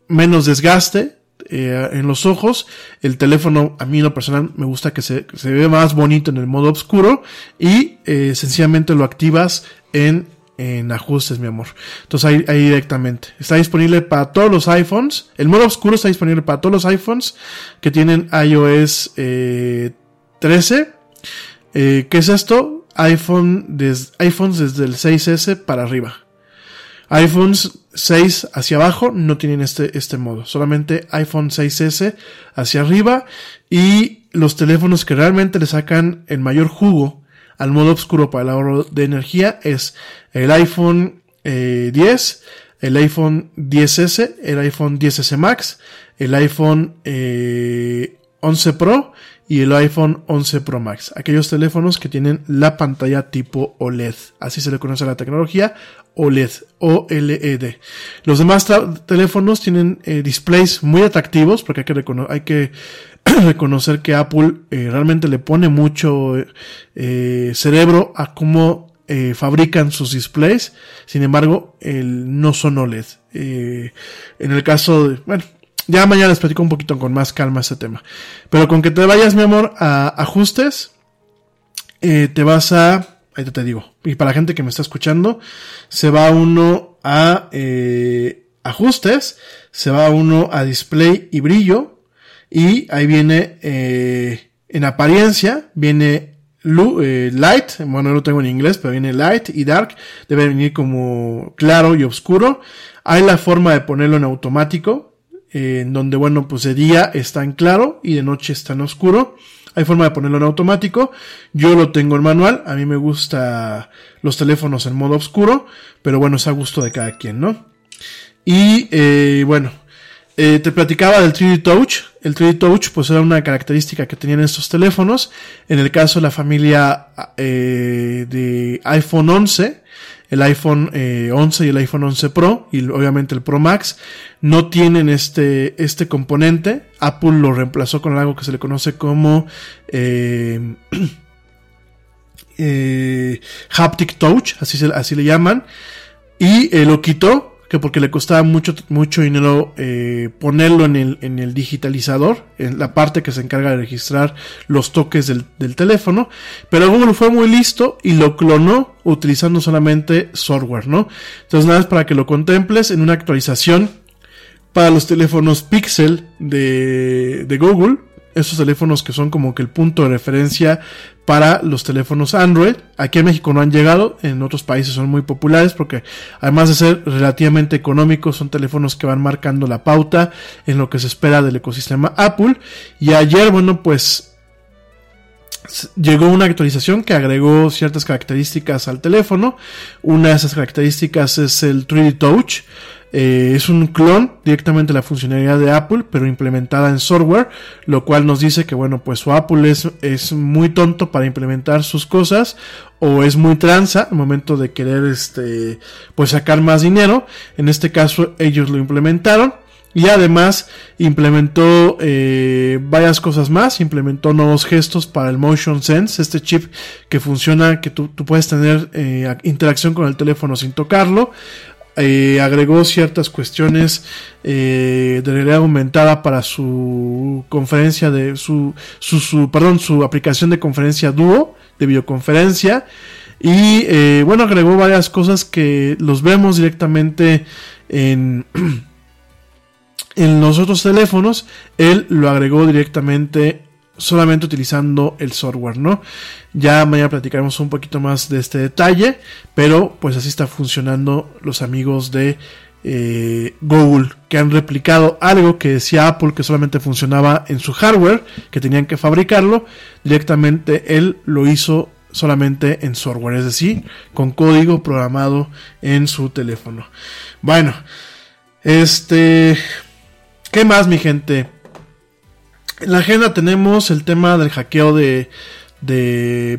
[0.08, 1.16] menos desgaste
[1.48, 2.66] eh, en los ojos.
[3.02, 6.30] El teléfono, a mí en lo personal, me gusta que se, se ve más bonito
[6.30, 7.22] en el modo oscuro
[7.58, 10.26] y eh, sencillamente lo activas en,
[10.58, 11.68] en ajustes, mi amor.
[12.02, 13.28] Entonces ahí, ahí directamente.
[13.38, 15.30] Está disponible para todos los iPhones.
[15.36, 17.34] El modo oscuro está disponible para todos los iPhones
[17.80, 19.92] que tienen iOS eh,
[20.40, 20.92] 13.
[21.74, 22.86] Eh, ¿Qué es esto?
[22.94, 26.14] iPhone des, iPhones desde el 6S para arriba.
[27.08, 30.46] iPhones 6 hacia abajo no tienen este, este modo.
[30.46, 32.14] Solamente iPhone 6S
[32.54, 33.26] hacia arriba.
[33.68, 37.25] Y los teléfonos que realmente le sacan el mayor jugo
[37.58, 39.94] al modo oscuro para el ahorro de energía es
[40.32, 42.42] el iPhone eh, 10,
[42.80, 45.78] el iPhone 10S, el iPhone 10S Max,
[46.18, 49.12] el iPhone eh, 11 Pro
[49.48, 51.12] y el iPhone 11 Pro Max.
[51.16, 54.14] Aquellos teléfonos que tienen la pantalla tipo OLED.
[54.40, 55.74] Así se le conoce a la tecnología
[56.16, 56.50] OLED.
[56.78, 57.76] OLED.
[58.24, 58.66] Los demás
[59.04, 61.84] teléfonos tienen eh, displays muy atractivos porque
[62.28, 62.72] hay que,
[63.24, 66.34] reconocer que Apple eh, realmente le pone mucho
[66.94, 68.86] eh, cerebro a cómo
[69.34, 70.72] fabrican sus displays.
[71.04, 73.04] Sin embargo, no son OLED.
[73.32, 73.92] en
[74.40, 75.44] el caso de, bueno,
[75.86, 78.02] ya mañana les platico un poquito con más calma ese tema.
[78.50, 80.90] Pero con que te vayas, mi amor, a ajustes,
[82.00, 85.40] te vas a, ahí te digo, y para la gente que me está escuchando,
[85.88, 89.38] se va uno a eh, ajustes,
[89.70, 92.00] se va uno a display y brillo,
[92.50, 98.78] y ahí viene eh, en apariencia, viene eh, light, bueno, no lo tengo en inglés,
[98.78, 99.94] pero viene light y dark,
[100.28, 102.60] debe venir como claro y oscuro.
[103.04, 105.18] Hay la forma de ponerlo en automático,
[105.50, 109.36] en donde, bueno, pues de día está en claro y de noche está en oscuro.
[109.76, 111.12] Hay forma de ponerlo en automático.
[111.52, 112.62] Yo lo tengo en manual.
[112.66, 113.90] A mí me gusta
[114.22, 115.66] los teléfonos en modo oscuro,
[116.02, 117.66] pero bueno, es a gusto de cada quien, ¿no?
[118.44, 119.70] Y eh, bueno,
[120.38, 121.96] eh, te platicaba del 3D Touch.
[122.22, 125.30] El 3D Touch pues era una característica que tenían estos teléfonos.
[125.68, 129.82] En el caso de la familia eh, de iPhone 11,
[130.30, 133.98] el iPhone eh, 11 y el iPhone 11 Pro y obviamente el Pro Max
[134.40, 136.90] no tienen este, este componente.
[137.00, 139.46] Apple lo reemplazó con algo que se le conoce como
[139.88, 140.74] eh,
[142.58, 143.40] eh,
[143.76, 145.64] Haptic Touch, así, se, así le llaman,
[146.38, 151.18] y eh, lo quitó que porque le costaba mucho, mucho dinero eh, ponerlo en el,
[151.20, 154.34] en el digitalizador, en la parte que se encarga de registrar
[154.68, 156.28] los toques del, del teléfono,
[156.70, 161.08] pero Google fue muy listo y lo clonó utilizando solamente software, ¿no?
[161.42, 163.90] Entonces nada más para que lo contemples en una actualización
[164.72, 167.96] para los teléfonos Pixel de, de Google,
[168.36, 170.80] esos teléfonos que son como que el punto de referencia
[171.24, 172.76] para los teléfonos Android.
[172.96, 176.04] Aquí en México no han llegado, en otros países son muy populares porque
[176.40, 180.30] además de ser relativamente económicos, son teléfonos que van marcando la pauta
[180.66, 182.58] en lo que se espera del ecosistema Apple.
[183.00, 184.36] Y ayer, bueno, pues
[185.96, 189.56] llegó una actualización que agregó ciertas características al teléfono.
[190.02, 192.62] Una de esas características es el 3D Touch.
[193.12, 197.48] Eh, es un clon directamente de la funcionalidad de Apple, pero implementada en software,
[197.86, 201.84] lo cual nos dice que bueno, pues su Apple es, es muy tonto para implementar
[201.84, 202.56] sus cosas
[202.98, 205.78] o es muy tranza al momento de querer este
[206.14, 207.26] pues sacar más dinero.
[207.56, 209.54] En este caso ellos lo implementaron.
[209.96, 210.68] Y además
[210.98, 216.70] implementó eh, varias cosas más, implementó nuevos gestos para el Motion Sense, este chip
[217.08, 221.30] que funciona, que tú, puedes tener eh, interacción con el teléfono sin tocarlo.
[221.98, 224.04] Eh, agregó ciertas cuestiones
[224.44, 230.58] eh, de realidad aumentada para su conferencia de su, su, su, perdón, su aplicación de
[230.58, 232.84] conferencia Duo, de videoconferencia.
[233.40, 237.46] Y eh, bueno, agregó varias cosas que los vemos directamente
[237.88, 238.44] en,
[240.16, 241.46] en los otros teléfonos.
[241.78, 243.65] Él lo agregó directamente
[243.96, 246.02] solamente utilizando el software, ¿no?
[246.52, 249.18] Ya mañana platicaremos un poquito más de este detalle,
[249.54, 252.38] pero pues así está funcionando los amigos de
[252.84, 258.24] eh, Google, que han replicado algo que decía Apple que solamente funcionaba en su hardware,
[258.50, 259.64] que tenían que fabricarlo,
[260.04, 265.50] directamente él lo hizo solamente en software, es decir, con código programado
[265.82, 266.86] en su teléfono.
[267.42, 267.74] Bueno,
[268.62, 269.58] este,
[270.50, 271.48] ¿qué más mi gente?
[272.80, 275.30] En la agenda tenemos el tema del hackeo de,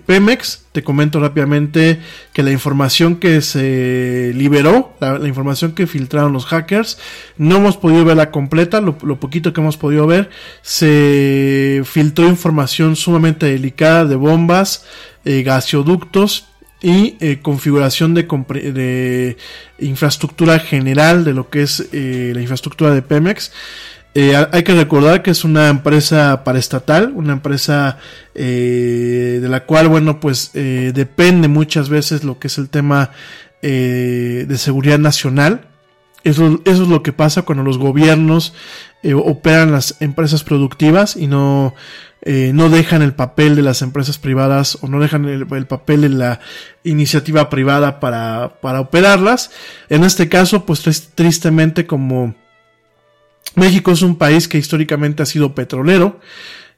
[0.06, 0.64] Pemex.
[0.72, 2.00] Te comento rápidamente
[2.34, 6.98] que la información que se liberó, la, información que filtraron los hackers,
[7.38, 8.82] no hemos podido verla completa.
[8.82, 10.32] Lo, poquito que hemos podido ver,
[10.64, 14.86] se filtró información sumamente delicada de bombas,
[15.24, 16.48] eh, gasoductos
[16.82, 19.38] y eh, configuración de, de,
[19.80, 23.52] infraestructura general de lo que es eh, la infraestructura de Pemex.
[24.20, 28.00] Eh, hay que recordar que es una empresa paraestatal, una empresa
[28.34, 33.12] eh, de la cual, bueno, pues eh, depende muchas veces lo que es el tema
[33.62, 35.68] de seguridad nacional.
[36.24, 38.56] Eso, eso, es lo que pasa cuando los gobiernos
[39.24, 41.76] operan las empresas productivas y no,
[42.26, 46.10] no dejan el papel de las empresas privadas o no dejan el, el papel de
[46.10, 46.40] la
[46.84, 49.52] iniciativa privada para, para operarlas.
[49.90, 50.82] En este caso, pues
[51.14, 52.36] tristemente como
[53.56, 56.20] México es un país que históricamente ha sido petrolero,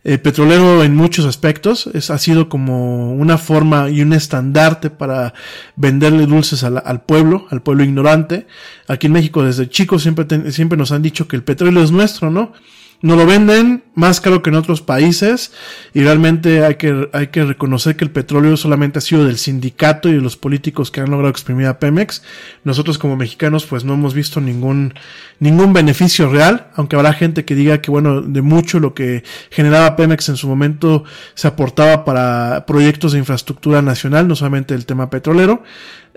[0.06, 5.34] eh, petrolero en muchos aspectos, es, ha sido como una forma y un estandarte para
[5.76, 8.48] venderle dulces al, al pueblo, al pueblo ignorante.
[8.88, 12.32] Aquí en México desde chicos siempre, siempre nos han dicho que el petróleo es nuestro,
[12.32, 12.54] ¿no?
[13.02, 15.54] No lo venden más caro que en otros países
[15.94, 20.10] y realmente hay que, hay que reconocer que el petróleo solamente ha sido del sindicato
[20.10, 22.24] y de los políticos que han logrado exprimir a Pemex.
[22.66, 24.96] Nosotros como mexicanos pues no hemos visto ningún,
[25.40, 29.96] ningún beneficio real, aunque habrá gente que diga que bueno, de mucho lo que generaba
[29.96, 31.06] Pemex en su momento
[31.36, 35.64] se aportaba para proyectos de infraestructura nacional, no solamente el tema petrolero.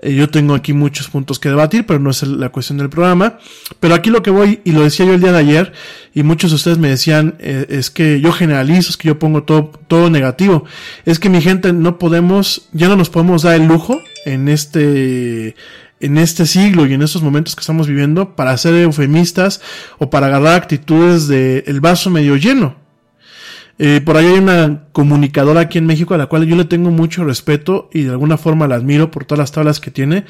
[0.03, 3.39] Eh, yo tengo aquí muchos puntos que debatir, pero no es la cuestión del programa.
[3.79, 5.73] Pero aquí lo que voy, y lo decía yo el día de ayer,
[6.13, 9.43] y muchos de ustedes me decían, eh, es que yo generalizo, es que yo pongo
[9.43, 10.65] todo, todo negativo.
[11.05, 15.55] Es que mi gente no podemos, ya no nos podemos dar el lujo en este,
[16.01, 19.61] en este siglo y en estos momentos que estamos viviendo para ser eufemistas
[19.99, 22.82] o para agarrar actitudes de el vaso medio lleno.
[23.79, 26.91] Eh, por ahí hay una comunicadora aquí en México a la cual yo le tengo
[26.91, 30.25] mucho respeto y de alguna forma la admiro por todas las tablas que tiene,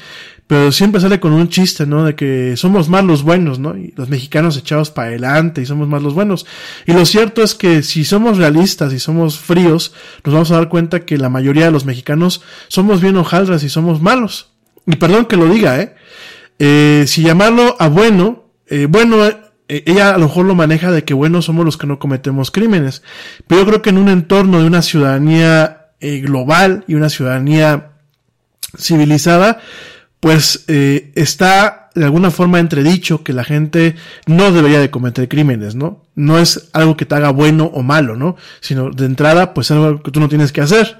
[0.46, 2.04] pero siempre sale con un chiste, ¿no?
[2.04, 3.76] De que somos más los buenos, ¿no?
[3.76, 6.46] Y los mexicanos echados para adelante y somos más los buenos.
[6.86, 9.92] Y lo cierto es que si somos realistas y somos fríos,
[10.24, 13.68] nos vamos a dar cuenta que la mayoría de los mexicanos somos bien hojaldras y
[13.68, 14.52] somos malos.
[14.86, 15.94] Y perdón que lo diga, ¿eh?
[16.58, 19.18] eh si llamarlo a bueno, eh, bueno,
[19.68, 23.02] ella a lo mejor lo maneja de que bueno somos los que no cometemos crímenes,
[23.46, 27.92] pero yo creo que en un entorno de una ciudadanía eh, global y una ciudadanía
[28.76, 29.60] civilizada,
[30.20, 33.94] pues eh, está de alguna forma entredicho que la gente
[34.26, 36.02] no debería de cometer crímenes, ¿no?
[36.14, 38.36] No es algo que te haga bueno o malo, ¿no?
[38.60, 40.98] Sino de entrada, pues es algo que tú no tienes que hacer.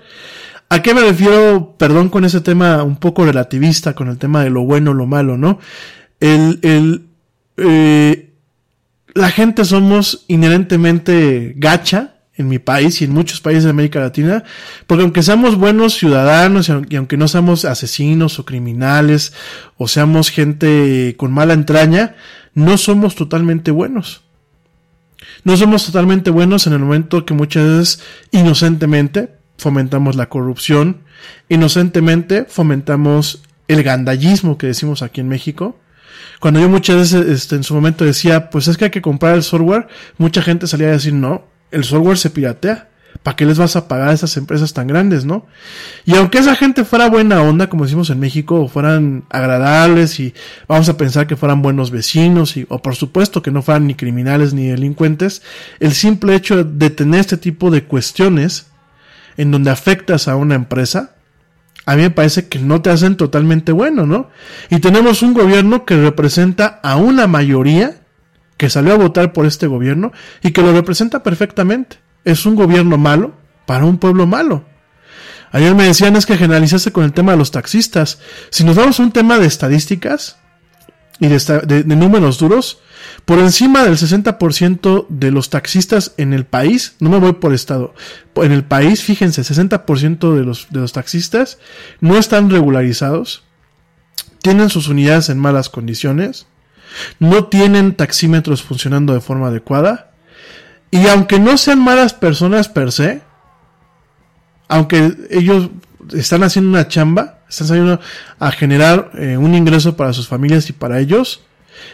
[0.69, 4.51] ¿A qué me refiero, perdón, con ese tema un poco relativista, con el tema de
[4.51, 5.59] lo bueno lo malo, ¿no?
[6.21, 7.07] El, el,
[7.57, 8.24] eh,
[9.15, 14.43] la gente somos inherentemente gacha en mi país y en muchos países de América Latina,
[14.89, 19.33] porque aunque seamos buenos ciudadanos y aunque no seamos asesinos o criminales
[19.77, 22.17] o seamos gente con mala entraña,
[22.55, 24.23] no somos totalmente buenos.
[25.45, 28.01] No somos totalmente buenos en el momento que muchas veces
[28.33, 31.03] inocentemente fomentamos la corrupción,
[31.49, 35.79] inocentemente fomentamos el gandallismo que decimos aquí en México,
[36.41, 39.35] cuando yo muchas veces este, en su momento decía, pues es que hay que comprar
[39.35, 39.89] el software,
[40.19, 42.89] mucha gente salía a decir, no, el software se piratea.
[43.23, 45.47] ¿Para qué les vas a pagar a esas empresas tan grandes, no?
[46.05, 50.35] Y aunque esa gente fuera buena onda, como decimos en México, o fueran agradables y
[50.67, 53.95] vamos a pensar que fueran buenos vecinos, y, o por supuesto que no fueran ni
[53.95, 55.43] criminales ni delincuentes,
[55.79, 58.67] el simple hecho de tener este tipo de cuestiones
[59.37, 61.14] en donde afectas a una empresa,
[61.87, 64.31] a mí me parece que no te hacen totalmente bueno, ¿no?
[64.71, 68.01] Y tenemos un gobierno que representa a una mayoría
[68.57, 70.13] que salió a votar por este gobierno
[70.43, 71.99] y que lo representa perfectamente.
[72.25, 73.35] Es un gobierno malo
[73.67, 74.65] para un pueblo malo.
[75.53, 78.19] Ayer me decían es que generalizase con el tema de los taxistas.
[78.51, 80.39] Si nos vamos a un tema de estadísticas
[81.21, 82.81] y de, números duros,
[83.25, 87.95] por encima del 60% de los taxistas en el país, no me voy por estado,
[88.37, 91.59] en el país, fíjense, 60% de los, de los taxistas
[92.01, 93.45] no están regularizados,
[94.43, 96.47] tienen sus unidades en malas condiciones,
[97.19, 100.13] no tienen taxímetros funcionando de forma adecuada,
[100.91, 103.23] y aunque no sean malas personas per se,
[104.69, 105.71] aunque ellos
[106.13, 108.01] están haciendo una chamba, están saliendo
[108.39, 111.43] a generar eh, un ingreso para sus familias y para ellos,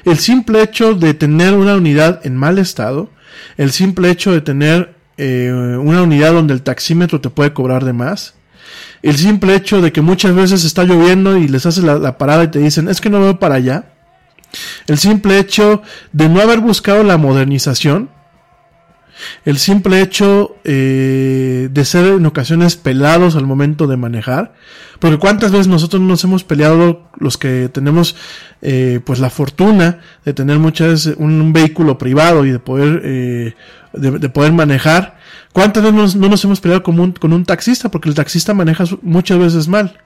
[0.04, 3.10] el simple hecho de tener una unidad en mal estado,
[3.56, 7.92] el simple hecho de tener eh, una unidad donde el taxímetro te puede cobrar de
[7.92, 8.34] más,
[9.02, 12.44] el simple hecho de que muchas veces está lloviendo y les haces la, la parada
[12.44, 13.92] y te dicen, es que no veo para allá,
[14.86, 15.82] el simple hecho
[16.12, 18.10] de no haber buscado la modernización,
[19.44, 24.54] El simple hecho eh, de ser en ocasiones pelados al momento de manejar.
[24.98, 28.16] Porque cuántas veces nosotros nos hemos peleado los que tenemos
[28.60, 33.54] eh, pues la fortuna de tener muchas veces un, vehículo privado y de poder, eh,
[33.94, 35.18] de, poder manejar.
[35.52, 37.90] ¿Cuántas veces no nos hemos peleado con un, con un taxista?
[37.90, 39.98] Porque el taxista maneja muchas veces mal.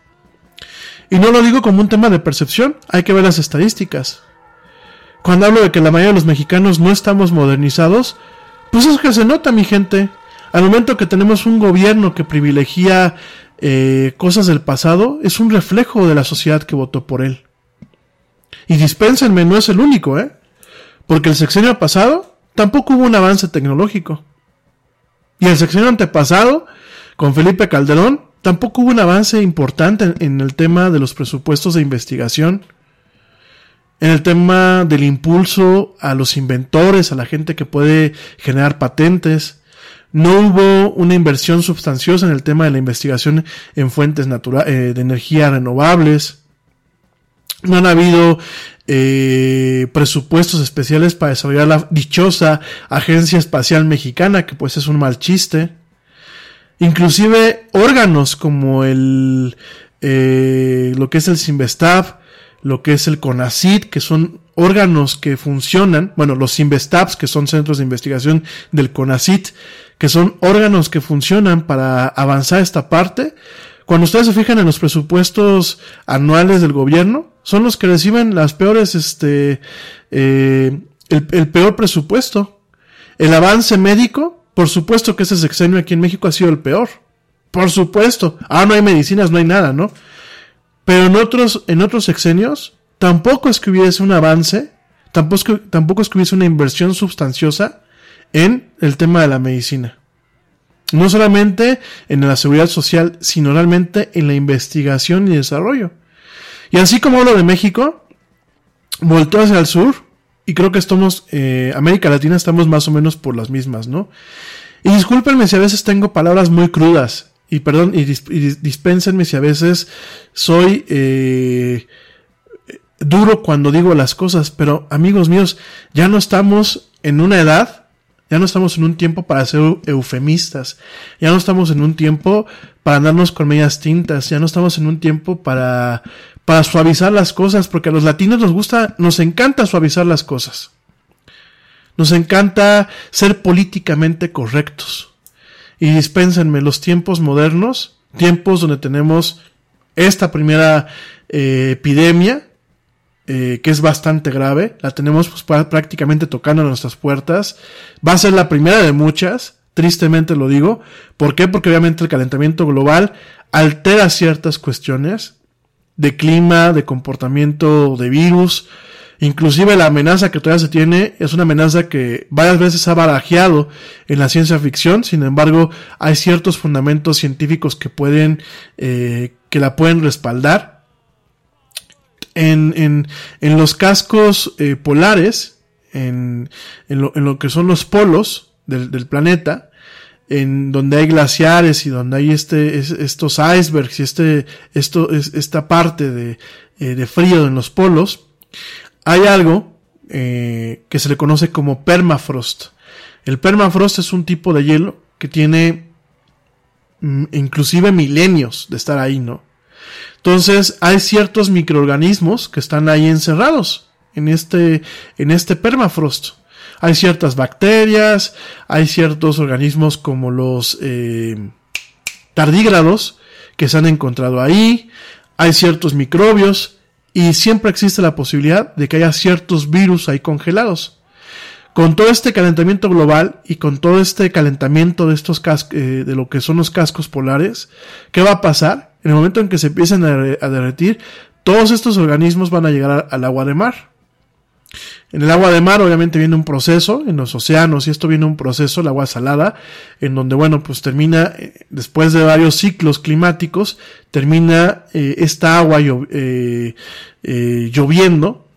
[1.10, 4.22] Y no lo digo como un tema de percepción, hay que ver las estadísticas.
[5.22, 8.16] Cuando hablo de que la mayoría de los mexicanos no estamos modernizados,
[8.74, 10.08] pues es que se nota, mi gente.
[10.50, 13.14] Al momento que tenemos un gobierno que privilegia
[13.58, 17.44] eh, cosas del pasado, es un reflejo de la sociedad que votó por él.
[18.66, 20.32] Y dispénsenme, no es el único, ¿eh?
[21.06, 24.24] Porque el sexenio pasado tampoco hubo un avance tecnológico.
[25.38, 26.66] Y el sexenio antepasado,
[27.14, 31.82] con Felipe Calderón, tampoco hubo un avance importante en el tema de los presupuestos de
[31.82, 32.66] investigación
[34.00, 39.60] en el tema del impulso a los inventores, a la gente que puede generar patentes.
[40.12, 43.44] No hubo una inversión sustanciosa en el tema de la investigación
[43.74, 46.40] en fuentes eh, de energía renovables.
[47.62, 48.38] No han habido
[48.86, 52.60] eh, presupuestos especiales para desarrollar la dichosa
[52.90, 55.70] Agencia Espacial Mexicana, que pues es un mal chiste.
[56.78, 59.56] Inclusive órganos como el
[60.06, 62.18] eh, lo que es el Sinvestav,
[62.64, 67.46] lo que es el CONACID, que son órganos que funcionan, bueno, los Investabs, que son
[67.46, 68.42] centros de investigación
[68.72, 69.48] del CONACID,
[69.98, 73.34] que son órganos que funcionan para avanzar esta parte.
[73.84, 78.54] Cuando ustedes se fijan en los presupuestos anuales del gobierno, son los que reciben las
[78.54, 79.60] peores, este,
[80.10, 80.80] eh,
[81.10, 82.62] el, el peor presupuesto.
[83.18, 86.88] El avance médico, por supuesto que ese sexenio aquí en México ha sido el peor.
[87.50, 88.38] Por supuesto.
[88.48, 89.92] Ah, no hay medicinas, no hay nada, ¿no?
[90.84, 94.72] Pero en otros, en otros sexenios, tampoco es que hubiese un avance,
[95.12, 97.82] tampoco es, que, tampoco hubiese una inversión sustanciosa
[98.32, 99.98] en el tema de la medicina.
[100.92, 105.92] No solamente en la seguridad social, sino realmente en la investigación y desarrollo.
[106.70, 108.06] Y así como hablo de México,
[109.00, 109.94] volteo hacia el sur,
[110.46, 114.10] y creo que estamos, eh, América Latina estamos más o menos por las mismas, ¿no?
[114.82, 119.40] Y discúlpenme si a veces tengo palabras muy crudas, y perdón, y, dispénsenme si a
[119.40, 119.86] veces
[120.32, 121.86] soy eh,
[122.98, 125.56] duro cuando digo las cosas, pero amigos míos,
[125.92, 127.86] ya no estamos en una edad,
[128.28, 130.78] ya no estamos en un tiempo para ser eufemistas,
[131.20, 132.46] ya no estamos en un tiempo
[132.82, 136.02] para andarnos con medias tintas, ya no estamos en un tiempo para,
[136.44, 140.72] para suavizar las cosas, porque a los latinos nos gusta, nos encanta suavizar las cosas.
[141.96, 145.13] Nos encanta ser políticamente correctos.
[145.78, 149.40] Y dispénsenme, los tiempos modernos, tiempos donde tenemos
[149.96, 150.88] esta primera
[151.28, 152.46] eh, epidemia,
[153.26, 157.56] eh, que es bastante grave, la tenemos pues, prácticamente tocando nuestras puertas,
[158.06, 160.80] va a ser la primera de muchas, tristemente lo digo.
[161.16, 161.48] ¿Por qué?
[161.48, 163.14] Porque obviamente el calentamiento global
[163.50, 165.36] altera ciertas cuestiones
[165.96, 168.68] de clima, de comportamiento de virus,
[169.20, 173.68] Inclusive la amenaza que todavía se tiene es una amenaza que varias veces ha barajeado
[174.08, 178.42] en la ciencia ficción, sin embargo hay ciertos fundamentos científicos que pueden,
[178.76, 180.74] eh, que la pueden respaldar.
[182.36, 183.06] En, en,
[183.40, 185.60] en los cascos eh, polares,
[185.92, 186.50] en,
[186.88, 189.70] en, lo, en, lo, que son los polos del, del, planeta,
[190.28, 196.10] en donde hay glaciares y donde hay este, estos icebergs y este, esto, esta parte
[196.10, 196.38] de,
[196.80, 198.26] eh, de frío en los polos,
[199.04, 199.74] hay algo
[200.08, 202.66] eh, que se le conoce como permafrost.
[203.24, 205.90] El permafrost es un tipo de hielo que tiene
[207.00, 209.42] mm, inclusive milenios de estar ahí, ¿no?
[210.16, 214.82] Entonces hay ciertos microorganismos que están ahí encerrados en este,
[215.18, 216.36] en este permafrost.
[216.80, 218.34] Hay ciertas bacterias,
[218.68, 221.50] hay ciertos organismos como los eh,
[222.34, 223.18] tardígrados
[223.56, 224.90] que se han encontrado ahí,
[225.36, 226.78] hay ciertos microbios
[227.14, 231.00] y siempre existe la posibilidad de que haya ciertos virus ahí congelados.
[231.72, 236.14] Con todo este calentamiento global y con todo este calentamiento de estos cascos, eh, de
[236.14, 237.70] lo que son los cascos polares,
[238.12, 238.94] ¿qué va a pasar?
[239.02, 240.98] En el momento en que se empiecen a, derretir,
[241.44, 243.90] todos estos organismos van a llegar al agua de mar.
[245.12, 248.24] En el agua de mar obviamente viene un proceso, en los océanos, y esto viene
[248.24, 249.54] un proceso, el agua salada,
[250.00, 253.78] en donde, bueno, pues termina, eh, después de varios ciclos climáticos,
[254.10, 256.74] termina eh, esta agua eh,
[257.22, 258.48] lloviendo,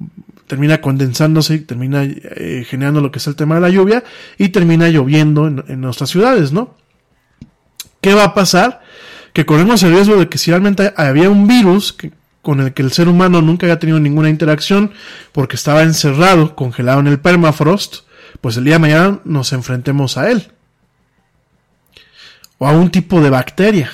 [0.47, 2.07] termina condensándose y termina
[2.65, 4.03] generando lo que es el tema de la lluvia,
[4.37, 6.75] y termina lloviendo en, en nuestras ciudades, ¿no?
[8.01, 8.81] ¿Qué va a pasar?
[9.33, 12.11] Que corremos el riesgo de que si realmente había un virus que
[12.47, 14.93] con el que el ser humano nunca había tenido ninguna interacción
[15.33, 18.05] porque estaba encerrado, congelado en el permafrost,
[18.39, 20.53] pues el día de mañana nos enfrentemos a él.
[22.57, 23.91] O a un tipo de bacteria.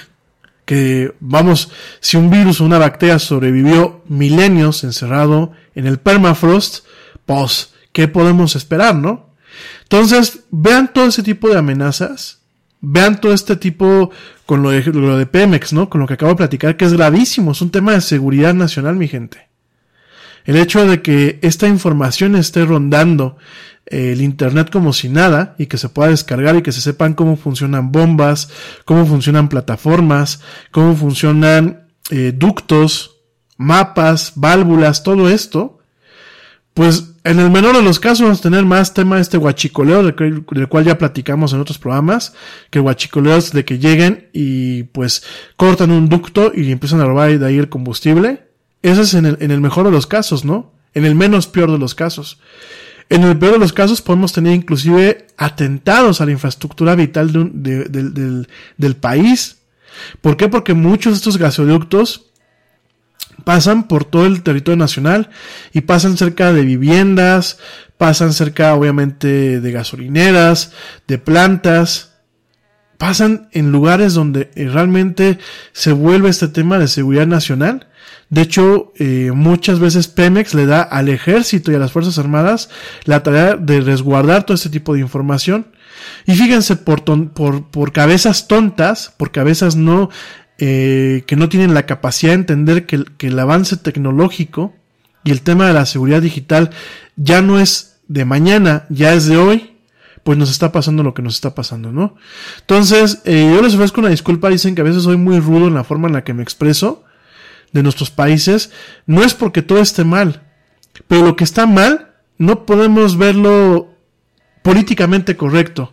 [0.65, 6.85] Que, vamos, si un virus o una bacteria sobrevivió milenios encerrado en el permafrost,
[7.25, 9.33] pues, ¿qué podemos esperar, no?
[9.81, 12.41] Entonces, vean todo ese tipo de amenazas,
[12.81, 14.11] vean todo este tipo
[14.45, 15.89] con lo de, lo de Pemex, ¿no?
[15.89, 18.95] Con lo que acabo de platicar, que es gravísimo, es un tema de seguridad nacional,
[18.95, 19.49] mi gente.
[20.45, 23.37] El hecho de que esta información esté rondando
[23.85, 27.13] eh, el Internet como si nada y que se pueda descargar y que se sepan
[27.13, 28.49] cómo funcionan bombas,
[28.85, 30.41] cómo funcionan plataformas,
[30.71, 33.17] cómo funcionan eh, ductos,
[33.57, 35.79] mapas, válvulas, todo esto,
[36.73, 40.03] pues en el menor de los casos vamos a tener más tema de este guachicoleo,
[40.03, 42.33] del, cual ya platicamos en otros programas,
[42.69, 45.23] que el guachicoleo es de que lleguen y pues
[45.55, 48.47] cortan un ducto y empiezan a robar de ahí el combustible.
[48.81, 50.73] Eso es en el, en el mejor de los casos, ¿no?
[50.93, 52.39] En el menos peor de los casos.
[53.09, 58.47] En el peor de los casos podemos tener inclusive atentados a la infraestructura vital del,
[58.77, 59.59] del país.
[60.19, 60.49] ¿Por qué?
[60.49, 62.32] Porque muchos de estos gasoductos
[63.43, 65.29] pasan por todo el territorio nacional
[65.71, 67.59] y pasan cerca de viviendas,
[67.97, 70.73] pasan cerca obviamente de gasolineras,
[71.07, 72.13] de plantas,
[72.97, 75.37] pasan en lugares donde eh, realmente
[75.71, 77.87] se vuelve este tema de seguridad nacional.
[78.29, 82.69] De hecho, eh, muchas veces Pemex le da al ejército y a las Fuerzas Armadas
[83.03, 85.67] la tarea de resguardar todo este tipo de información.
[86.25, 87.03] Y fíjense, por,
[87.33, 90.09] por, por cabezas tontas, por cabezas no
[90.59, 94.73] eh, que no tienen la capacidad de entender que, el avance tecnológico
[95.23, 96.69] y el tema de la seguridad digital
[97.15, 99.77] ya no es de mañana, ya es de hoy,
[100.23, 102.15] pues nos está pasando lo que nos está pasando, ¿no?
[102.59, 105.73] Entonces, eh, yo les ofrezco una disculpa, dicen que a veces soy muy rudo en
[105.73, 107.03] la forma en la que me expreso
[107.71, 108.71] de nuestros países,
[109.05, 110.43] no es porque todo esté mal,
[111.07, 113.95] pero lo que está mal no podemos verlo
[114.61, 115.92] políticamente correcto.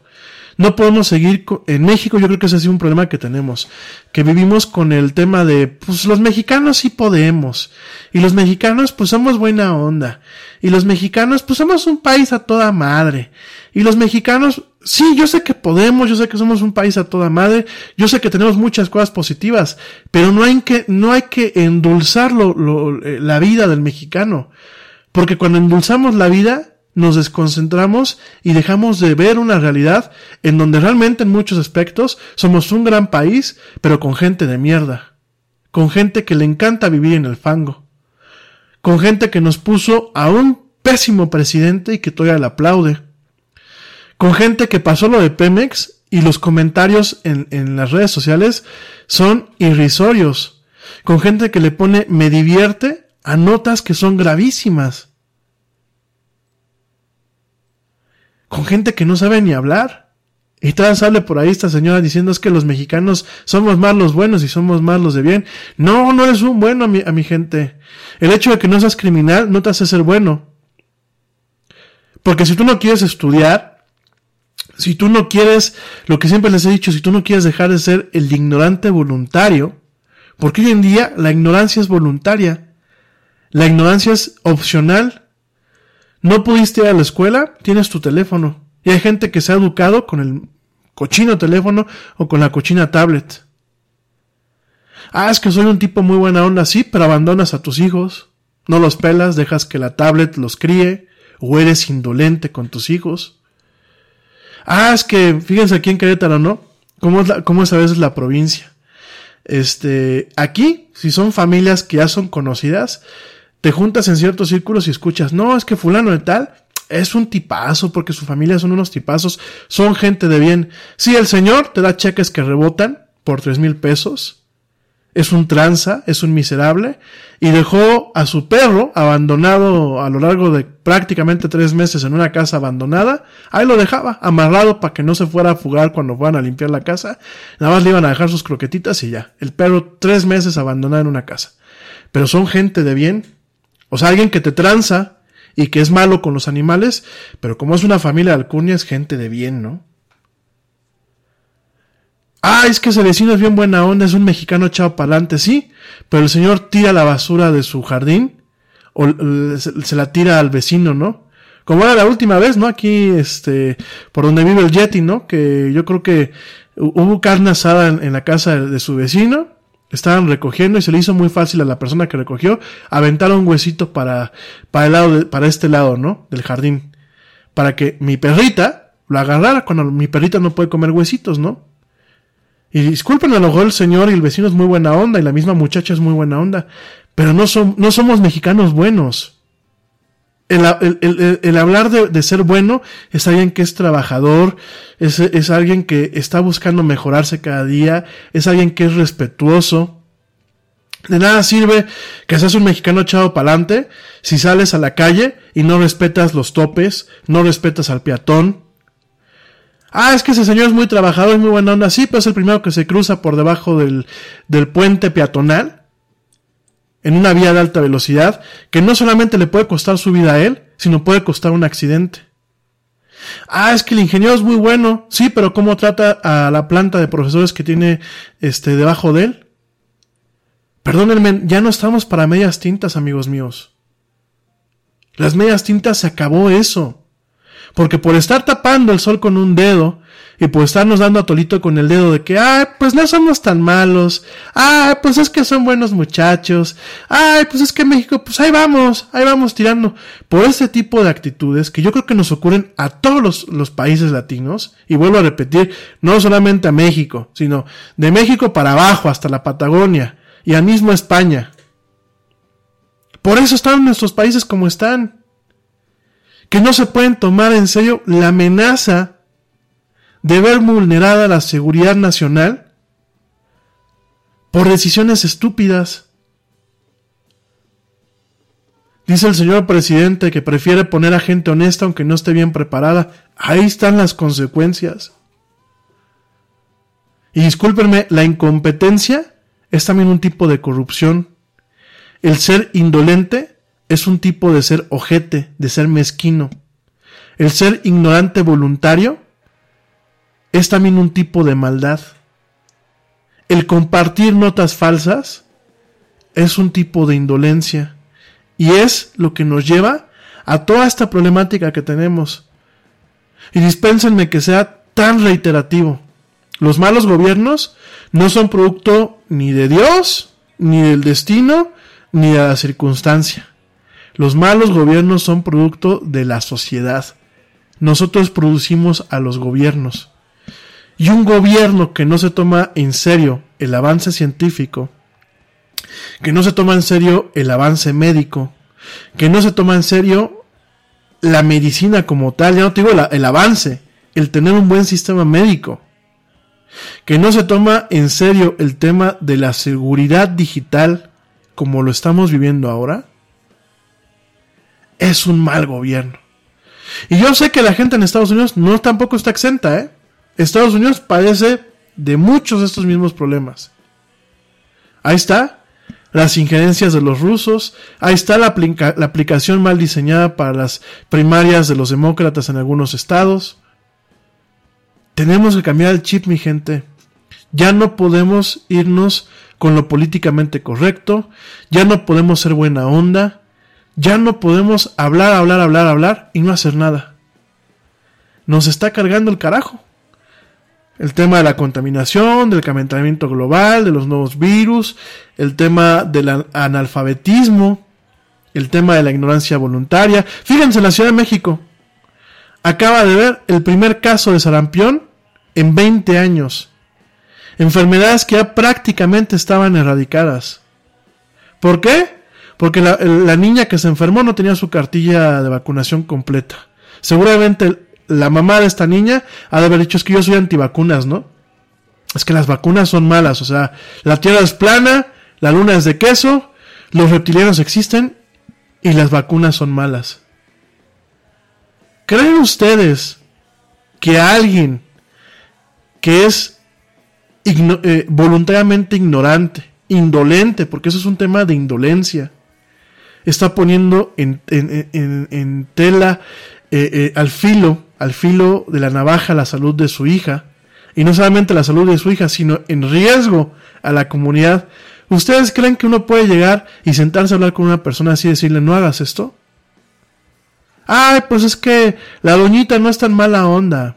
[0.61, 3.71] No podemos seguir en México, yo creo que ese ha sido un problema que tenemos,
[4.13, 7.71] que vivimos con el tema de, pues los mexicanos sí podemos,
[8.13, 10.21] y los mexicanos pues somos buena onda,
[10.61, 13.31] y los mexicanos pues somos un país a toda madre,
[13.73, 17.05] y los mexicanos, sí, yo sé que podemos, yo sé que somos un país a
[17.05, 17.65] toda madre,
[17.97, 19.79] yo sé que tenemos muchas cosas positivas,
[20.11, 24.51] pero no hay que, no hay que endulzar lo, lo, la vida del mexicano,
[25.11, 30.11] porque cuando endulzamos la vida, nos desconcentramos y dejamos de ver una realidad
[30.43, 35.15] en donde realmente en muchos aspectos somos un gran país, pero con gente de mierda,
[35.71, 37.85] con gente que le encanta vivir en el fango,
[38.81, 42.99] con gente que nos puso a un pésimo presidente y que todavía le aplaude,
[44.17, 48.65] con gente que pasó lo de Pemex y los comentarios en, en las redes sociales
[49.07, 50.63] son irrisorios,
[51.05, 55.10] con gente que le pone me divierte a notas que son gravísimas.
[58.51, 60.11] Con gente que no sabe ni hablar.
[60.61, 64.13] Y todavía sale por ahí esta señora diciendo es que los mexicanos somos más los
[64.13, 65.45] buenos y somos más los de bien.
[65.77, 67.79] No, no eres un bueno a mi, a mi gente.
[68.19, 70.49] El hecho de que no seas criminal no te hace ser bueno.
[72.25, 73.87] Porque si tú no quieres estudiar,
[74.77, 77.71] si tú no quieres, lo que siempre les he dicho, si tú no quieres dejar
[77.71, 79.81] de ser el ignorante voluntario,
[80.39, 82.75] porque hoy en día la ignorancia es voluntaria,
[83.51, 85.29] la ignorancia es opcional,
[86.23, 88.61] no pudiste ir a la escuela, tienes tu teléfono.
[88.83, 90.49] Y hay gente que se ha educado con el
[90.95, 91.87] cochino teléfono
[92.17, 93.45] o con la cochina tablet.
[95.13, 98.31] Ah, es que soy un tipo muy buena onda, sí, pero abandonas a tus hijos.
[98.69, 101.09] No los pelas, dejas que la tablet los críe,
[101.41, 103.41] o eres indolente con tus hijos.
[104.65, 106.63] Ah, es que, fíjense aquí en Querétaro, ¿no?
[107.01, 108.73] ¿Cómo es, cómo es a veces la provincia?
[109.45, 113.03] Este, aquí, si son familias que ya son conocidas,
[113.61, 116.51] te juntas en ciertos círculos y escuchas, no, es que fulano de tal
[116.89, 119.39] es un tipazo porque su familia son unos tipazos,
[119.69, 120.71] son gente de bien.
[120.97, 124.45] Sí, el señor te da cheques que rebotan por tres mil pesos,
[125.15, 126.99] es un tranza, es un miserable,
[127.41, 132.33] y dejó a su perro abandonado a lo largo de prácticamente tres meses en una
[132.33, 136.37] casa abandonada, ahí lo dejaba, amarrado para que no se fuera a fugar cuando fueran
[136.37, 137.19] a limpiar la casa,
[137.59, 141.03] nada más le iban a dejar sus croquetitas y ya, el perro tres meses abandonado
[141.03, 141.53] en una casa.
[142.13, 143.25] Pero son gente de bien,
[143.91, 145.19] o sea, alguien que te tranza
[145.55, 147.05] y que es malo con los animales,
[147.41, 149.85] pero como es una familia de alcurnia, es gente de bien, ¿no?
[152.43, 155.39] Ah, es que ese vecino es bien buena onda, es un mexicano echado para adelante,
[155.39, 155.71] sí,
[156.09, 158.41] pero el señor tira la basura de su jardín
[158.95, 159.07] o
[159.59, 161.29] se la tira al vecino, ¿no?
[161.65, 162.67] Como era la última vez, ¿no?
[162.67, 163.77] Aquí, este,
[164.13, 165.27] por donde vive el Yeti, ¿no?
[165.27, 166.33] Que yo creo que
[166.77, 169.60] hubo carne asada en, la casa de su vecino
[169.91, 172.61] Estaban recogiendo y se le hizo muy fácil a la persona que recogió
[172.91, 174.33] aventar un huesito para,
[174.71, 176.27] para el lado de, para este lado, ¿no?
[176.31, 176.97] Del jardín.
[177.55, 181.65] para que mi perrita lo agarrara cuando mi perrita no puede comer huesitos, ¿no?
[182.73, 185.23] Y disculpen, a lo mejor el señor y el vecino es muy buena onda y
[185.23, 186.69] la misma muchacha es muy buena onda,
[187.17, 189.40] pero no, son, no somos mexicanos buenos.
[190.51, 192.83] El, el- el- el hablar de, de ser bueno
[193.13, 194.57] es alguien que es trabajador,
[194.99, 198.05] es, es alguien que está buscando mejorarse cada día,
[198.35, 199.97] es alguien que es respetuoso.
[201.09, 201.87] De nada sirve
[202.27, 203.89] que seas un mexicano echado para adelante
[204.21, 208.65] si sales a la calle y no respetas los topes, no respetas al peatón.
[209.93, 211.91] Ah, es que ese señor es muy trabajador, es muy buena onda.
[211.91, 214.07] Sí, pero es el primero que se cruza por debajo del,
[214.47, 215.80] del puente peatonal
[217.03, 218.41] en una vía de alta velocidad
[218.71, 222.21] que no solamente le puede costar su vida a él, sino puede costar un accidente.
[223.49, 225.07] Ah, es que el ingeniero es muy bueno.
[225.11, 228.01] Sí, pero ¿cómo trata a la planta de profesores que tiene
[228.41, 229.47] este debajo de él?
[230.83, 233.75] Perdónenme, ya no estamos para medias tintas, amigos míos.
[235.17, 237.00] Las medias tintas se acabó eso.
[237.75, 240.01] Porque por estar tapando el sol con un dedo
[240.41, 243.43] y por estarnos dando a tolito con el dedo de que, ay, pues no somos
[243.43, 244.25] tan malos,
[244.55, 246.77] ay, pues es que son buenos muchachos,
[247.11, 249.95] ay, pues es que México, pues ahí vamos, ahí vamos tirando.
[250.29, 253.71] Por ese tipo de actitudes que yo creo que nos ocurren a todos los, los
[253.71, 257.67] países latinos, y vuelvo a repetir, no solamente a México, sino
[257.99, 261.53] de México para abajo hasta la Patagonia y a mismo España.
[263.21, 265.20] Por eso están nuestros países como están
[266.51, 269.21] que no se pueden tomar en serio la amenaza
[270.23, 272.73] de ver vulnerada la seguridad nacional
[274.51, 276.11] por decisiones estúpidas.
[279.07, 283.13] Dice el señor presidente que prefiere poner a gente honesta aunque no esté bien preparada.
[283.37, 285.13] Ahí están las consecuencias.
[287.33, 289.35] Y discúlpenme, la incompetencia
[289.71, 291.29] es también un tipo de corrupción.
[292.23, 293.60] El ser indolente
[293.91, 296.49] es un tipo de ser ojete, de ser mezquino.
[297.39, 299.19] El ser ignorante voluntario
[300.53, 302.01] es también un tipo de maldad.
[303.49, 305.45] El compartir notas falsas
[306.37, 307.97] es un tipo de indolencia.
[308.57, 310.07] Y es lo que nos lleva
[310.45, 312.49] a toda esta problemática que tenemos.
[313.53, 316.01] Y dispénsenme que sea tan reiterativo.
[316.61, 317.77] Los malos gobiernos
[318.13, 321.73] no son producto ni de Dios, ni del destino,
[322.13, 323.50] ni de la circunstancia.
[324.21, 327.07] Los malos gobiernos son producto de la sociedad.
[327.79, 330.11] Nosotros producimos a los gobiernos.
[330.99, 334.91] Y un gobierno que no se toma en serio el avance científico,
[336.23, 338.53] que no se toma en serio el avance médico,
[339.17, 340.45] que no se toma en serio
[341.23, 343.81] la medicina como tal, ya no te digo el avance,
[344.15, 345.81] el tener un buen sistema médico,
[347.07, 351.11] que no se toma en serio el tema de la seguridad digital
[351.55, 353.07] como lo estamos viviendo ahora,
[355.01, 356.19] es un mal gobierno.
[357.09, 359.91] Y yo sé que la gente en Estados Unidos no tampoco está exenta, ¿eh?
[360.37, 361.61] Estados Unidos padece
[361.97, 363.73] de muchos de estos mismos problemas.
[365.03, 365.65] Ahí está,
[366.13, 368.55] las injerencias de los rusos, ahí está la,
[368.97, 373.59] la aplicación mal diseñada para las primarias de los demócratas en algunos estados.
[375.15, 376.85] Tenemos que cambiar el chip, mi gente.
[377.53, 379.29] Ya no podemos irnos
[379.59, 381.29] con lo políticamente correcto,
[381.71, 383.40] ya no podemos ser buena onda,
[384.01, 387.15] ya no podemos hablar, hablar, hablar, hablar y no hacer nada.
[388.47, 389.83] Nos está cargando el carajo.
[390.99, 394.97] El tema de la contaminación, del calentamiento global, de los nuevos virus,
[395.39, 397.87] el tema del an- analfabetismo,
[398.53, 400.23] el tema de la ignorancia voluntaria.
[400.45, 401.61] Fíjense en la Ciudad de México.
[402.63, 405.05] Acaba de ver el primer caso de sarampión
[405.55, 406.71] en 20 años.
[407.59, 410.61] Enfermedades que ya prácticamente estaban erradicadas.
[411.61, 412.20] ¿Por qué?
[412.61, 416.69] Porque la, niña que se enfermó no tenía su cartilla de vacunación completa.
[417.01, 421.07] Seguramente la mamá de esta niña ha de haber dicho es que yo soy antivacunas,
[421.07, 421.25] ¿no?
[422.15, 423.73] Es que las vacunas son malas, o sea,
[424.03, 425.07] la tierra es plana,
[425.39, 426.53] la luna es de queso,
[426.91, 428.19] los reptilianos existen
[428.83, 430.21] y las vacunas son malas.
[432.05, 433.21] ¿Creen ustedes
[434.01, 434.83] que alguien
[436.03, 436.61] que es
[437.47, 442.31] eh, voluntariamente ignorante, indolente, porque eso es un tema de indolencia,
[443.31, 446.21] está poniendo en, en- en- en tela,
[446.71, 450.45] eh, eh, al filo, al filo de la navaja la salud de su hija,
[450.95, 453.53] y no solamente la salud de su hija, sino en riesgo
[453.83, 454.67] a la comunidad.
[455.09, 458.31] ¿Ustedes creen que uno puede llegar y sentarse a hablar con una persona así y
[458.31, 459.35] decirle no hagas esto?
[460.87, 463.97] Ay, pues es que la doñita no es tan mala onda.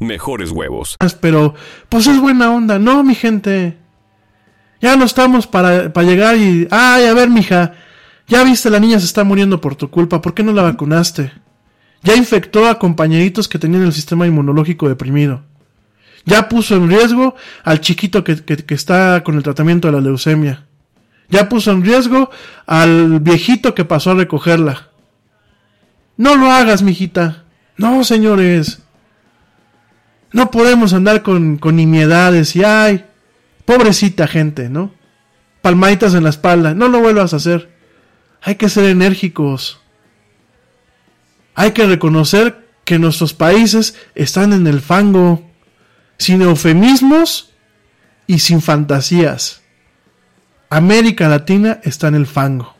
[0.00, 0.96] mejores huevos.
[1.20, 1.54] Pero,
[1.88, 3.78] pues es buena onda, ¿no, mi gente?
[4.80, 6.66] Ya no estamos para, para llegar y...
[6.70, 7.74] Ay, a ver, mija.
[8.26, 10.20] Ya viste, la niña se está muriendo por tu culpa.
[10.20, 11.32] ¿Por qué no la vacunaste?
[12.02, 15.44] Ya infectó a compañeritos que tenían el sistema inmunológico deprimido.
[16.24, 20.00] Ya puso en riesgo al chiquito que, que, que está con el tratamiento de la
[20.00, 20.66] leucemia.
[21.28, 22.30] Ya puso en riesgo
[22.66, 24.88] al viejito que pasó a recogerla.
[26.16, 27.44] No lo hagas, mijita.
[27.76, 28.82] No, señores.
[30.32, 33.04] No podemos andar con, con nimiedades y ay,
[33.64, 34.94] pobrecita gente, ¿no?
[35.60, 36.74] Palmaditas en la espalda.
[36.74, 37.70] No lo vuelvas a hacer.
[38.40, 39.80] Hay que ser enérgicos.
[41.54, 45.48] Hay que reconocer que nuestros países están en el fango,
[46.18, 47.50] sin eufemismos
[48.26, 49.62] y sin fantasías.
[50.70, 52.74] América Latina está en el fango.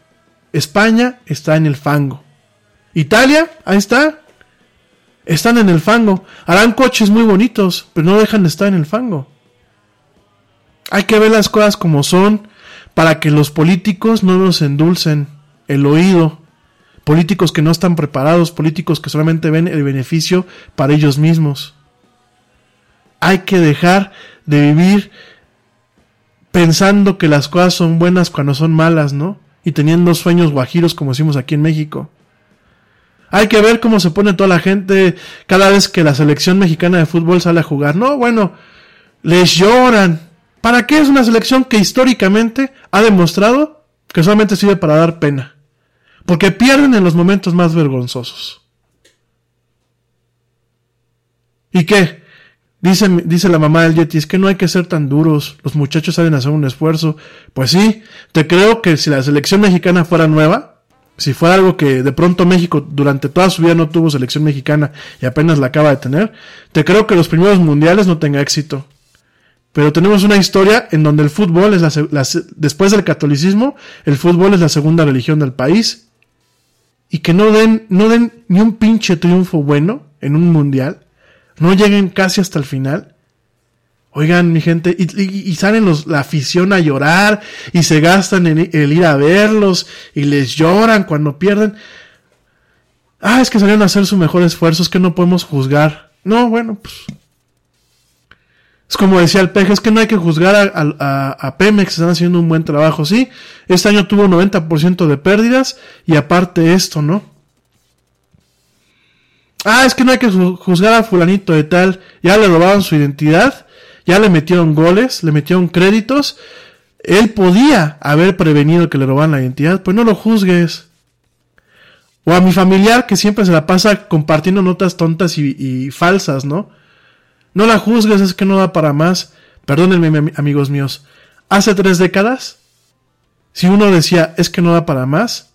[0.52, 2.24] España está en el fango.
[2.94, 4.21] Italia, ahí está.
[5.24, 6.24] Están en el fango.
[6.46, 9.28] Harán coches muy bonitos, pero no dejan de estar en el fango.
[10.90, 12.48] Hay que ver las cosas como son
[12.94, 15.28] para que los políticos no nos endulcen
[15.68, 16.40] el oído.
[17.04, 20.46] Políticos que no están preparados, políticos que solamente ven el beneficio
[20.76, 21.74] para ellos mismos.
[23.20, 24.12] Hay que dejar
[24.46, 25.10] de vivir
[26.50, 29.38] pensando que las cosas son buenas cuando son malas, ¿no?
[29.64, 32.10] Y teniendo sueños guajiros como decimos aquí en México.
[33.32, 36.98] Hay que ver cómo se pone toda la gente cada vez que la selección mexicana
[36.98, 37.96] de fútbol sale a jugar.
[37.96, 38.52] No, bueno,
[39.22, 40.20] les lloran.
[40.60, 45.56] ¿Para qué es una selección que históricamente ha demostrado que solamente sirve para dar pena?
[46.26, 48.60] Porque pierden en los momentos más vergonzosos.
[51.72, 52.22] ¿Y qué?
[52.82, 55.74] Dice, dice la mamá del Yeti, es que no hay que ser tan duros, los
[55.74, 57.16] muchachos saben hacer un esfuerzo.
[57.54, 58.02] Pues sí,
[58.32, 60.71] te creo que si la selección mexicana fuera nueva,
[61.16, 64.92] si fuera algo que de pronto México durante toda su vida no tuvo selección mexicana
[65.20, 66.32] y apenas la acaba de tener,
[66.72, 68.86] te creo que los primeros mundiales no tenga éxito.
[69.72, 72.26] Pero tenemos una historia en donde el fútbol es la, la,
[72.56, 73.74] después del catolicismo,
[74.04, 76.08] el fútbol es la segunda religión del país.
[77.08, 81.06] Y que no den, no den ni un pinche triunfo bueno en un mundial.
[81.58, 83.14] No lleguen casi hasta el final.
[84.14, 87.40] Oigan, mi gente, y, salen la afición a llorar
[87.72, 91.74] y se gastan en el ir a verlos y les lloran cuando pierden.
[93.20, 96.12] Ah, es que salieron a hacer su mejor esfuerzo, es que no podemos juzgar.
[96.24, 96.94] No, bueno, pues
[98.92, 101.92] es como decía el peje, es que no hay que juzgar a, a, a, Pemex,
[101.92, 103.30] están haciendo un buen trabajo, sí.
[103.66, 107.22] Este año tuvo 90% de pérdidas y aparte esto, ¿no?
[109.64, 112.94] Ah, es que no hay que juzgar a fulanito de tal, ya le robaron su
[112.94, 113.64] identidad,
[114.06, 116.38] ya le metieron goles, le metieron créditos.
[117.02, 120.88] Él podía haber prevenido que le robaran la identidad, pues no lo juzgues.
[122.24, 126.70] O a mi familiar que siempre se la pasa compartiendo notas tontas y, falsas, ¿no?
[127.54, 129.32] No la juzgues, es que no da para más.
[129.66, 131.04] Perdónenme, amigos míos.
[131.48, 132.58] Hace tres décadas,
[133.52, 135.50] si uno decía es que no da para más,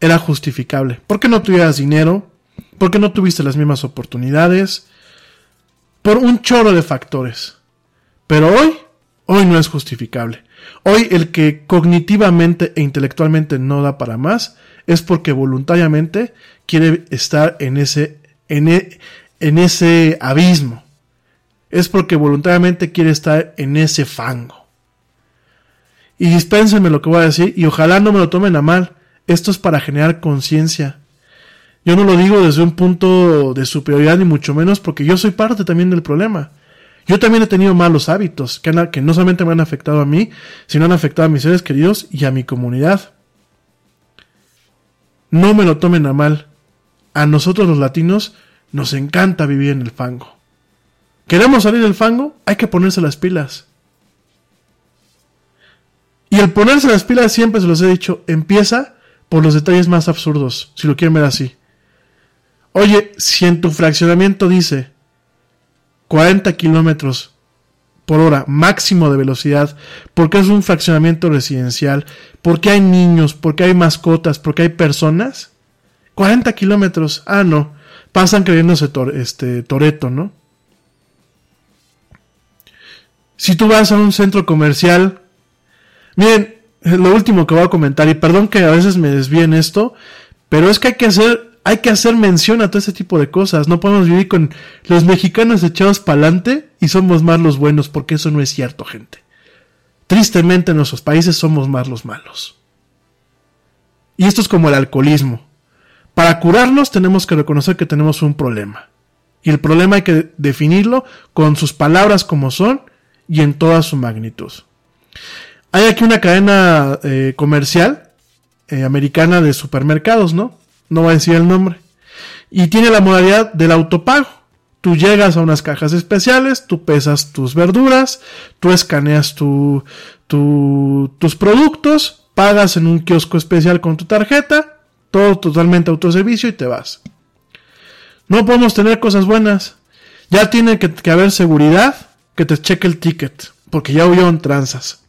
[0.00, 1.00] era justificable.
[1.06, 2.30] ¿Por qué no tuvieras dinero?
[2.78, 4.86] ¿Por qué no tuviste las mismas oportunidades?
[6.02, 7.59] Por un chorro de factores.
[8.30, 8.74] Pero hoy,
[9.26, 10.44] hoy no es justificable.
[10.84, 16.32] Hoy el que cognitivamente e intelectualmente no da para más es porque voluntariamente
[16.64, 19.00] quiere estar en ese, en, e,
[19.40, 20.84] en ese abismo
[21.70, 24.64] es porque voluntariamente quiere estar en ese fango.
[26.16, 28.92] Y dispénsenme lo que voy a decir y ojalá no me lo tomen a mal.
[29.26, 31.00] Esto es para generar conciencia.
[31.84, 35.32] Yo no lo digo desde un punto de superioridad ni mucho menos porque yo soy
[35.32, 36.52] parte también del problema.
[37.06, 40.30] Yo también he tenido malos hábitos que, no solamente me han afectado a mí,
[40.66, 43.12] sino han afectado a mis seres queridos y a mi comunidad.
[45.30, 46.46] No me lo tomen a mal.
[47.14, 48.34] A nosotros los latinos
[48.72, 50.36] nos encanta vivir en el fango.
[51.26, 52.36] ¿Queremos salir del fango?
[52.46, 53.66] Hay que ponerse las pilas.
[56.28, 58.94] Y el ponerse las pilas, siempre se los he dicho, empieza
[59.28, 61.56] por los detalles más absurdos, si lo quieren ver así.
[62.72, 64.90] Oye, si en tu fraccionamiento dice
[66.10, 67.30] 40 kilómetros
[68.04, 69.76] por hora máximo de velocidad,
[70.12, 72.04] porque es un fraccionamiento residencial,
[72.42, 75.52] porque hay niños, porque hay mascotas, porque hay personas,
[76.16, 77.74] 40 kilómetros, ah, no,
[78.10, 80.32] pasan creyéndose este, Toreto, ¿no?
[83.36, 85.20] Si tú vas a un centro comercial,
[86.16, 89.54] miren, lo último que voy a comentar, y perdón que a veces me desvíe en
[89.54, 89.94] esto,
[90.48, 93.30] pero es que hay que hacer hay que hacer mención a todo ese tipo de
[93.30, 93.68] cosas.
[93.68, 94.50] No podemos vivir con
[94.84, 98.84] los mexicanos echados para adelante y somos más los buenos, porque eso no es cierto,
[98.84, 99.18] gente.
[100.06, 102.58] Tristemente en nuestros países somos más los malos.
[104.16, 105.46] Y esto es como el alcoholismo.
[106.14, 108.88] Para curarnos tenemos que reconocer que tenemos un problema.
[109.42, 112.82] Y el problema hay que definirlo con sus palabras como son
[113.28, 114.52] y en toda su magnitud.
[115.72, 118.10] Hay aquí una cadena eh, comercial
[118.68, 120.58] eh, americana de supermercados, ¿no?
[120.90, 121.80] No voy a decir el nombre.
[122.50, 124.28] Y tiene la modalidad del autopago.
[124.82, 128.20] Tú llegas a unas cajas especiales, tú pesas tus verduras,
[128.60, 129.84] tú escaneas tu,
[130.26, 134.78] tus productos, pagas en un kiosco especial con tu tarjeta,
[135.10, 137.02] todo totalmente autoservicio y te vas.
[138.28, 139.76] No podemos tener cosas buenas.
[140.30, 141.94] Ya tiene que, haber seguridad
[142.36, 144.99] que te cheque el ticket, porque ya en tranzas.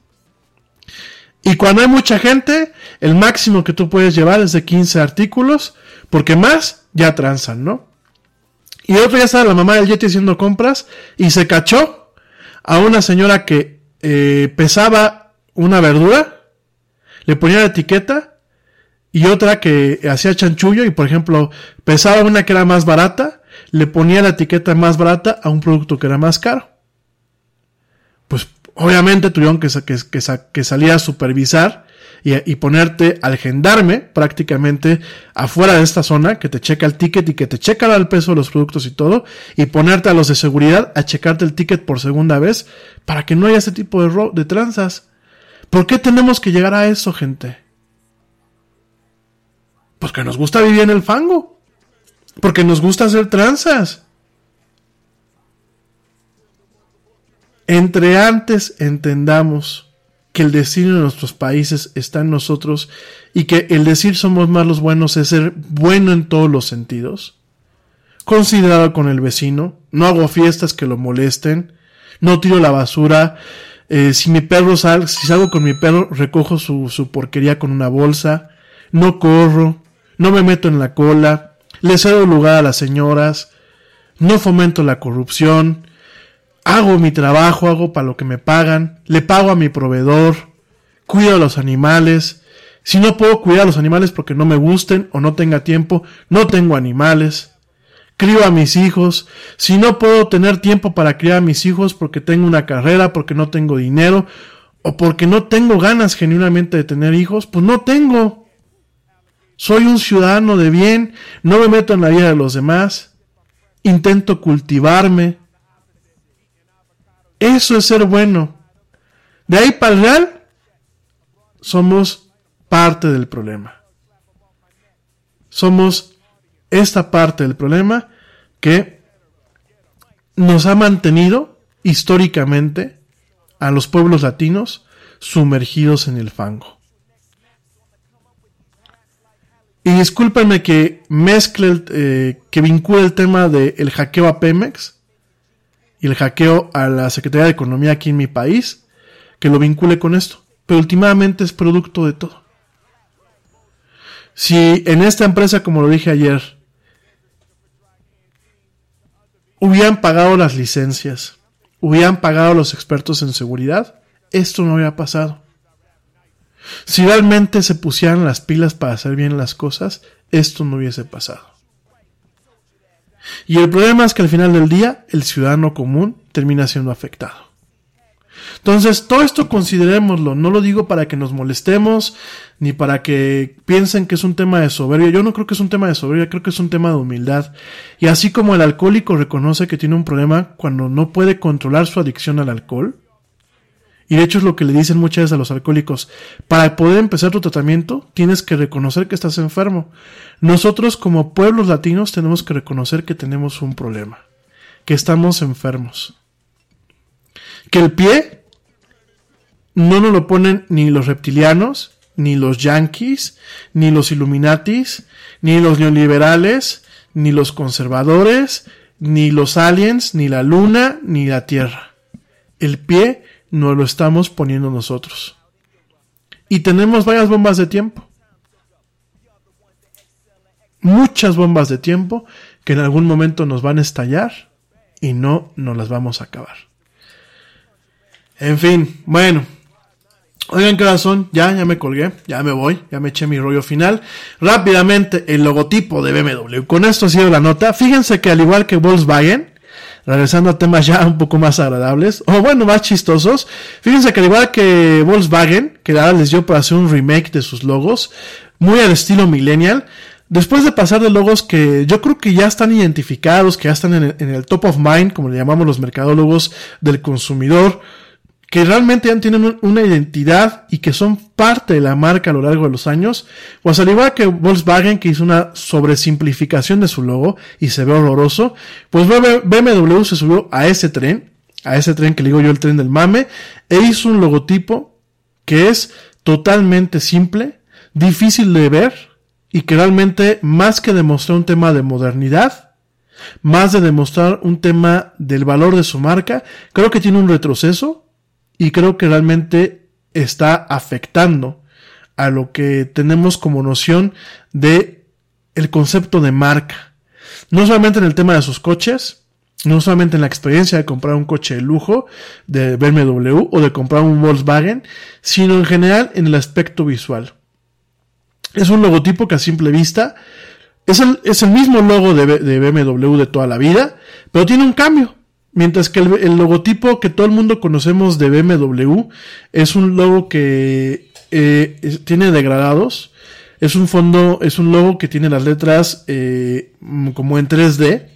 [1.43, 5.75] Y cuando hay mucha gente, el máximo que tú puedes llevar es de 15 artículos,
[6.09, 7.87] porque más ya transan, ¿no?
[8.85, 10.87] Y otro día estaba la mamá del Yeti haciendo compras
[11.17, 12.13] y se cachó
[12.63, 16.41] a una señora que eh, pesaba una verdura,
[17.25, 18.39] le ponía la etiqueta
[19.11, 21.51] y otra que hacía chanchullo y por ejemplo
[21.83, 23.41] pesaba una que era más barata,
[23.71, 26.69] le ponía la etiqueta más barata a un producto que era más caro.
[28.27, 30.21] Pues obviamente tuvieron que, que,
[30.51, 31.85] que, salir a supervisar
[32.23, 34.99] y, ponerte al gendarme prácticamente
[35.33, 38.31] afuera de esta zona, que te checa el ticket y que te checa el peso
[38.31, 39.25] de los productos y todo,
[39.55, 42.67] y ponerte a los de seguridad a checarte el ticket por segunda vez
[43.05, 45.07] para que no haya ese tipo de, de tranzas.
[45.69, 47.57] ¿Por qué tenemos que llegar a eso, gente?
[49.97, 51.59] Porque nos gusta vivir en el fango.
[52.39, 54.03] Porque nos gusta hacer tranzas.
[57.71, 59.93] Entre antes entendamos
[60.33, 62.89] que el destino de nuestros países está en nosotros
[63.33, 67.37] y que el decir somos más los buenos es ser bueno en todos los sentidos.
[68.25, 71.71] Considerado con el vecino, no hago fiestas que lo molesten,
[72.19, 73.37] no tiro la basura,
[73.87, 77.71] eh, si mi perro sal, si salgo con mi perro, recojo su, su porquería con
[77.71, 78.49] una bolsa,
[78.91, 79.81] no corro,
[80.17, 83.51] no me meto en la cola, le cedo lugar a las señoras,
[84.19, 85.85] no fomento la corrupción,
[86.63, 90.35] hago mi trabajo, hago para lo que me pagan, le pago a mi proveedor,
[91.05, 92.43] cuido a los animales.
[92.83, 96.03] Si no puedo cuidar a los animales porque no me gusten o no tenga tiempo,
[96.29, 97.51] no tengo animales.
[98.17, 99.27] Crío a mis hijos.
[99.57, 103.33] Si no puedo tener tiempo para criar a mis hijos porque tengo una carrera, porque
[103.33, 104.25] no tengo dinero
[104.83, 108.47] o porque no tengo ganas genuinamente de tener hijos, pues no tengo.
[109.57, 111.13] Soy un ciudadano de bien,
[111.43, 113.15] no me meto en la vida de los demás,
[113.83, 115.37] intento cultivarme,
[117.41, 118.55] eso es ser bueno.
[119.47, 120.43] De ahí para el real,
[121.59, 122.31] somos
[122.69, 123.81] parte del problema.
[125.49, 126.13] Somos
[126.69, 128.09] esta parte del problema
[128.59, 129.01] que
[130.35, 132.99] nos ha mantenido históricamente
[133.59, 134.85] a los pueblos latinos
[135.17, 136.79] sumergidos en el fango.
[139.83, 145.00] Y discúlpenme que mezcle, eh, que vincule el tema del hackeo a Pemex
[146.01, 148.85] y el hackeo a la Secretaría de Economía aquí en mi país,
[149.39, 150.43] que lo vincule con esto.
[150.65, 152.43] Pero últimamente es producto de todo.
[154.33, 156.57] Si en esta empresa, como lo dije ayer,
[159.59, 161.35] hubieran pagado las licencias,
[161.79, 164.01] hubieran pagado los expertos en seguridad,
[164.31, 165.43] esto no habría pasado.
[166.85, 170.01] Si realmente se pusieran las pilas para hacer bien las cosas,
[170.31, 171.50] esto no hubiese pasado.
[173.47, 177.51] Y el problema es que al final del día el ciudadano común termina siendo afectado.
[178.57, 182.15] Entonces, todo esto considerémoslo, no lo digo para que nos molestemos,
[182.59, 185.09] ni para que piensen que es un tema de soberbia.
[185.09, 186.95] Yo no creo que es un tema de soberbia, creo que es un tema de
[186.95, 187.53] humildad.
[187.99, 191.99] Y así como el alcohólico reconoce que tiene un problema cuando no puede controlar su
[191.99, 192.97] adicción al alcohol,
[194.11, 196.09] y de hecho es lo que le dicen muchas veces a los alcohólicos.
[196.49, 199.89] Para poder empezar tu tratamiento, tienes que reconocer que estás enfermo.
[200.41, 204.19] Nosotros como pueblos latinos tenemos que reconocer que tenemos un problema.
[204.83, 206.15] que estamos enfermos.
[207.69, 208.43] Que el pie
[209.75, 213.37] no nos lo ponen ni los reptilianos, ni los yankees,
[213.71, 215.05] ni los illuminatis,
[215.39, 216.83] ni los neoliberales,
[217.13, 218.69] ni los conservadores,
[218.99, 221.93] ni los aliens, ni la luna, ni la tierra.
[222.59, 225.37] El pie no lo estamos poniendo nosotros.
[226.49, 228.07] Y tenemos varias bombas de tiempo.
[230.81, 232.25] Muchas bombas de tiempo
[232.63, 234.49] que en algún momento nos van a estallar
[234.99, 236.55] y no nos las vamos a acabar.
[238.39, 239.45] En fin, bueno,
[240.53, 241.29] Oigan, ¿qué razón?
[241.31, 244.01] Ya, ya me colgué, ya me voy, ya me eché mi rollo final.
[244.41, 246.65] Rápidamente, el logotipo de BMW.
[246.67, 247.71] Con esto ha sido la nota.
[247.71, 249.50] Fíjense que al igual que Volkswagen,
[250.05, 253.47] regresando a temas ya un poco más agradables, o bueno, más chistosos,
[253.81, 257.41] fíjense que al igual que Volkswagen, que ahora les dio para hacer un remake de
[257.41, 258.11] sus logos,
[258.59, 259.85] muy al estilo millennial,
[260.29, 263.93] después de pasar de logos que yo creo que ya están identificados, que ya están
[263.93, 267.81] en el, en el top of mind, como le llamamos los mercadólogos del consumidor,
[268.51, 272.41] que realmente ya tienen una identidad y que son parte de la marca a lo
[272.41, 273.25] largo de los años,
[273.63, 277.93] pues al igual que Volkswagen que hizo una sobresimplificación de su logo y se ve
[277.93, 278.53] horroroso,
[278.89, 281.31] pues BMW se subió a ese tren,
[281.63, 283.27] a ese tren que le digo yo el tren del mame,
[283.69, 284.99] e hizo un logotipo
[285.45, 287.61] que es totalmente simple,
[287.93, 288.93] difícil de ver
[289.49, 292.71] y que realmente más que demostrar un tema de modernidad,
[293.43, 298.10] más de demostrar un tema del valor de su marca, creo que tiene un retroceso
[298.61, 301.63] y creo que realmente está afectando
[302.15, 304.13] a lo que tenemos como noción
[304.53, 305.07] de
[305.55, 306.93] el concepto de marca.
[307.49, 309.23] No solamente en el tema de sus coches,
[309.65, 312.05] no solamente en la experiencia de comprar un coche de lujo
[312.45, 314.83] de BMW o de comprar un Volkswagen,
[315.21, 317.33] sino en general en el aspecto visual.
[318.53, 320.13] Es un logotipo que a simple vista
[320.85, 323.95] es el, es el mismo logo de, de BMW de toda la vida,
[324.31, 325.15] pero tiene un cambio.
[325.53, 329.09] Mientras que el, logotipo que todo el mundo conocemos de BMW
[329.51, 333.11] es un logo que eh, tiene degradados.
[333.59, 336.71] Es un fondo, es un logo que tiene las letras eh,
[337.13, 338.07] como en 3D.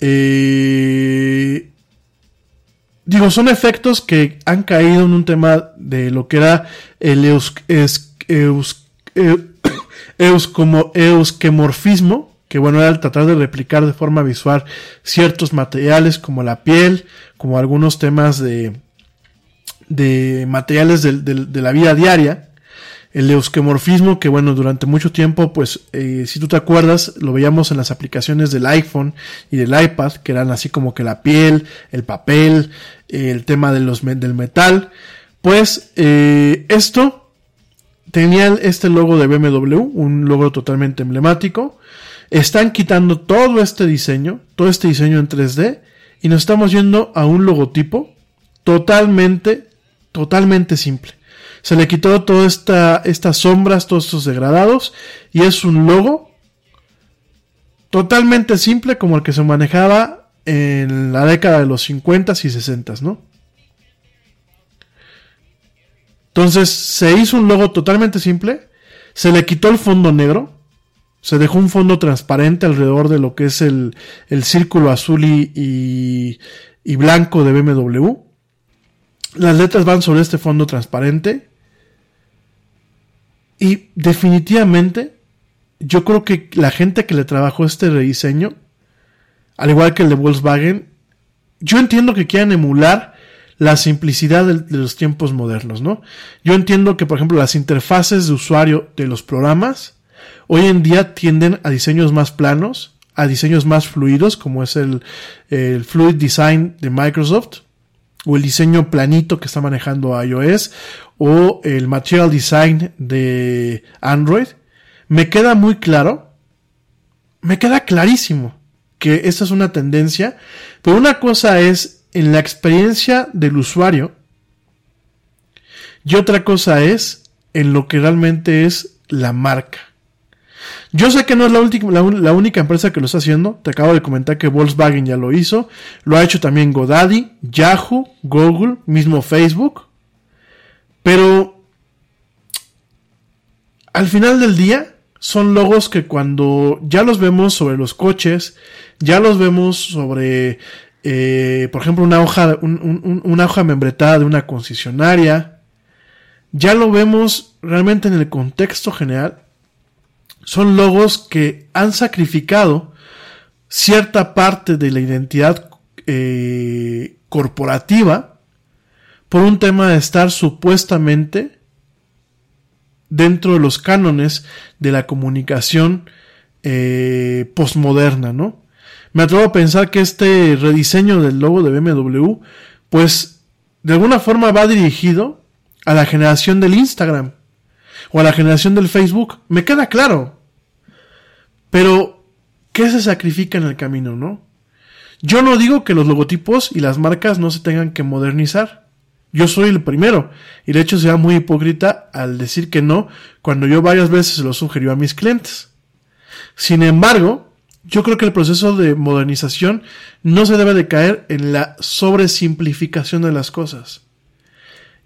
[0.00, 1.70] Eh,
[3.04, 7.54] digo, son efectos que han caído en un tema de lo que era el eus,
[10.52, 14.64] como euskemorfismo que bueno, era tratar de replicar de forma visual
[15.02, 17.06] ciertos materiales como la piel,
[17.36, 18.76] como algunos temas de,
[19.88, 22.48] de materiales de, de, la vida diaria.
[23.12, 27.70] El euskemorfismo, que bueno, durante mucho tiempo, pues, eh, si tú te acuerdas, lo veíamos
[27.70, 29.14] en las aplicaciones del iPhone
[29.50, 32.70] y del iPad, que eran así como que la piel, el papel,
[33.08, 34.90] el tema de los, del metal.
[35.40, 37.30] Pues, eh, esto
[38.10, 41.78] tenía este logo de BMW, un logo totalmente emblemático,
[42.30, 45.80] están quitando todo este diseño, todo este diseño en 3D,
[46.22, 48.14] y nos estamos yendo a un logotipo
[48.64, 49.68] totalmente,
[50.12, 51.12] totalmente simple.
[51.62, 54.92] Se le quitó todas esta, estas sombras, todos estos degradados,
[55.32, 56.30] y es un logo
[57.90, 62.94] totalmente simple como el que se manejaba en la década de los 50 y 60,
[63.02, 63.20] ¿no?
[66.28, 68.68] Entonces se hizo un logo totalmente simple,
[69.14, 70.55] se le quitó el fondo negro,
[71.26, 73.96] se dejó un fondo transparente alrededor de lo que es el,
[74.28, 76.38] el círculo azul y,
[76.84, 78.12] y, blanco de BMW.
[79.34, 81.48] Las letras van sobre este fondo transparente.
[83.58, 85.16] Y definitivamente,
[85.80, 88.54] yo creo que la gente que le trabajó este rediseño,
[89.56, 90.90] al igual que el de Volkswagen,
[91.58, 93.14] yo entiendo que quieran emular
[93.58, 96.02] la simplicidad de, de, los tiempos modernos, ¿no?
[96.44, 99.95] Yo entiendo que, por ejemplo, las interfaces de usuario de los programas
[100.46, 105.02] hoy en día tienden a diseños más planos, a diseños más fluidos, como es el,
[105.48, 107.60] el Fluid Design de Microsoft,
[108.24, 110.72] o el diseño planito que está manejando iOS,
[111.18, 114.48] o el Material Design de Android.
[115.08, 116.32] Me queda muy claro,
[117.40, 118.54] me queda clarísimo
[118.98, 120.36] que esta es una tendencia,
[120.82, 124.12] pero una cosa es en la experiencia del usuario
[126.04, 129.78] y otra cosa es en lo que realmente es la marca.
[130.92, 133.58] Yo sé que no es la, única empresa que lo está haciendo.
[133.62, 135.68] Te acabo de comentar que Volkswagen ya lo hizo.
[136.04, 139.82] Lo ha hecho también Godaddy, Yahoo, Google, mismo Facebook.
[141.02, 141.60] Pero
[143.92, 148.56] al final del día son logos que cuando ya los vemos sobre los coches,
[148.98, 150.58] ya los vemos sobre,
[151.02, 155.60] eh, por ejemplo, una hoja, una hoja membretada de una concesionaria,
[156.52, 159.45] ya lo vemos realmente en el contexto general
[160.46, 162.92] son logos que han sacrificado
[163.68, 165.70] cierta parte de la identidad
[166.06, 168.40] eh, corporativa
[169.28, 171.58] por un tema de estar supuestamente
[173.08, 174.46] dentro de los cánones
[174.78, 176.08] de la comunicación
[176.62, 178.62] eh, postmoderna, ¿no?
[179.12, 182.40] Me atrevo a pensar que este rediseño del logo de BMW,
[182.88, 183.44] pues
[183.82, 185.44] de alguna forma va dirigido
[185.86, 187.32] a la generación del Instagram
[188.12, 189.40] o a la generación del Facebook.
[189.48, 190.35] Me queda claro.
[191.70, 192.24] Pero,
[192.72, 194.46] ¿qué se sacrifica en el camino, no?
[195.22, 198.86] Yo no digo que los logotipos y las marcas no se tengan que modernizar.
[199.32, 200.30] Yo soy el primero.
[200.66, 203.08] Y de hecho sea muy hipócrita al decir que no
[203.42, 205.70] cuando yo varias veces lo sugirió a mis clientes.
[206.54, 207.52] Sin embargo,
[207.84, 209.82] yo creo que el proceso de modernización
[210.22, 214.02] no se debe de caer en la sobresimplificación de las cosas.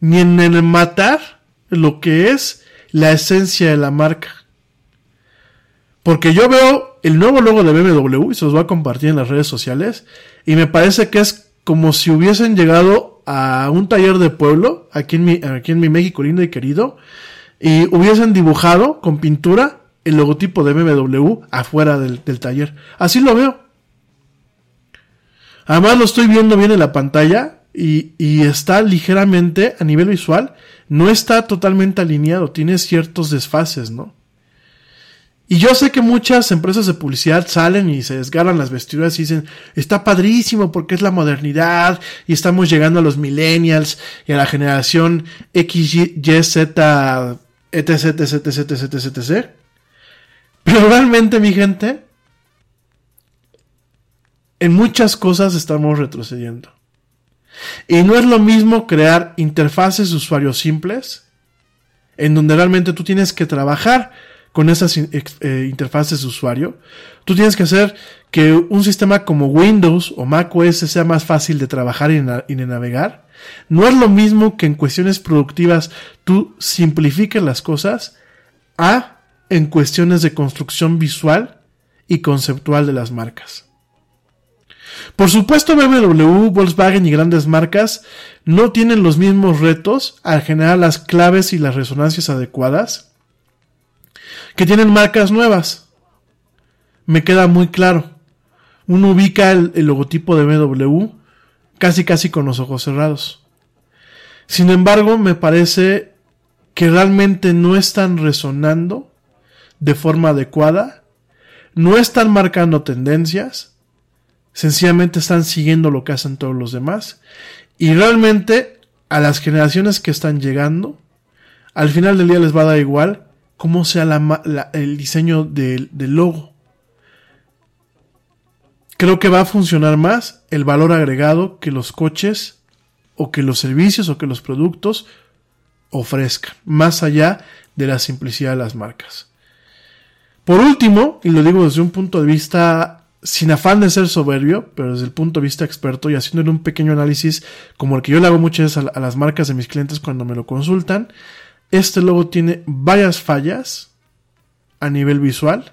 [0.01, 4.47] Ni en el matar lo que es la esencia de la marca.
[6.03, 9.17] Porque yo veo el nuevo logo de BMW y se los voy a compartir en
[9.17, 10.07] las redes sociales
[10.47, 15.17] y me parece que es como si hubiesen llegado a un taller de pueblo aquí
[15.17, 16.97] en mi, aquí en mi México lindo y querido
[17.61, 22.75] y hubiesen dibujado con pintura el logotipo de BMW afuera del, del taller.
[22.99, 23.61] Así lo veo.
[25.67, 30.55] Además lo estoy viendo bien en la pantalla y, y, está ligeramente a nivel visual,
[30.89, 34.13] no está totalmente alineado, tiene ciertos desfases, ¿no?
[35.53, 39.23] Y yo sé que muchas empresas de publicidad salen y se desgarran las vestiduras y
[39.23, 41.99] dicen, está padrísimo porque es la modernidad
[42.29, 43.99] y estamos llegando a los millennials
[44.29, 47.37] y a la generación X, Y, Z,
[47.73, 49.47] etc, etc, etc, etc, etc.
[50.63, 52.05] Pero realmente, mi gente,
[54.61, 56.73] en muchas cosas estamos retrocediendo.
[57.89, 61.25] Y no es lo mismo crear interfaces de usuarios simples,
[62.17, 64.13] en donde realmente tú tienes que trabajar
[64.53, 66.79] con esas eh, interfaces de usuario.
[67.25, 67.95] Tú tienes que hacer
[68.31, 72.17] que un sistema como Windows o Mac OS sea más fácil de trabajar y,
[72.49, 73.27] y de navegar.
[73.69, 75.91] No es lo mismo que en cuestiones productivas
[76.25, 78.17] tú simplifiques las cosas
[78.77, 81.61] a en cuestiones de construcción visual
[82.07, 83.67] y conceptual de las marcas.
[85.17, 88.03] Por supuesto, BMW, Volkswagen y grandes marcas
[88.45, 93.10] no tienen los mismos retos al generar las claves y las resonancias adecuadas
[94.57, 95.89] que tienen marcas nuevas.
[97.07, 98.11] Me queda muy claro.
[98.87, 101.07] Uno ubica el, logotipo de BMW
[101.79, 103.43] casi casi con los ojos cerrados.
[104.47, 106.13] Sin embargo, me parece
[106.75, 109.11] que realmente no están resonando
[109.79, 111.05] de forma adecuada,
[111.75, 113.77] no están marcando tendencias,
[114.53, 117.21] sencillamente están siguiendo lo que hacen todos los demás
[117.79, 120.99] y realmente a las generaciones que están llegando,
[121.73, 123.30] al final del día les va a dar igual
[123.61, 124.05] cómo sea
[124.73, 126.55] el diseño del, logo.
[128.97, 132.63] Creo que va a funcionar más el valor agregado que los coches
[133.17, 135.05] o que los servicios o que los productos
[135.91, 137.45] ofrezcan, más allá
[137.77, 139.29] de la simplicidad de las marcas.
[140.47, 144.71] Por último, y lo digo desde un punto de vista sin afán de ser soberbio,
[144.75, 147.45] pero desde el punto de vista experto y haciéndole un pequeño análisis
[147.77, 150.25] como el que yo le hago muchas veces a las marcas de mis clientes cuando
[150.25, 151.09] me lo consultan,
[151.71, 153.91] este logo tiene varias fallas
[154.81, 155.73] a nivel visual.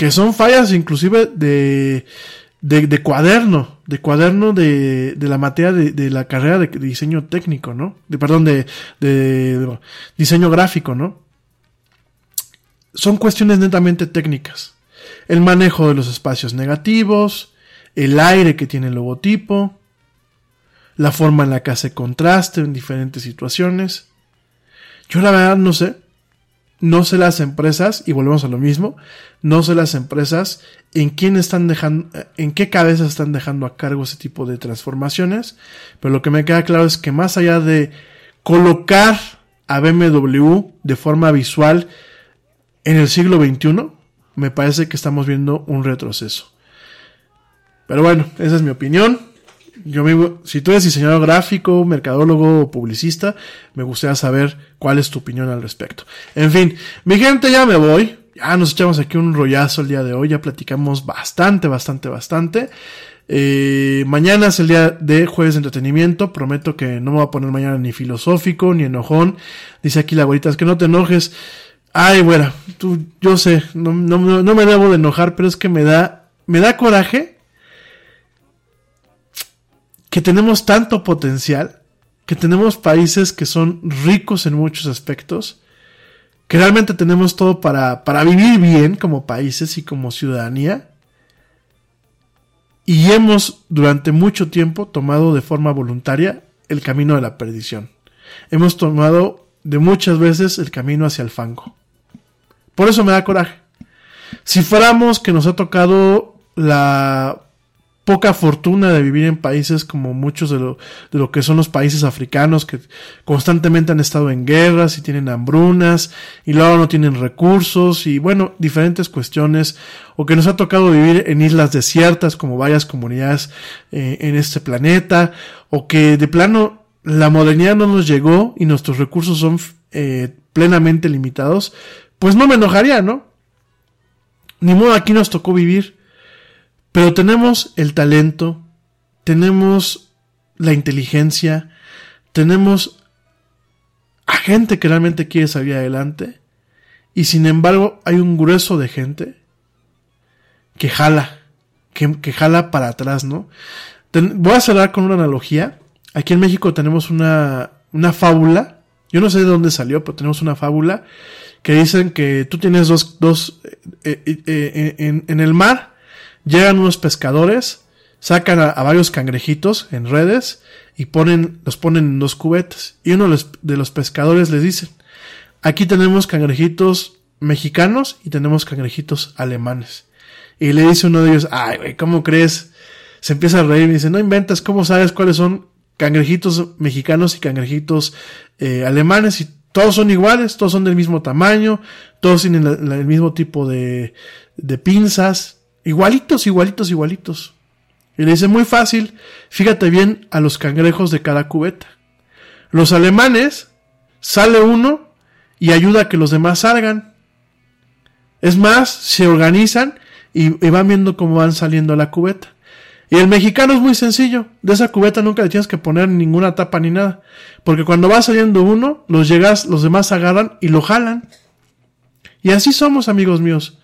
[0.00, 2.06] que son fallas inclusive de,
[2.62, 7.24] de, de cuaderno, de cuaderno de, de la materia de, de, la carrera de diseño
[7.24, 7.98] técnico, ¿no?
[8.08, 8.64] De, perdón, de,
[8.98, 9.78] de
[10.16, 11.20] diseño gráfico, ¿no?
[12.94, 14.72] Son cuestiones netamente técnicas.
[15.28, 17.52] El manejo de los espacios negativos,
[17.94, 19.78] el aire que tiene el logotipo,
[20.96, 24.08] la forma en la que hace contraste en diferentes situaciones.
[25.10, 25.96] Yo la verdad no sé,
[26.80, 28.96] no sé las empresas, y volvemos a lo mismo,
[29.42, 30.62] no sé las empresas
[30.94, 35.56] en quién están dejando, en qué cabezas están dejando a cargo ese tipo de transformaciones,
[36.00, 37.90] pero lo que me queda claro es que más allá de
[38.42, 39.18] colocar
[39.66, 41.88] a BMW de forma visual
[42.84, 43.90] en el siglo XXI,
[44.34, 46.52] me parece que estamos viendo un retroceso.
[47.86, 49.29] Pero bueno, esa es mi opinión.
[49.84, 53.36] Yo si tú eres diseñador gráfico, mercadólogo o publicista,
[53.74, 56.04] me gustaría saber cuál es tu opinión al respecto.
[56.34, 58.16] En fin, mi gente, ya me voy.
[58.34, 62.70] Ya nos echamos aquí un rollazo el día de hoy, ya platicamos bastante, bastante, bastante.
[63.28, 66.32] Eh, mañana es el día de jueves de entretenimiento.
[66.32, 69.36] Prometo que no me voy a poner mañana ni filosófico ni enojón.
[69.82, 71.32] Dice aquí la abuelita, es que no te enojes.
[71.92, 75.68] Ay, bueno, tú, yo sé, no, no, no me debo de enojar, pero es que
[75.68, 77.39] me da, me da coraje
[80.10, 81.80] que tenemos tanto potencial,
[82.26, 85.60] que tenemos países que son ricos en muchos aspectos,
[86.48, 90.90] que realmente tenemos todo para, para vivir bien como países y como ciudadanía,
[92.84, 97.90] y hemos durante mucho tiempo tomado de forma voluntaria el camino de la perdición.
[98.50, 101.76] Hemos tomado de muchas veces el camino hacia el fango.
[102.74, 103.56] Por eso me da coraje.
[104.42, 107.42] Si fuéramos que nos ha tocado la
[108.10, 110.78] poca fortuna de vivir en países como muchos de lo,
[111.12, 112.80] de lo que son los países africanos que
[113.24, 116.10] constantemente han estado en guerras y tienen hambrunas
[116.44, 119.78] y luego no tienen recursos y bueno, diferentes cuestiones
[120.16, 123.50] o que nos ha tocado vivir en islas desiertas como varias comunidades
[123.92, 125.30] eh, en este planeta
[125.68, 129.60] o que de plano la modernidad no nos llegó y nuestros recursos son
[129.92, 131.74] eh, plenamente limitados,
[132.18, 133.22] pues no me enojaría, ¿no?
[134.58, 135.99] Ni modo aquí nos tocó vivir
[136.92, 138.62] pero tenemos el talento,
[139.24, 140.12] tenemos
[140.56, 141.70] la inteligencia,
[142.32, 143.02] tenemos
[144.26, 146.40] a gente que realmente quiere salir adelante
[147.14, 149.36] y sin embargo hay un grueso de gente
[150.78, 151.38] que jala,
[151.92, 153.48] que, jala para atrás, ¿no?
[154.12, 155.78] voy a cerrar con una analogía.
[156.14, 158.80] Aquí en México tenemos una, una fábula,
[159.12, 161.04] yo no sé de dónde salió, pero tenemos una fábula
[161.62, 163.60] que dicen que tú tienes dos, dos
[164.04, 165.89] eh, eh, eh, en, en el mar
[166.50, 167.82] Llegan unos pescadores,
[168.18, 170.62] sacan a, varios cangrejitos en redes
[170.96, 172.96] y ponen, los ponen en dos cubetas.
[173.04, 173.28] Y uno
[173.62, 174.88] de los, pescadores les dice,
[175.62, 180.06] aquí tenemos cangrejitos mexicanos y tenemos cangrejitos alemanes.
[180.58, 182.72] Y le dice uno de ellos, ay, güey, ¿cómo crees?
[183.20, 185.66] Se empieza a reír y dice, no inventas, ¿cómo sabes cuáles son
[185.96, 188.12] cangrejitos mexicanos y cangrejitos
[188.58, 189.40] eh, alemanes?
[189.40, 191.80] Y todos son iguales, todos son del mismo tamaño,
[192.20, 194.14] todos tienen el mismo tipo de,
[194.56, 197.54] de pinzas, Igualitos, igualitos, igualitos.
[198.18, 199.14] Y le dice muy fácil,
[199.48, 201.86] fíjate bien a los cangrejos de cada cubeta.
[202.70, 203.68] Los alemanes,
[204.20, 205.08] sale uno
[205.58, 207.14] y ayuda a que los demás salgan.
[208.42, 209.98] Es más, se organizan
[210.32, 212.48] y, van viendo cómo van saliendo la cubeta.
[213.10, 214.46] Y el mexicano es muy sencillo.
[214.62, 217.22] De esa cubeta nunca le tienes que poner ninguna tapa ni nada.
[217.64, 221.28] Porque cuando va saliendo uno, los llegas, los demás agarran y lo jalan.
[222.42, 223.79] Y así somos, amigos míos.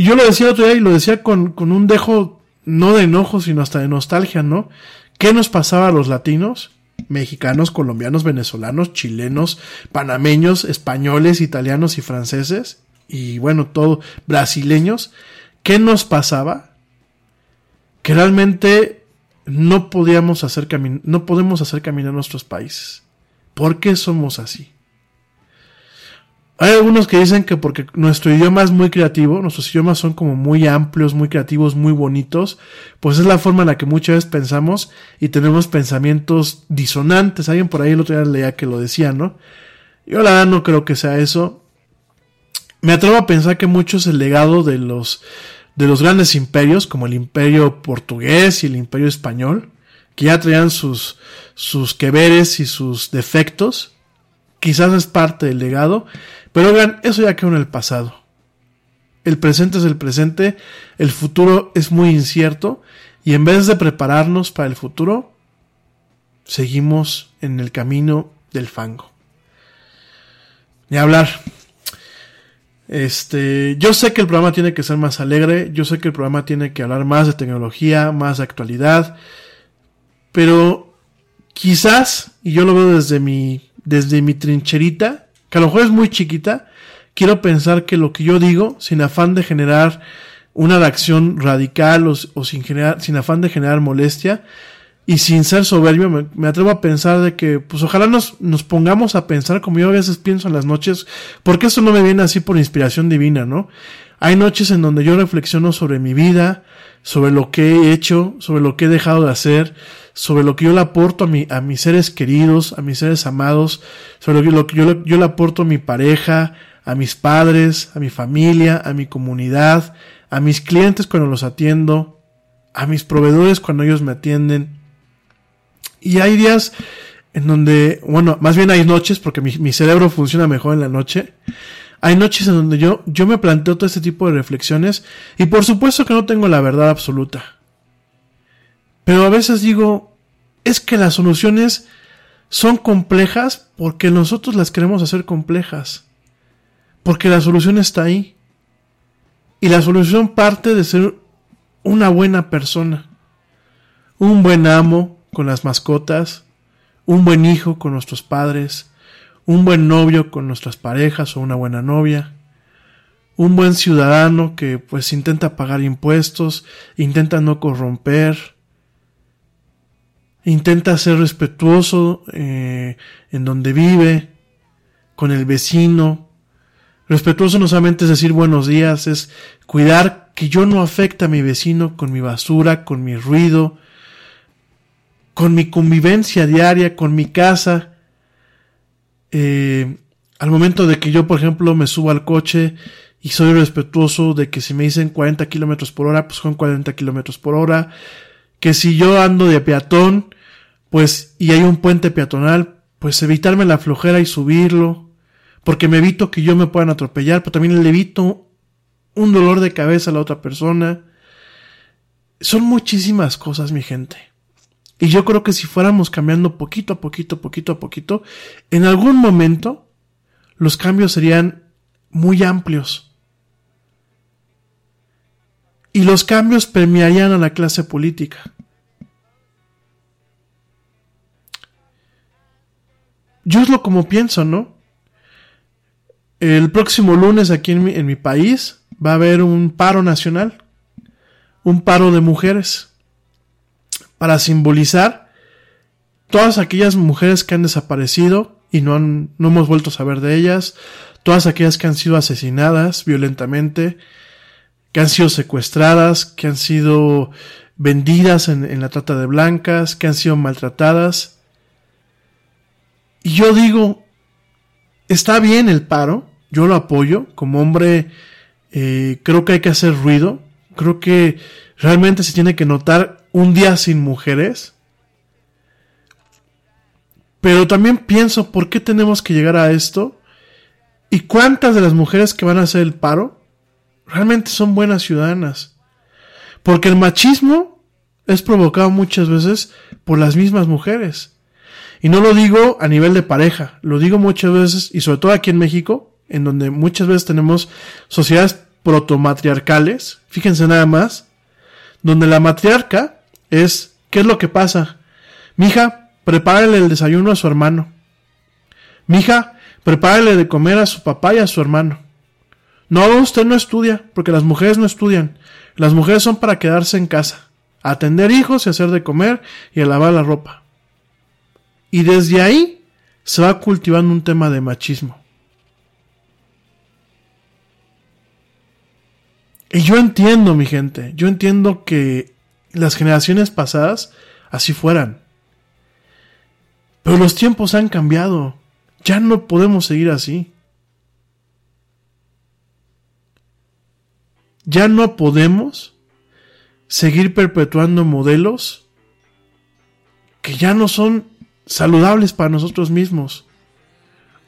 [0.00, 3.02] Y yo lo decía otro día y lo decía con, con un dejo no de
[3.02, 4.70] enojo, sino hasta de nostalgia, ¿no?
[5.18, 6.70] ¿Qué nos pasaba a los latinos?
[7.08, 9.58] Mexicanos, colombianos, venezolanos, chilenos,
[9.92, 12.80] panameños, españoles, italianos y franceses.
[13.08, 15.12] Y bueno, todo, brasileños.
[15.62, 16.70] ¿Qué nos pasaba?
[18.00, 19.04] Que realmente
[19.44, 20.66] no podíamos hacer
[21.02, 23.02] no podemos hacer caminar nuestros países.
[23.52, 24.70] ¿Por qué somos así?
[26.62, 30.36] Hay algunos que dicen que porque nuestro idioma es muy creativo, nuestros idiomas son como
[30.36, 32.58] muy amplios, muy creativos, muy bonitos,
[33.00, 37.48] pues es la forma en la que muchas veces pensamos y tenemos pensamientos disonantes.
[37.48, 39.38] Alguien por ahí el otro día leía que lo decía, ¿no?
[40.04, 41.64] Yo la verdad no creo que sea eso.
[42.82, 45.22] Me atrevo a pensar que mucho es el legado de los,
[45.76, 49.70] de los grandes imperios, como el imperio portugués y el imperio español,
[50.14, 51.16] que ya traían sus,
[51.54, 53.94] sus queveres y sus defectos.
[54.60, 56.04] Quizás es parte del legado
[56.52, 58.14] pero oigan, eso ya quedó en el pasado.
[59.24, 60.56] El presente es el presente,
[60.98, 62.82] el futuro es muy incierto
[63.24, 65.32] y en vez de prepararnos para el futuro,
[66.44, 69.10] seguimos en el camino del fango.
[70.88, 71.28] Ni hablar.
[72.88, 76.12] Este, yo sé que el programa tiene que ser más alegre, yo sé que el
[76.12, 79.16] programa tiene que hablar más de tecnología, más de actualidad,
[80.32, 80.98] pero
[81.52, 85.90] quizás, y yo lo veo desde mi, desde mi trincherita, que a lo mejor es
[85.90, 86.68] muy chiquita,
[87.14, 90.00] quiero pensar que lo que yo digo, sin afán de generar
[90.54, 94.42] una reacción radical o, sin, generar, sin afán de generar molestia
[95.06, 99.14] y sin ser soberbio, me, atrevo a pensar de que, pues ojalá nos, nos pongamos
[99.14, 101.06] a pensar como yo a veces pienso en las noches,
[101.42, 103.68] porque eso no me viene así por inspiración divina, ¿no?
[104.22, 106.62] Hay noches en donde yo reflexiono sobre mi vida,
[107.02, 109.74] sobre lo que he hecho, sobre lo que he dejado de hacer,
[110.12, 113.26] sobre lo que yo le aporto a, mi, a mis seres queridos, a mis seres
[113.26, 113.82] amados,
[114.18, 116.52] sobre lo que, yo, yo le aporto a mi pareja,
[116.84, 119.94] a mis padres, a mi familia, a mi comunidad,
[120.28, 122.20] a mis clientes cuando los atiendo,
[122.74, 124.80] a mis proveedores cuando ellos me atienden.
[125.98, 126.74] Y hay días
[127.32, 130.88] en donde, bueno, más bien hay noches, porque mi, mi cerebro funciona mejor en la
[130.90, 131.32] noche.
[132.00, 135.04] Hay noches en donde yo, yo me planteo todo este tipo de reflexiones
[135.36, 137.56] y por supuesto que no tengo la verdad absoluta.
[139.04, 140.16] Pero a veces digo,
[140.64, 141.88] es que las soluciones
[142.48, 146.04] son complejas porque nosotros las queremos hacer complejas.
[147.02, 148.36] Porque la solución está ahí.
[149.60, 151.14] Y la solución parte de ser
[151.82, 153.06] una buena persona.
[154.18, 156.44] Un buen amo con las mascotas,
[157.06, 158.89] un buen hijo con nuestros padres,
[159.46, 162.32] un buen novio con nuestras parejas o una buena novia,
[163.36, 166.64] un buen ciudadano que pues intenta pagar impuestos,
[166.96, 168.36] intenta no corromper,
[170.44, 172.96] intenta ser respetuoso eh,
[173.30, 174.30] en donde vive,
[175.16, 176.28] con el vecino.
[177.08, 179.30] Respetuoso no solamente es decir buenos días, es
[179.66, 183.78] cuidar que yo no afecte a mi vecino con mi basura, con mi ruido,
[185.34, 187.94] con mi convivencia diaria, con mi casa,
[189.32, 189.96] eh,
[190.38, 192.74] al momento de que yo, por ejemplo, me subo al coche
[193.20, 196.94] y soy respetuoso de que si me dicen 40 kilómetros por hora, pues son 40
[196.94, 197.90] kilómetros por hora.
[198.58, 200.34] Que si yo ando de peatón,
[200.88, 205.10] pues, y hay un puente peatonal, pues evitarme la flojera y subirlo.
[205.64, 208.48] Porque me evito que yo me puedan atropellar, pero también le evito
[209.14, 211.04] un dolor de cabeza a la otra persona.
[212.40, 214.29] Son muchísimas cosas, mi gente.
[215.02, 218.22] Y yo creo que si fuéramos cambiando poquito a poquito, poquito a poquito,
[218.70, 219.88] en algún momento
[220.56, 221.64] los cambios serían
[222.10, 223.16] muy amplios.
[225.94, 228.52] Y los cambios premiarían a la clase política.
[233.46, 234.76] Yo es lo como pienso, ¿no?
[236.40, 240.62] El próximo lunes aquí en mi, en mi país va a haber un paro nacional,
[241.64, 242.89] un paro de mujeres
[244.20, 245.32] para simbolizar
[246.28, 250.34] todas aquellas mujeres que han desaparecido y no, han, no hemos vuelto a saber de
[250.34, 250.74] ellas,
[251.22, 253.96] todas aquellas que han sido asesinadas violentamente,
[254.92, 257.30] que han sido secuestradas, que han sido
[257.76, 261.38] vendidas en, en la trata de blancas, que han sido maltratadas.
[263.22, 264.04] Y yo digo,
[265.08, 268.10] está bien el paro, yo lo apoyo, como hombre
[268.70, 270.42] eh, creo que hay que hacer ruido,
[270.76, 271.38] creo que
[271.76, 274.74] realmente se tiene que notar un día sin mujeres.
[277.40, 280.20] Pero también pienso, ¿por qué tenemos que llegar a esto?
[281.10, 283.40] ¿Y cuántas de las mujeres que van a hacer el paro
[284.06, 285.76] realmente son buenas ciudadanas?
[286.62, 287.82] Porque el machismo
[288.26, 289.72] es provocado muchas veces
[290.04, 291.36] por las mismas mujeres.
[292.02, 295.32] Y no lo digo a nivel de pareja, lo digo muchas veces, y sobre todo
[295.32, 297.68] aquí en México, en donde muchas veces tenemos
[298.08, 301.28] sociedades protomatriarcales, fíjense nada más,
[302.02, 303.20] donde la matriarca
[303.50, 304.96] es, ¿qué es lo que pasa?
[305.56, 307.92] Mija, prepárale el desayuno a su hermano.
[309.06, 311.98] Mija, prepárale de comer a su papá y a su hermano.
[312.88, 315.38] No, usted no estudia, porque las mujeres no estudian.
[315.76, 317.48] Las mujeres son para quedarse en casa,
[317.82, 319.42] atender hijos y hacer de comer
[319.72, 320.62] y a lavar la ropa.
[321.90, 322.84] Y desde ahí
[323.22, 325.19] se va cultivando un tema de machismo.
[329.72, 332.34] Y yo entiendo, mi gente, yo entiendo que
[332.72, 334.12] las generaciones pasadas
[334.50, 335.20] así fueran.
[337.02, 338.56] Pero los tiempos han cambiado.
[339.04, 340.52] Ya no podemos seguir así.
[344.64, 345.94] Ya no podemos
[346.88, 348.88] seguir perpetuando modelos
[350.42, 351.26] que ya no son
[351.66, 353.46] saludables para nosotros mismos.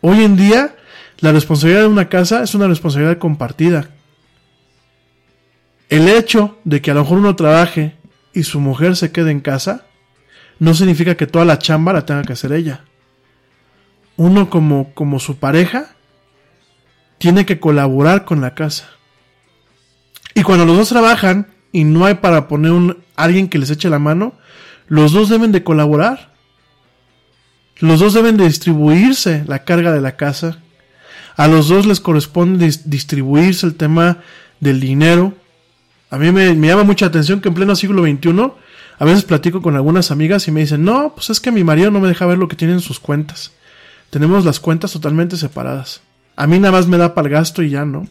[0.00, 0.76] Hoy en día,
[1.20, 3.90] la responsabilidad de una casa es una responsabilidad compartida.
[5.92, 7.96] El hecho de que a lo mejor uno trabaje
[8.32, 9.84] y su mujer se quede en casa,
[10.58, 12.86] no significa que toda la chamba la tenga que hacer ella.
[14.16, 15.94] Uno como, como su pareja
[17.18, 18.88] tiene que colaborar con la casa.
[20.34, 23.90] Y cuando los dos trabajan y no hay para poner un, alguien que les eche
[23.90, 24.32] la mano,
[24.86, 26.32] los dos deben de colaborar.
[27.80, 30.56] Los dos deben de distribuirse la carga de la casa.
[31.36, 34.20] A los dos les corresponde distribuirse el tema
[34.58, 35.34] del dinero.
[36.12, 38.52] A mí me, llama mucha atención que en pleno siglo XXI
[38.98, 41.90] a veces platico con algunas amigas y me dicen, no, pues es que mi marido
[41.90, 43.52] no me deja ver lo que tiene en sus cuentas.
[44.10, 46.02] Tenemos las cuentas totalmente separadas.
[46.36, 48.06] A mí nada más me da para el gasto y ya no.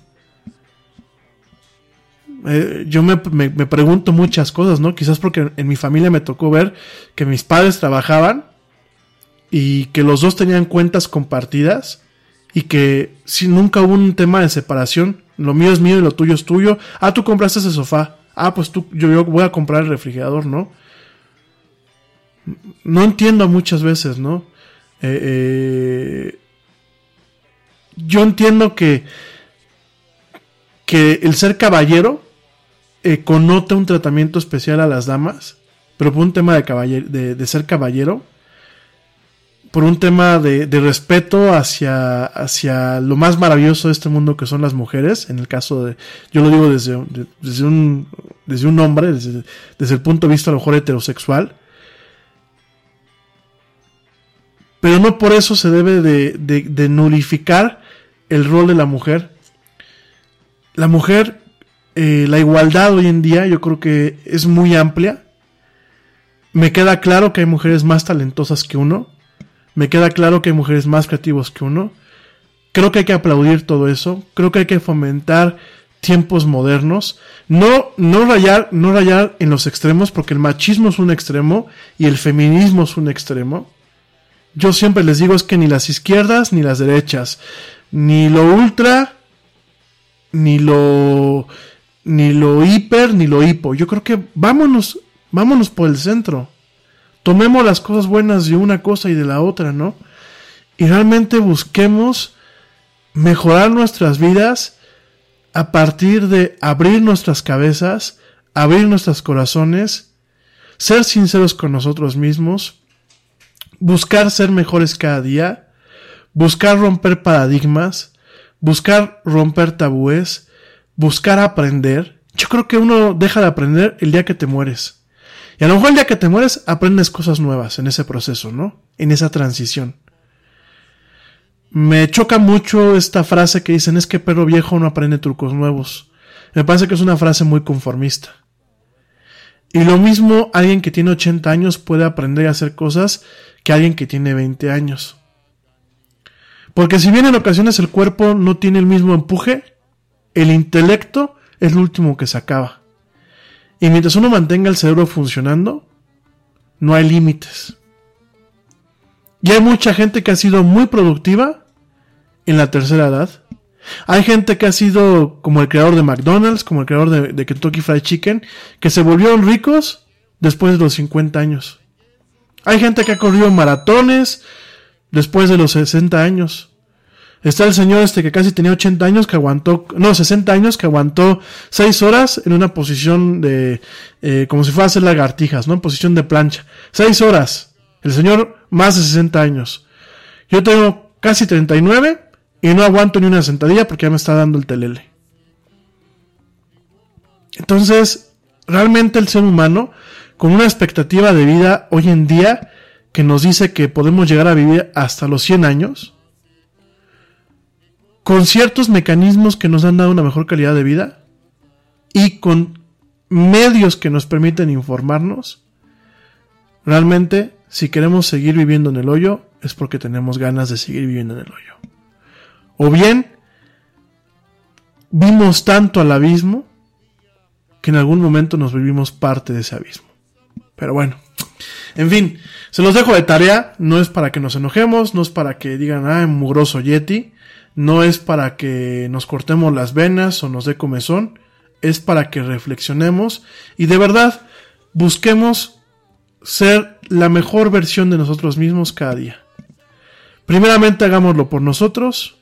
[2.48, 4.96] Eh, yo me, me, pregunto muchas cosas, ¿no?
[4.96, 6.74] Quizás porque en mi familia me tocó ver
[7.14, 8.46] que mis padres trabajaban
[9.52, 12.02] y que los dos tenían cuentas compartidas
[12.52, 16.12] y que si nunca hubo un tema de separación, lo mío es mío y lo
[16.12, 16.78] tuyo es tuyo.
[17.00, 18.18] Ah, tú compraste ese sofá.
[18.36, 20.72] Ah, pues tú, yo, voy a comprar el refrigerador, ¿no?
[22.84, 24.46] No entiendo muchas veces, ¿no?
[25.02, 26.40] Eh, eh,
[27.96, 29.04] yo entiendo que
[30.92, 32.22] que el ser caballero
[33.04, 35.56] eh, connota un tratamiento especial a las damas,
[35.96, 38.24] pero por un tema de, de ser caballero,
[39.72, 44.62] por un tema de, respeto hacia, hacia lo más maravilloso de este mundo que son
[44.62, 45.96] las mujeres, en el caso de,
[46.34, 48.08] yo lo digo desde, de- desde, un,
[48.46, 49.44] desde un hombre, desde,
[49.80, 51.56] el punto de vista a lo mejor heterosexual,
[54.82, 57.82] pero no por eso se debe de, de, de nulificar
[58.30, 59.36] el rol de la mujer.
[60.74, 61.42] La mujer,
[61.96, 65.24] eh, la igualdad hoy en día yo creo que es muy amplia.
[66.54, 69.10] Me queda claro que hay mujeres más talentosas que uno.
[69.76, 71.92] Me queda claro que hay mujeres más creativos que uno.
[72.72, 74.24] Creo que hay que aplaudir todo eso.
[74.34, 75.58] Creo que hay que fomentar
[76.02, 77.20] tiempos modernos.
[77.48, 81.68] No, no rayar, no rayar en los extremos, porque el machismo es un extremo
[81.98, 83.70] y el feminismo es un extremo.
[84.54, 87.40] Yo siempre les digo es que ni las izquierdas ni las derechas,
[87.92, 89.14] ni lo ultra,
[90.34, 91.48] ni lo,
[92.04, 93.74] ni lo hiper, ni lo hipo.
[93.76, 95.00] Yo creo que vámonos,
[95.32, 96.50] vámonos por el centro.
[97.24, 99.96] Tomemos las cosas buenas de una cosa y de la otra, ¿no?
[100.78, 102.34] Y realmente busquemos
[103.14, 104.78] mejorar nuestras vidas
[105.54, 108.20] a partir de abrir nuestras cabezas,
[108.54, 110.14] abrir nuestros corazones,
[110.78, 112.80] ser sinceros con nosotros mismos,
[113.80, 115.68] buscar ser mejores cada día,
[116.34, 118.14] buscar romper paradigmas,
[118.60, 120.48] buscar romper tabúes,
[120.96, 122.22] buscar aprender.
[122.34, 125.01] Yo creo que uno deja de aprender el día que te mueres.
[125.60, 128.52] Y a lo mejor el día que te mueres aprendes cosas nuevas en ese proceso,
[128.52, 128.82] ¿no?
[128.98, 129.96] En esa transición.
[131.70, 136.12] Me choca mucho esta frase que dicen es que perro viejo no aprende trucos nuevos.
[136.54, 138.30] Me parece que es una frase muy conformista.
[139.74, 143.24] Y lo mismo alguien que tiene 80 años puede aprender a hacer cosas
[143.64, 145.16] que alguien que tiene 20 años.
[146.74, 149.76] Porque si bien en ocasiones el cuerpo no tiene el mismo empuje,
[150.34, 152.81] el intelecto es lo último que se acaba.
[153.82, 155.86] Y mientras uno mantenga el cerebro funcionando,
[156.80, 157.78] no hay límites.
[159.42, 161.66] Y hay mucha gente que ha sido muy productiva
[162.46, 163.42] en la tercera edad.
[164.06, 167.46] Hay gente que ha sido como el creador de McDonald's, como el creador de, de
[167.48, 168.46] Kentucky Fried Chicken,
[168.80, 170.06] que se volvieron ricos
[170.40, 171.80] después de los 50 años.
[172.64, 174.44] Hay gente que ha corrido maratones
[175.10, 176.71] después de los 60 años.
[177.44, 180.86] Está el señor este que casi tenía 80 años que aguantó, no, 60 años que
[180.86, 181.40] aguantó
[181.72, 183.82] 6 horas en una posición de,
[184.22, 185.74] eh, como si fuera a hacer lagartijas, ¿no?
[185.74, 186.66] En posición de plancha.
[186.92, 187.74] 6 horas.
[188.04, 189.88] El señor más de 60 años.
[190.50, 192.20] Yo tengo casi 39
[192.62, 195.10] y no aguanto ni una sentadilla porque ya me está dando el telele.
[197.58, 198.34] Entonces,
[198.68, 199.92] realmente el ser humano,
[200.38, 202.72] con una expectativa de vida hoy en día
[203.12, 206.14] que nos dice que podemos llegar a vivir hasta los 100 años,
[208.24, 211.24] con ciertos mecanismos que nos han dado una mejor calidad de vida
[212.14, 212.80] y con
[213.30, 215.64] medios que nos permiten informarnos,
[216.86, 221.34] realmente si queremos seguir viviendo en el hoyo es porque tenemos ganas de seguir viviendo
[221.34, 221.76] en el hoyo.
[222.78, 223.28] O bien
[225.12, 226.66] vimos tanto al abismo
[227.82, 230.08] que en algún momento nos vivimos parte de ese abismo.
[230.76, 231.16] Pero bueno,
[231.96, 232.40] en fin,
[232.72, 235.78] se los dejo de tarea, no es para que nos enojemos, no es para que
[235.78, 237.34] digan, ah, mugroso Yeti,
[237.76, 241.40] no es para que nos cortemos las venas o nos dé comezón,
[241.82, 243.44] es para que reflexionemos
[243.78, 244.42] y de verdad
[244.94, 245.80] busquemos
[246.44, 249.42] ser la mejor versión de nosotros mismos cada día.
[250.46, 252.38] Primeramente hagámoslo por nosotros,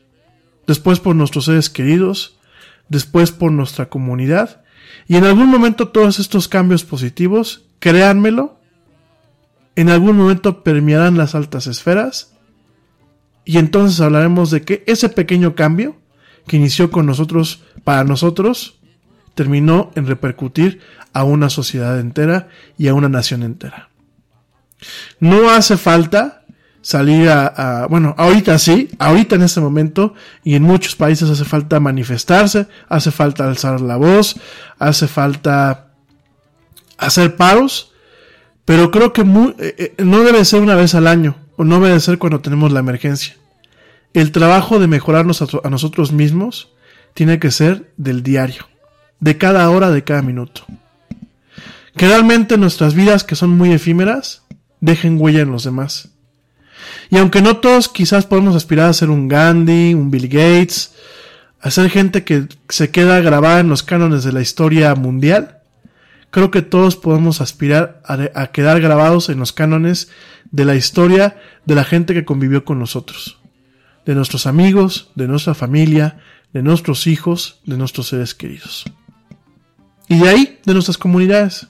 [0.67, 2.38] después por nuestros seres queridos,
[2.88, 4.64] después por nuestra comunidad
[5.08, 8.59] y en algún momento todos estos cambios positivos, créanmelo,
[9.75, 12.33] en algún momento permearán las altas esferas
[13.50, 15.95] y entonces hablaremos de que ese pequeño cambio
[16.45, 18.80] que inició con nosotros, para nosotros,
[19.34, 20.82] terminó en repercutir
[21.14, 23.90] a una sociedad entera y a una nación entera.
[25.19, 26.44] No hace falta
[26.84, 30.14] salir a, bueno, ahorita sí, ahorita en este momento
[30.44, 34.36] y en muchos países hace falta manifestarse, hace falta alzar la voz,
[34.78, 35.88] hace falta
[37.00, 37.94] hacer paros,
[38.64, 42.00] pero creo que muy, eh, no debe ser una vez al año o no debe
[42.00, 43.39] ser cuando tenemos la emergencia.
[44.14, 46.74] El trabajo de mejorarnos a, nosotros mismos
[47.14, 48.68] tiene que ser del diario,
[49.20, 50.64] de cada hora, de cada minuto.
[51.96, 54.44] Que realmente nuestras vidas, que son muy efímeras,
[54.80, 56.10] dejen huella en los demás.
[57.10, 60.94] Y aunque no todos quizás podemos aspirar a ser un Gandhi, un Bill Gates,
[61.62, 65.60] a ser gente que se queda grabada en los cánones de la historia mundial,
[66.32, 70.10] creo que todos podemos aspirar a, a, quedar grabados en los cánones
[70.52, 73.39] de la historia de la gente que convivió con nosotros.
[74.06, 76.19] De nuestros amigos, de nuestra familia,
[76.53, 78.86] de nuestros hijos, de nuestros seres queridos.
[80.08, 81.68] Y de ahí, de nuestras comunidades.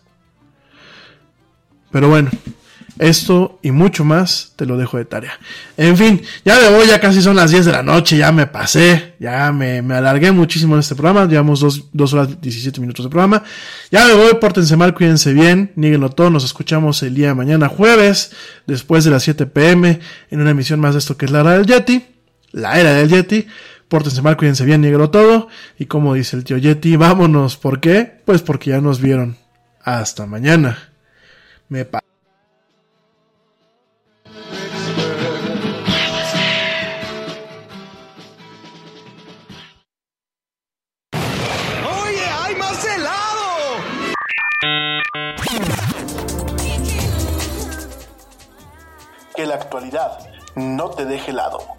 [1.92, 2.30] Pero bueno,
[3.00, 5.40] esto y mucho más te lo dejo de tarea.
[5.78, 8.46] En fin, ya me voy, ya casi son las 10 de la noche, ya me
[8.46, 13.10] pasé, ya me, me alargué muchísimo en este programa, llevamos 2 horas 17 minutos de
[13.10, 13.44] programa.
[13.90, 17.70] Ya me voy, pórtense mal, cuídense bien, níguenlo todo, nos escuchamos el día de mañana
[17.70, 18.32] jueves,
[18.68, 20.00] después de las 7 pm,
[20.30, 22.06] en una emisión más de esto que es la era del Yeti,
[22.52, 23.48] la era del Yeti.
[23.88, 25.48] Pórtense mal, cuídense bien, níguenlo todo.
[25.78, 27.58] Y como dice el tío Yeti, vámonos.
[27.58, 28.22] ¿Por qué?
[28.26, 29.38] Pues porque ya nos vieron.
[29.84, 30.78] Hasta mañana.
[31.70, 32.00] Me pa
[41.14, 43.50] ¡Oye, hay más helado!
[49.36, 50.20] que la actualidad
[50.56, 51.79] no te deje helado.